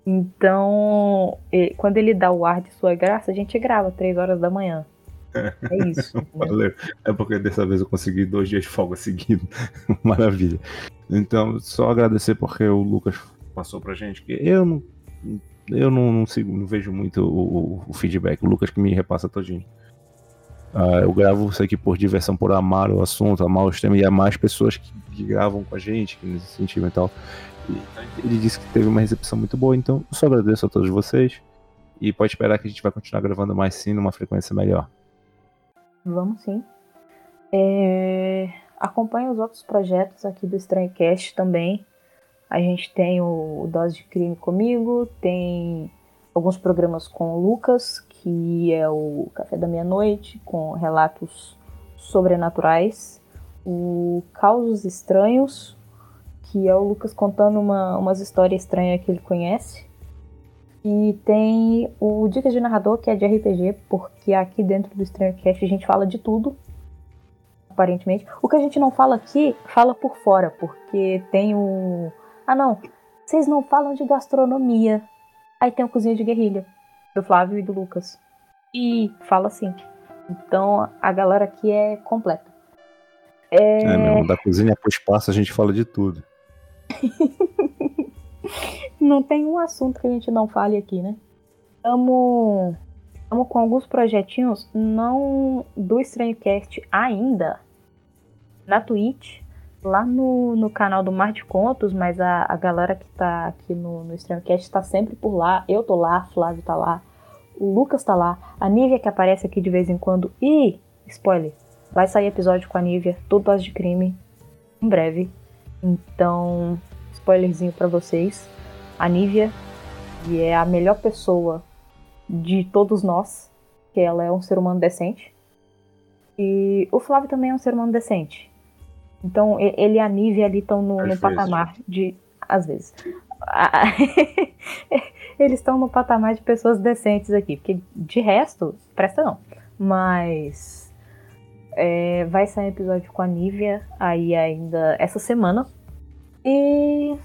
Então, 0.05 1.37
ele, 1.51 1.73
quando 1.75 1.97
ele 1.97 2.13
dá 2.13 2.31
o 2.31 2.45
ar 2.45 2.61
de 2.61 2.71
sua 2.71 2.95
graça, 2.95 3.31
a 3.31 3.33
gente 3.33 3.59
grava 3.59 3.91
três 3.91 4.15
horas 4.17 4.39
da 4.39 4.49
manhã. 4.49 4.85
É 5.33 5.89
isso. 5.89 6.17
Né? 6.23 6.25
Valeu. 6.33 6.73
É 7.03 7.11
porque 7.11 7.37
dessa 7.37 7.65
vez 7.65 7.81
eu 7.81 7.89
consegui 7.89 8.25
dois 8.25 8.47
dias 8.47 8.63
de 8.63 8.69
folga 8.69 8.95
seguidos. 8.95 9.45
Maravilha. 10.01 10.57
Então, 11.09 11.59
só 11.59 11.91
agradecer 11.91 12.35
porque 12.35 12.63
o 12.63 12.81
Lucas 12.81 13.19
passou 13.53 13.81
pra 13.81 13.93
gente 13.93 14.23
que 14.23 14.31
eu 14.31 14.65
não. 14.65 14.83
Eu 15.71 15.91
não, 15.91 16.11
não, 16.11 16.25
sigo, 16.25 16.55
não 16.55 16.65
vejo 16.65 16.91
muito 16.91 17.23
o, 17.23 17.83
o, 17.87 17.93
feedback. 17.93 18.43
O 18.43 18.47
Lucas 18.47 18.69
que 18.69 18.79
me 18.79 18.93
repassa 18.93 19.29
todinho. 19.29 19.63
Uh, 20.73 21.01
eu 21.01 21.13
gravo 21.13 21.49
isso 21.49 21.63
aqui 21.63 21.75
por 21.75 21.97
diversão, 21.97 22.37
por 22.37 22.51
amar 22.51 22.91
o 22.91 23.01
assunto, 23.01 23.43
amar 23.43 23.65
os 23.65 23.81
temas 23.81 23.99
e 23.99 24.05
amar 24.05 24.29
as 24.29 24.37
pessoas 24.37 24.77
que, 24.77 24.93
que 25.11 25.23
gravam 25.23 25.63
com 25.63 25.75
a 25.75 25.79
gente, 25.79 26.17
que 26.17 26.27
nos 26.27 26.43
incentivam 26.43 26.89
e 26.89 26.91
tal. 26.91 27.11
E 27.67 28.25
ele 28.25 28.37
disse 28.37 28.59
que 28.59 28.65
teve 28.73 28.87
uma 28.87 29.01
recepção 29.01 29.37
muito 29.37 29.57
boa, 29.57 29.75
então 29.75 30.05
eu 30.11 30.15
só 30.15 30.27
agradeço 30.27 30.65
a 30.65 30.69
todos 30.69 30.89
vocês. 30.89 31.41
E 31.99 32.13
pode 32.13 32.33
esperar 32.33 32.57
que 32.59 32.67
a 32.67 32.69
gente 32.69 32.81
vai 32.81 32.91
continuar 32.91 33.21
gravando 33.21 33.55
mais 33.55 33.75
sim, 33.75 33.93
numa 33.93 34.11
frequência 34.11 34.55
melhor. 34.55 34.87
Vamos 36.05 36.41
sim. 36.41 36.63
É... 37.51 38.49
Acompanhe 38.79 39.27
os 39.27 39.37
outros 39.37 39.61
projetos 39.63 40.23
aqui 40.23 40.47
do 40.47 40.55
Estranhocast 40.55 41.35
também. 41.35 41.85
A 42.49 42.59
gente 42.59 42.93
tem 42.93 43.21
o 43.21 43.67
Dose 43.71 43.97
de 43.97 44.03
Crime 44.05 44.35
comigo, 44.35 45.07
tem 45.21 45.91
alguns 46.33 46.57
programas 46.57 47.07
com 47.07 47.35
o 47.35 47.39
Lucas, 47.39 47.99
que 47.99 48.73
é 48.73 48.89
o 48.89 49.27
Café 49.35 49.55
da 49.57 49.67
Meia-Noite, 49.67 50.41
com 50.43 50.71
relatos 50.71 51.57
sobrenaturais, 51.95 53.21
o 53.65 54.23
Causos 54.33 54.85
Estranhos, 54.85 55.77
que 56.43 56.67
é 56.67 56.75
o 56.75 56.83
Lucas 56.83 57.13
contando 57.13 57.59
uma, 57.59 57.97
umas 57.97 58.19
histórias 58.19 58.63
estranhas 58.63 59.03
que 59.03 59.11
ele 59.11 59.19
conhece, 59.19 59.87
e 60.83 61.19
tem 61.25 61.93
o 61.99 62.27
Dicas 62.29 62.53
de 62.53 62.59
Narrador, 62.59 62.97
que 62.97 63.09
é 63.09 63.15
de 63.15 63.25
RPG, 63.25 63.77
porque 63.89 64.33
aqui 64.33 64.63
dentro 64.63 64.95
do 64.95 65.03
Cast 65.03 65.65
a 65.65 65.67
gente 65.67 65.85
fala 65.85 66.07
de 66.07 66.17
tudo, 66.17 66.55
aparentemente. 67.69 68.25
O 68.41 68.47
que 68.47 68.55
a 68.55 68.59
gente 68.59 68.79
não 68.79 68.89
fala 68.89 69.15
aqui, 69.15 69.55
fala 69.65 69.93
por 69.93 70.17
fora, 70.17 70.49
porque 70.59 71.21
tem 71.31 71.53
o. 71.53 72.11
Ah, 72.49 72.55
não, 72.55 72.81
vocês 73.23 73.45
não 73.45 73.61
falam 73.61 73.93
de 73.93 74.03
gastronomia. 74.03 75.03
Aí 75.61 75.71
tem 75.71 75.85
o 75.85 75.89
Cozinha 75.89 76.15
de 76.15 76.23
Guerrilha 76.23 76.65
do 77.15 77.21
Flávio 77.21 77.59
e 77.59 77.61
do 77.61 77.71
Lucas. 77.71 78.19
E 78.73 79.11
fala 79.21 79.49
assim. 79.49 79.71
Então 80.27 80.89
a 80.99 81.13
galera 81.13 81.45
aqui 81.45 81.69
é 81.69 81.97
completa. 81.97 82.51
É, 83.51 83.83
é 83.83 83.97
mesmo, 83.97 84.25
da 84.25 84.35
cozinha 84.35 84.75
pro 84.75 84.89
espaço 84.89 85.29
a 85.29 85.33
gente 85.33 85.53
fala 85.53 85.71
de 85.71 85.85
tudo. 85.85 86.23
não 88.99 89.21
tem 89.21 89.45
um 89.45 89.59
assunto 89.59 90.01
que 90.01 90.07
a 90.07 90.09
gente 90.09 90.31
não 90.31 90.47
fale 90.47 90.75
aqui, 90.75 91.03
né? 91.03 91.15
Estamos 91.75 92.75
com 93.47 93.59
alguns 93.59 93.85
projetinhos, 93.85 94.67
não 94.73 95.67
do 95.77 95.99
Estranhocast 95.99 96.81
ainda, 96.91 97.59
na 98.65 98.81
Twitch, 98.81 99.43
lá 99.83 100.05
no, 100.05 100.55
no 100.55 100.69
canal 100.69 101.03
do 101.03 101.11
Mar 101.11 101.31
de 101.31 101.43
Contos, 101.45 101.93
mas 101.93 102.19
a, 102.19 102.45
a 102.47 102.55
galera 102.55 102.95
que 102.95 103.05
tá 103.17 103.47
aqui 103.47 103.73
no, 103.73 104.03
no 104.03 104.13
Estranhocast 104.13 104.65
está 104.65 104.81
sempre 104.81 105.15
por 105.15 105.35
lá. 105.35 105.63
Eu 105.67 105.83
tô 105.83 105.95
lá, 105.95 106.27
Flávio 106.33 106.61
tá 106.63 106.75
lá, 106.75 107.01
o 107.57 107.73
Lucas 107.73 108.03
tá 108.03 108.15
lá, 108.15 108.55
a 108.59 108.69
Nívia 108.69 108.99
que 108.99 109.09
aparece 109.09 109.45
aqui 109.45 109.61
de 109.61 109.69
vez 109.69 109.89
em 109.89 109.97
quando. 109.97 110.31
E, 110.41 110.79
spoiler, 111.07 111.53
vai 111.91 112.07
sair 112.07 112.27
episódio 112.27 112.69
com 112.69 112.77
a 112.77 112.81
Nívia, 112.81 113.17
tudo 113.27 113.43
base 113.43 113.63
de 113.63 113.71
crime, 113.71 114.15
em 114.81 114.87
breve. 114.87 115.29
Então, 115.81 116.77
spoilerzinho 117.13 117.71
para 117.71 117.87
vocês. 117.87 118.49
A 118.97 119.07
Nívia, 119.07 119.49
que 120.25 120.41
é 120.41 120.55
a 120.55 120.65
melhor 120.65 120.99
pessoa 120.99 121.63
de 122.29 122.65
todos 122.65 123.01
nós, 123.01 123.49
que 123.93 123.99
ela 123.99 124.23
é 124.23 124.31
um 124.31 124.41
ser 124.41 124.57
humano 124.57 124.79
decente. 124.79 125.33
E 126.37 126.87
o 126.91 126.99
Flávio 126.99 127.29
também 127.29 127.49
é 127.49 127.53
um 127.53 127.57
ser 127.57 127.73
humano 127.73 127.91
decente. 127.91 128.49
Então, 129.23 129.59
ele 129.59 129.95
e 129.95 129.99
a 129.99 130.07
Nívia 130.07 130.45
ali 130.45 130.59
estão 130.59 130.81
no, 130.81 131.05
no 131.05 131.17
patamar 131.17 131.75
de. 131.87 132.15
Às 132.47 132.65
vezes. 132.65 132.93
Eles 135.37 135.59
estão 135.59 135.77
no 135.77 135.89
patamar 135.89 136.35
de 136.35 136.41
pessoas 136.41 136.79
decentes 136.79 137.31
aqui. 137.31 137.57
Porque 137.57 137.79
de 137.95 138.21
resto, 138.21 138.75
presta 138.95 139.23
não. 139.23 139.37
Mas. 139.77 140.89
É, 141.73 142.25
vai 142.25 142.47
sair 142.47 142.69
episódio 142.69 143.11
com 143.11 143.21
a 143.21 143.27
Nívia 143.27 143.85
aí 143.99 144.35
ainda 144.35 144.95
essa 144.99 145.19
semana. 145.19 145.67
E 146.43 147.15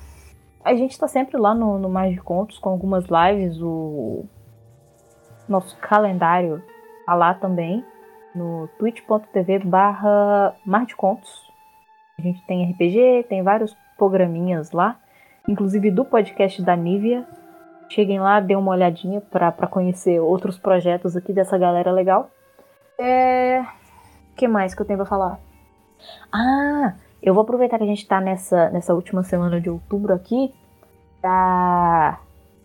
a 0.65 0.75
gente 0.75 0.99
tá 0.99 1.09
sempre 1.09 1.39
lá 1.39 1.55
no, 1.55 1.79
no 1.79 1.89
Mais 1.89 2.13
de 2.13 2.21
Contos 2.21 2.59
com 2.59 2.71
algumas 2.71 3.07
lives. 3.07 3.61
O 3.61 4.25
nosso 5.49 5.77
calendário 5.79 6.63
tá 7.07 7.15
lá 7.15 7.35
também. 7.35 7.85
No 8.35 8.69
twitch.tv 8.79 9.61
barra 9.61 10.57
Mais 10.67 10.89
de 10.89 10.97
Contos. 10.97 11.54
A 12.19 12.23
gente 12.23 12.41
tem 12.47 12.71
RPG, 12.71 13.27
tem 13.29 13.43
vários 13.43 13.77
programinhas 13.99 14.73
lá, 14.73 14.99
inclusive 15.49 15.91
do 15.91 16.05
podcast 16.05 16.63
da 16.63 16.77
Nívia. 16.77 17.27
Cheguem 17.89 18.21
lá, 18.21 18.41
dêem 18.41 18.59
uma 18.59 18.73
olhadinha 18.73 19.21
para 19.21 19.67
conhecer 19.67 20.21
outros 20.21 20.59
projetos 20.59 21.17
aqui 21.17 21.33
dessa 21.33 21.59
galera 21.59 21.93
legal. 21.93 22.31
É. 22.99 23.61
O 24.33 24.37
que 24.37 24.49
mais 24.49 24.75
que 24.75 24.83
eu 24.83 24.87
tenho 24.87 24.99
pra 24.99 25.07
falar? 25.07 25.39
Ah, 26.33 26.95
eu 27.23 27.35
vou 27.35 27.43
aproveitar 27.43 27.79
que 27.79 27.85
a 27.85 27.87
gente 27.87 28.07
tá 28.07 28.21
nessa, 28.21 28.71
nessa 28.71 28.95
última 28.95 29.23
semana 29.23 29.61
de 29.61 29.71
outubro 29.71 30.13
aqui 30.13 30.53
pra 31.21 32.21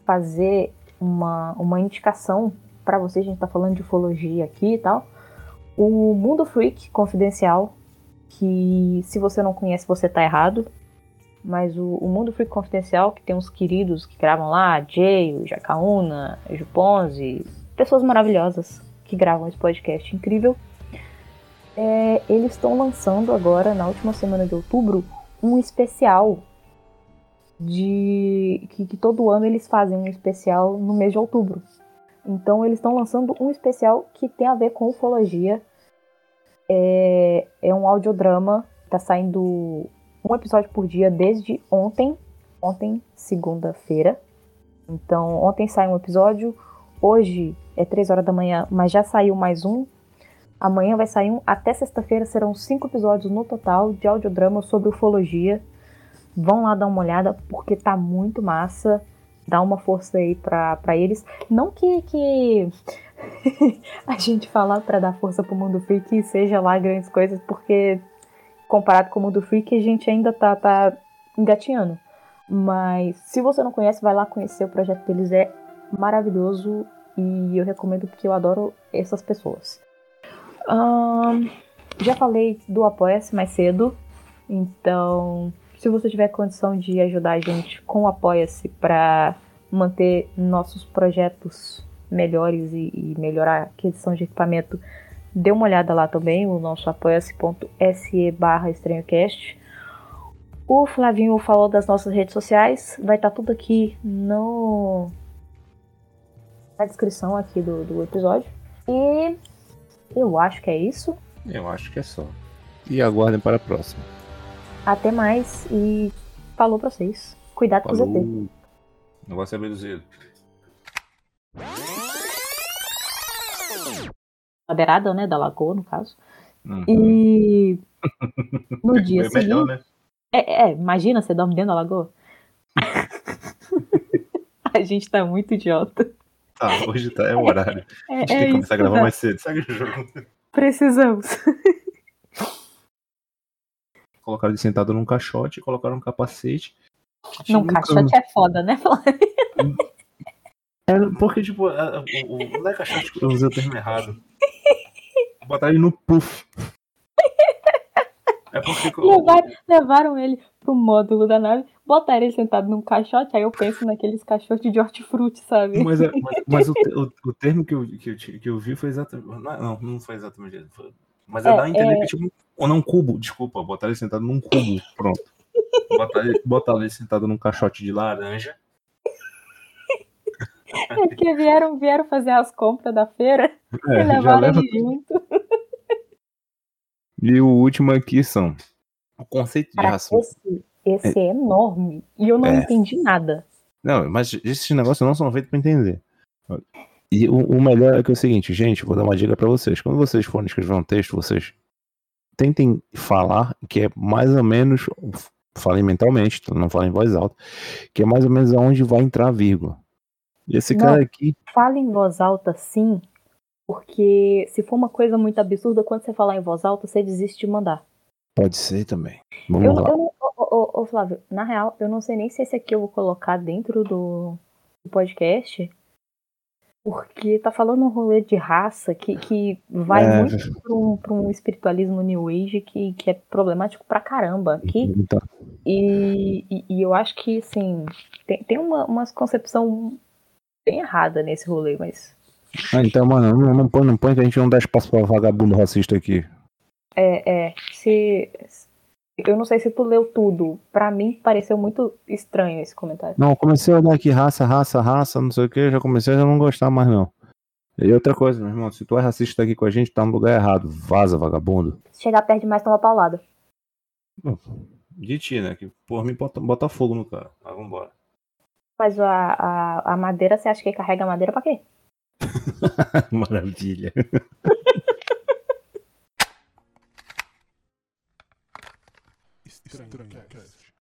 fazer 0.05 0.73
uma, 0.99 1.53
uma 1.53 1.79
indicação 1.79 2.51
para 2.83 2.99
vocês. 2.99 3.25
A 3.25 3.29
gente 3.29 3.39
tá 3.39 3.47
falando 3.47 3.75
de 3.75 3.81
ufologia 3.81 4.45
aqui 4.45 4.73
e 4.73 4.77
tal. 4.77 5.05
O 5.77 6.13
Mundo 6.13 6.45
Freak 6.45 6.89
Confidencial 6.91 7.73
que 8.29 9.01
se 9.03 9.19
você 9.19 9.43
não 9.43 9.53
conhece, 9.53 9.87
você 9.87 10.07
tá 10.07 10.23
errado. 10.23 10.65
Mas 11.43 11.77
o, 11.77 11.95
o 11.95 12.07
Mundo 12.07 12.31
Freak 12.31 12.51
Confidencial, 12.51 13.11
que 13.11 13.21
tem 13.21 13.35
uns 13.35 13.49
queridos 13.49 14.05
que 14.05 14.17
gravam 14.17 14.49
lá, 14.49 14.81
Jay, 14.81 15.35
o 15.35 15.47
Jacaúna, 15.47 16.37
Juponzi, 16.51 17.45
pessoas 17.75 18.03
maravilhosas 18.03 18.81
que 19.05 19.15
gravam 19.15 19.47
esse 19.47 19.57
podcast 19.57 20.15
incrível. 20.15 20.55
É, 21.75 22.21
eles 22.29 22.51
estão 22.51 22.77
lançando 22.77 23.33
agora, 23.33 23.73
na 23.73 23.87
última 23.87 24.11
semana 24.11 24.45
de 24.45 24.53
outubro, 24.53 25.03
um 25.41 25.57
especial 25.57 26.39
de 27.59 28.67
que, 28.71 28.85
que, 28.85 28.97
todo 28.97 29.29
ano 29.29 29.45
eles 29.45 29.67
fazem 29.67 29.97
um 29.97 30.07
especial 30.07 30.77
no 30.77 30.93
mês 30.93 31.11
de 31.11 31.17
outubro. 31.17 31.61
Então 32.25 32.65
eles 32.65 32.79
estão 32.79 32.95
lançando 32.95 33.35
um 33.39 33.49
especial 33.49 34.09
que 34.13 34.29
tem 34.29 34.47
a 34.47 34.55
ver 34.55 34.71
com 34.71 34.89
ufologia. 34.89 35.61
É, 36.69 37.47
é 37.61 37.73
um 37.73 37.87
audiodrama, 37.87 38.63
tá 38.89 38.99
saindo 38.99 39.87
um 40.23 40.35
episódio 40.35 40.69
por 40.69 40.85
dia 40.87 41.09
desde 41.09 41.59
ontem, 41.71 42.15
ontem, 42.61 43.01
segunda-feira. 43.15 44.19
Então, 44.87 45.41
ontem 45.43 45.67
saiu 45.67 45.91
um 45.91 45.95
episódio, 45.95 46.55
hoje 47.01 47.55
é 47.75 47.85
3 47.85 48.09
horas 48.09 48.25
da 48.25 48.31
manhã, 48.31 48.67
mas 48.69 48.91
já 48.91 49.03
saiu 49.03 49.35
mais 49.35 49.65
um. 49.65 49.85
Amanhã 50.59 50.97
vai 50.97 51.07
sair 51.07 51.31
um. 51.31 51.41
Até 51.47 51.73
sexta-feira 51.73 52.25
serão 52.25 52.53
cinco 52.53 52.87
episódios 52.87 53.31
no 53.31 53.45
total 53.45 53.93
de 53.93 54.07
audiodrama 54.07 54.61
sobre 54.61 54.89
ufologia. 54.89 55.61
Vão 56.35 56.63
lá 56.63 56.75
dar 56.75 56.87
uma 56.87 57.01
olhada, 57.01 57.37
porque 57.47 57.77
tá 57.77 57.95
muito 57.95 58.41
massa. 58.41 59.01
Dá 59.47 59.61
uma 59.61 59.77
força 59.77 60.17
aí 60.17 60.35
pra, 60.35 60.75
pra 60.75 60.97
eles. 60.97 61.25
Não 61.49 61.71
que, 61.71 62.01
que 62.03 62.69
a 64.07 64.17
gente 64.17 64.47
falar 64.49 64.81
para 64.81 64.99
dar 64.99 65.13
força 65.19 65.43
pro 65.43 65.55
mundo 65.55 65.79
freak 65.81 66.23
seja 66.23 66.59
lá 66.59 66.77
grandes 66.77 67.09
coisas, 67.09 67.39
porque 67.41 67.99
comparado 68.67 69.09
com 69.09 69.19
o 69.19 69.23
mundo 69.23 69.41
freak 69.41 69.75
a 69.75 69.81
gente 69.81 70.09
ainda 70.09 70.31
tá, 70.31 70.55
tá 70.55 70.97
engatinhando. 71.37 71.97
Mas 72.47 73.17
se 73.25 73.41
você 73.41 73.63
não 73.63 73.71
conhece, 73.71 74.01
vai 74.01 74.13
lá 74.13 74.25
conhecer 74.25 74.63
o 74.63 74.69
projeto 74.69 75.05
deles, 75.05 75.31
é 75.31 75.51
maravilhoso 75.97 76.85
e 77.17 77.57
eu 77.57 77.65
recomendo 77.65 78.07
porque 78.07 78.27
eu 78.27 78.33
adoro 78.33 78.73
essas 78.93 79.21
pessoas. 79.21 79.81
Um, 80.67 81.49
já 81.99 82.15
falei 82.15 82.59
do 82.67 82.83
Apoia-se 82.83 83.35
mais 83.35 83.49
cedo, 83.49 83.95
então 84.49 85.53
se 85.77 85.89
você 85.89 86.09
tiver 86.09 86.27
condição 86.29 86.77
de 86.77 86.99
ajudar 87.01 87.33
a 87.33 87.39
gente 87.39 87.81
com 87.83 88.03
o 88.03 88.07
Apoia-se 88.07 88.67
para 88.67 89.35
manter 89.71 90.29
nossos 90.35 90.83
projetos 90.83 91.87
melhores 92.09 92.73
e, 92.73 92.91
e, 92.93 93.15
melhorar 93.17 93.61
a 93.61 93.63
aquisição 93.63 94.13
de 94.13 94.23
equipamento, 94.23 94.79
dê 95.33 95.51
uma 95.51 95.65
olhada 95.65 95.93
lá 95.93 96.07
também, 96.07 96.47
o 96.47 96.59
nosso 96.59 96.89
apoia-se.se 96.89 98.31
barra 98.31 98.69
estranhocast. 98.69 99.57
O 100.67 100.85
Flavinho 100.85 101.37
falou 101.39 101.67
das 101.67 101.87
nossas 101.87 102.13
redes 102.13 102.33
sociais. 102.33 102.99
Vai 103.03 103.15
estar 103.15 103.31
tá 103.31 103.35
tudo 103.35 103.51
aqui 103.51 103.97
no 104.03 105.09
na 106.77 106.85
descrição 106.85 107.35
aqui 107.35 107.61
do, 107.61 107.83
do 107.83 108.03
episódio. 108.03 108.49
E 108.87 109.35
eu 110.15 110.37
acho 110.39 110.61
que 110.61 110.69
é 110.69 110.77
isso. 110.77 111.17
Eu 111.45 111.67
acho 111.67 111.91
que 111.91 111.99
é 111.99 112.03
só. 112.03 112.25
E 112.89 113.01
aguardem 113.01 113.39
para 113.39 113.57
a 113.57 113.59
próxima. 113.59 114.01
Até 114.85 115.11
mais 115.11 115.67
e 115.71 116.13
falou 116.55 116.79
pra 116.79 116.89
vocês. 116.89 117.35
Cuidado 117.53 117.83
falou. 117.83 118.05
com 118.05 118.11
o 118.11 118.43
ZT. 118.45 118.49
Não 119.27 119.37
vai 119.37 119.47
ser 119.47 119.59
reduzido. 119.59 120.03
A 124.67 124.73
beirada, 124.73 125.13
né? 125.13 125.27
Da 125.27 125.37
lagoa, 125.37 125.75
no 125.75 125.83
caso. 125.83 126.15
Uhum. 126.65 126.85
E 126.87 127.79
no 128.83 129.01
dia 129.01 129.23
é 129.25 129.29
melhor, 129.29 129.65
seguinte. 129.65 129.79
Né? 129.79 129.83
É, 130.31 130.63
é, 130.63 130.71
imagina, 130.71 131.21
você 131.21 131.33
dorme 131.33 131.55
dentro 131.55 131.69
da 131.69 131.75
lagoa. 131.75 132.13
a 134.73 134.81
gente 134.81 135.09
tá 135.09 135.25
muito 135.25 135.53
idiota. 135.53 136.11
Tá, 136.57 136.69
hoje 136.87 137.09
tá, 137.09 137.23
é 137.23 137.35
o 137.35 137.43
horário. 137.45 137.85
É, 138.09 138.15
a 138.15 138.19
gente 138.19 138.33
é 138.33 138.37
tem 138.37 138.47
que 138.47 138.53
começar 138.53 138.73
a 138.73 138.77
gravar 138.77 138.95
tá. 138.97 139.01
mais 139.01 139.15
cedo, 139.15 139.39
segue 139.39 139.59
o 139.59 139.73
jogo. 139.73 140.05
Precisamos. 140.51 141.25
Colocaram 144.21 144.51
ele 144.51 144.59
sentado 144.59 144.93
num 144.93 145.05
caixote, 145.05 145.61
colocaram 145.61 145.95
um 145.95 145.99
capacete. 145.99 146.75
Num 147.47 147.65
caixote 147.65 148.15
é 148.15 148.21
foda, 148.31 148.61
né, 148.61 148.79
É, 150.89 151.17
porque, 151.19 151.41
tipo, 151.43 151.67
o, 151.67 151.69
o, 151.69 152.59
não 152.59 152.69
é 152.69 152.73
caixote, 152.73 153.11
eu 153.21 153.29
usei 153.29 153.47
o 153.47 153.51
termo 153.51 153.75
errado. 153.75 154.19
Botar 155.47 155.69
ele 155.69 155.77
no 155.77 155.91
puff. 155.91 156.45
É 158.51 158.59
porque... 158.61 158.99
Levaram, 158.99 159.47
levaram 159.67 160.17
ele 160.17 160.39
pro 160.59 160.73
módulo 160.73 161.27
da 161.27 161.37
nave, 161.37 161.65
botaram 161.85 162.23
ele 162.23 162.33
sentado 162.33 162.67
num 162.67 162.81
caixote, 162.81 163.35
aí 163.37 163.43
eu 163.43 163.51
penso 163.51 163.85
naqueles 163.85 164.23
caixotes 164.23 164.71
de 164.71 164.79
hortifruti, 164.79 165.39
sabe? 165.41 165.83
Mas, 165.83 166.01
é, 166.01 166.09
mas, 166.21 166.43
mas 166.47 166.69
o, 166.69 166.73
o, 166.95 167.29
o, 167.29 167.33
termo 167.33 167.63
que 167.63 167.75
eu, 167.75 167.85
que, 167.85 168.09
eu, 168.09 168.15
que 168.17 168.49
eu 168.49 168.59
vi 168.59 168.75
foi 168.75 168.89
exatamente. 168.89 169.27
Não, 169.27 169.79
não 169.79 169.99
foi 169.99 170.15
exatamente. 170.15 170.65
Foi, 170.69 170.91
mas 171.27 171.45
é, 171.45 171.49
é 171.49 171.55
dar 171.55 171.63
a 171.63 171.69
entender 171.69 171.93
é... 171.93 171.99
que, 171.99 172.07
tipo, 172.07 172.31
ou 172.57 172.67
não, 172.67 172.81
cubo, 172.81 173.19
desculpa, 173.19 173.63
botar 173.63 173.87
ele 173.87 173.95
sentado 173.95 174.25
num 174.25 174.41
cubo, 174.41 174.81
pronto. 174.97 175.21
Botar 175.89 176.19
ele, 176.21 176.41
botar 176.43 176.73
ele 176.75 176.89
sentado 176.89 177.27
num 177.27 177.37
caixote 177.37 177.83
de 177.83 177.91
laranja. 177.91 178.55
É 180.89 181.15
que 181.15 181.35
vieram, 181.35 181.79
vieram 181.79 182.05
fazer 182.05 182.31
as 182.31 182.51
compras 182.51 182.93
da 182.93 183.07
feira 183.07 183.51
é, 183.87 184.01
e 184.01 184.03
levaram 184.03 184.41
leva... 184.41 184.59
ele 184.59 184.79
junto. 184.79 185.21
E 187.21 187.41
o 187.41 187.47
último 187.47 187.91
aqui 187.91 188.23
são 188.23 188.55
o 189.17 189.25
conceito 189.25 189.71
de 189.71 189.75
Cara, 189.75 189.89
racismo. 189.89 190.19
Esse, 190.19 190.65
esse 190.85 191.19
é. 191.19 191.23
é. 191.23 191.29
enorme 191.31 192.03
e 192.17 192.29
eu 192.29 192.37
não 192.37 192.47
é. 192.47 192.57
entendi 192.57 193.01
nada. 193.01 193.45
Não, 193.83 194.09
mas 194.09 194.33
esses 194.43 194.69
negócios 194.71 195.05
não 195.05 195.15
são 195.15 195.31
feitos 195.31 195.49
para 195.49 195.59
entender. 195.59 196.01
E 197.11 197.27
o, 197.27 197.35
o, 197.35 197.61
melhor 197.61 197.95
é 197.95 198.03
que 198.03 198.11
é 198.11 198.13
o 198.13 198.17
seguinte, 198.17 198.53
gente, 198.53 198.85
vou 198.85 198.95
dar 198.95 199.03
uma 199.03 199.15
dica 199.15 199.35
para 199.35 199.47
vocês. 199.47 199.81
Quando 199.81 199.97
vocês 199.97 200.25
forem 200.25 200.45
escrever 200.45 200.73
um 200.73 200.83
texto, 200.83 201.15
vocês 201.15 201.53
tentem 202.37 202.81
falar 202.93 203.55
que 203.67 203.81
é 203.81 203.89
mais 203.95 204.33
ou 204.33 204.43
menos, 204.43 204.85
falem 205.57 205.83
mentalmente, 205.83 206.41
não 206.53 206.69
falem 206.69 206.89
em 206.89 206.93
voz 206.93 207.15
alta, 207.15 207.35
que 207.93 208.03
é 208.03 208.05
mais 208.05 208.23
ou 208.23 208.31
menos 208.31 208.53
aonde 208.53 208.83
vai 208.83 209.01
entrar 209.01 209.27
a 209.27 209.31
vírgula. 209.31 209.77
Esse 210.49 210.75
não, 210.75 210.85
cara 210.85 211.03
aqui. 211.03 211.35
Fala 211.53 211.77
em 211.77 211.91
voz 211.91 212.19
alta 212.19 212.53
sim, 212.53 213.01
porque 213.67 214.47
se 214.49 214.63
for 214.63 214.75
uma 214.75 214.89
coisa 214.89 215.17
muito 215.17 215.39
absurda, 215.39 215.83
quando 215.83 216.03
você 216.03 216.13
falar 216.13 216.35
em 216.35 216.41
voz 216.41 216.65
alta, 216.65 216.87
você 216.87 217.03
desiste 217.03 217.45
de 217.45 217.51
mandar. 217.51 217.85
Pode 218.35 218.57
ser 218.57 218.85
também. 218.85 219.19
Vamos 219.49 219.65
eu, 219.65 219.73
lá. 219.73 219.89
Eu, 219.89 220.13
ô, 220.37 220.85
Flávio, 220.85 221.21
na 221.29 221.43
real, 221.43 221.75
eu 221.79 221.87
não 221.87 222.01
sei 222.01 222.15
nem 222.15 222.29
se 222.29 222.41
esse 222.41 222.55
aqui 222.55 222.73
eu 222.73 222.79
vou 222.79 222.89
colocar 222.89 223.37
dentro 223.37 223.83
do, 223.83 224.37
do 224.83 224.89
podcast. 224.89 225.69
Porque 226.83 227.37
tá 227.39 227.51
falando 227.51 227.83
um 227.83 227.89
rolê 227.89 228.21
de 228.21 228.35
raça 228.35 228.95
que, 228.95 229.15
que 229.17 229.61
vai 229.69 230.05
é... 230.05 230.21
muito 230.21 230.61
pra 230.61 230.73
um, 230.73 230.97
pra 230.97 231.13
um 231.13 231.29
espiritualismo 231.29 232.01
New 232.01 232.29
Age 232.29 232.61
que, 232.61 232.93
que 232.93 233.09
é 233.09 233.13
problemático 233.13 233.85
pra 233.85 233.99
caramba 233.99 234.55
aqui. 234.55 234.93
Então. 234.97 235.19
E, 235.65 236.45
e, 236.49 236.65
e, 236.69 236.81
eu 236.81 236.93
acho 236.93 237.13
que, 237.15 237.39
assim, 237.39 237.85
tem, 238.25 238.43
tem 238.43 238.57
uma, 238.57 238.85
uma 238.85 239.05
concepção 239.13 239.99
bem 240.69 240.79
errada 240.79 241.23
nesse 241.23 241.49
rolê, 241.49 241.75
mas 241.77 242.15
ah, 242.73 242.81
então, 242.83 243.05
mano, 243.05 243.37
não, 243.37 243.53
não, 243.53 243.69
põe, 243.69 243.85
não 243.85 243.97
põe 243.97 244.15
que 244.15 244.21
a 244.21 244.23
gente 244.23 244.39
não 244.39 244.49
dá 244.49 244.57
espaço 244.57 244.89
pra 244.89 245.03
vagabundo 245.03 245.55
racista 245.55 245.95
aqui. 245.95 246.25
É, 246.95 247.47
é. 247.47 247.53
Se. 247.71 248.29
Eu 249.17 249.35
não 249.35 249.45
sei 249.45 249.59
se 249.59 249.69
tu 249.69 249.83
leu 249.83 250.05
tudo. 250.05 250.59
Pra 250.71 250.89
mim 250.89 251.19
pareceu 251.21 251.57
muito 251.57 251.93
estranho 252.07 252.61
esse 252.61 252.73
comentário. 252.75 253.15
Não, 253.17 253.35
comecei 253.35 253.73
a 253.73 253.77
olhar 253.77 253.93
aqui 253.93 254.09
raça, 254.09 254.45
raça, 254.45 254.81
raça, 254.81 255.21
não 255.21 255.29
sei 255.29 255.45
o 255.45 255.49
que, 255.49 255.69
já 255.69 255.79
comecei 255.79 256.13
a 256.13 256.17
não 256.17 256.39
gostar 256.39 256.69
mais 256.69 256.87
não. 256.87 257.11
E 257.77 257.93
outra 257.93 258.13
coisa, 258.13 258.39
meu 258.41 258.49
irmão, 258.49 258.71
se 258.71 258.83
tu 258.83 258.97
é 258.97 259.01
racista 259.01 259.43
aqui 259.43 259.55
com 259.55 259.65
a 259.65 259.69
gente, 259.69 259.91
tá 259.91 260.05
no 260.05 260.11
lugar 260.11 260.39
errado. 260.39 260.67
Vaza, 260.69 261.17
vagabundo. 261.17 261.79
Se 261.91 262.03
chegar 262.03 262.21
perto 262.23 262.41
demais, 262.41 262.63
toma 262.63 262.79
paulada. 262.79 263.21
De 264.91 265.19
ti, 265.19 265.39
né? 265.39 265.55
Que 265.55 265.71
por 265.87 266.03
mim 266.03 266.13
bota, 266.13 266.41
bota 266.41 266.67
fogo 266.67 266.95
no 266.95 267.05
cara. 267.05 267.29
Mas 267.43 267.55
vambora. 267.55 267.91
Mas 268.79 268.97
a, 268.97 269.33
a, 269.33 269.93
a 269.93 269.97
madeira, 269.97 270.37
você 270.37 270.47
acha 270.47 270.63
que 270.63 270.71
carrega 270.71 271.05
madeira 271.05 271.33
pra 271.33 271.41
quê? 271.41 271.59
Maravilha. 273.11 273.91
Estranho. 279.45 279.89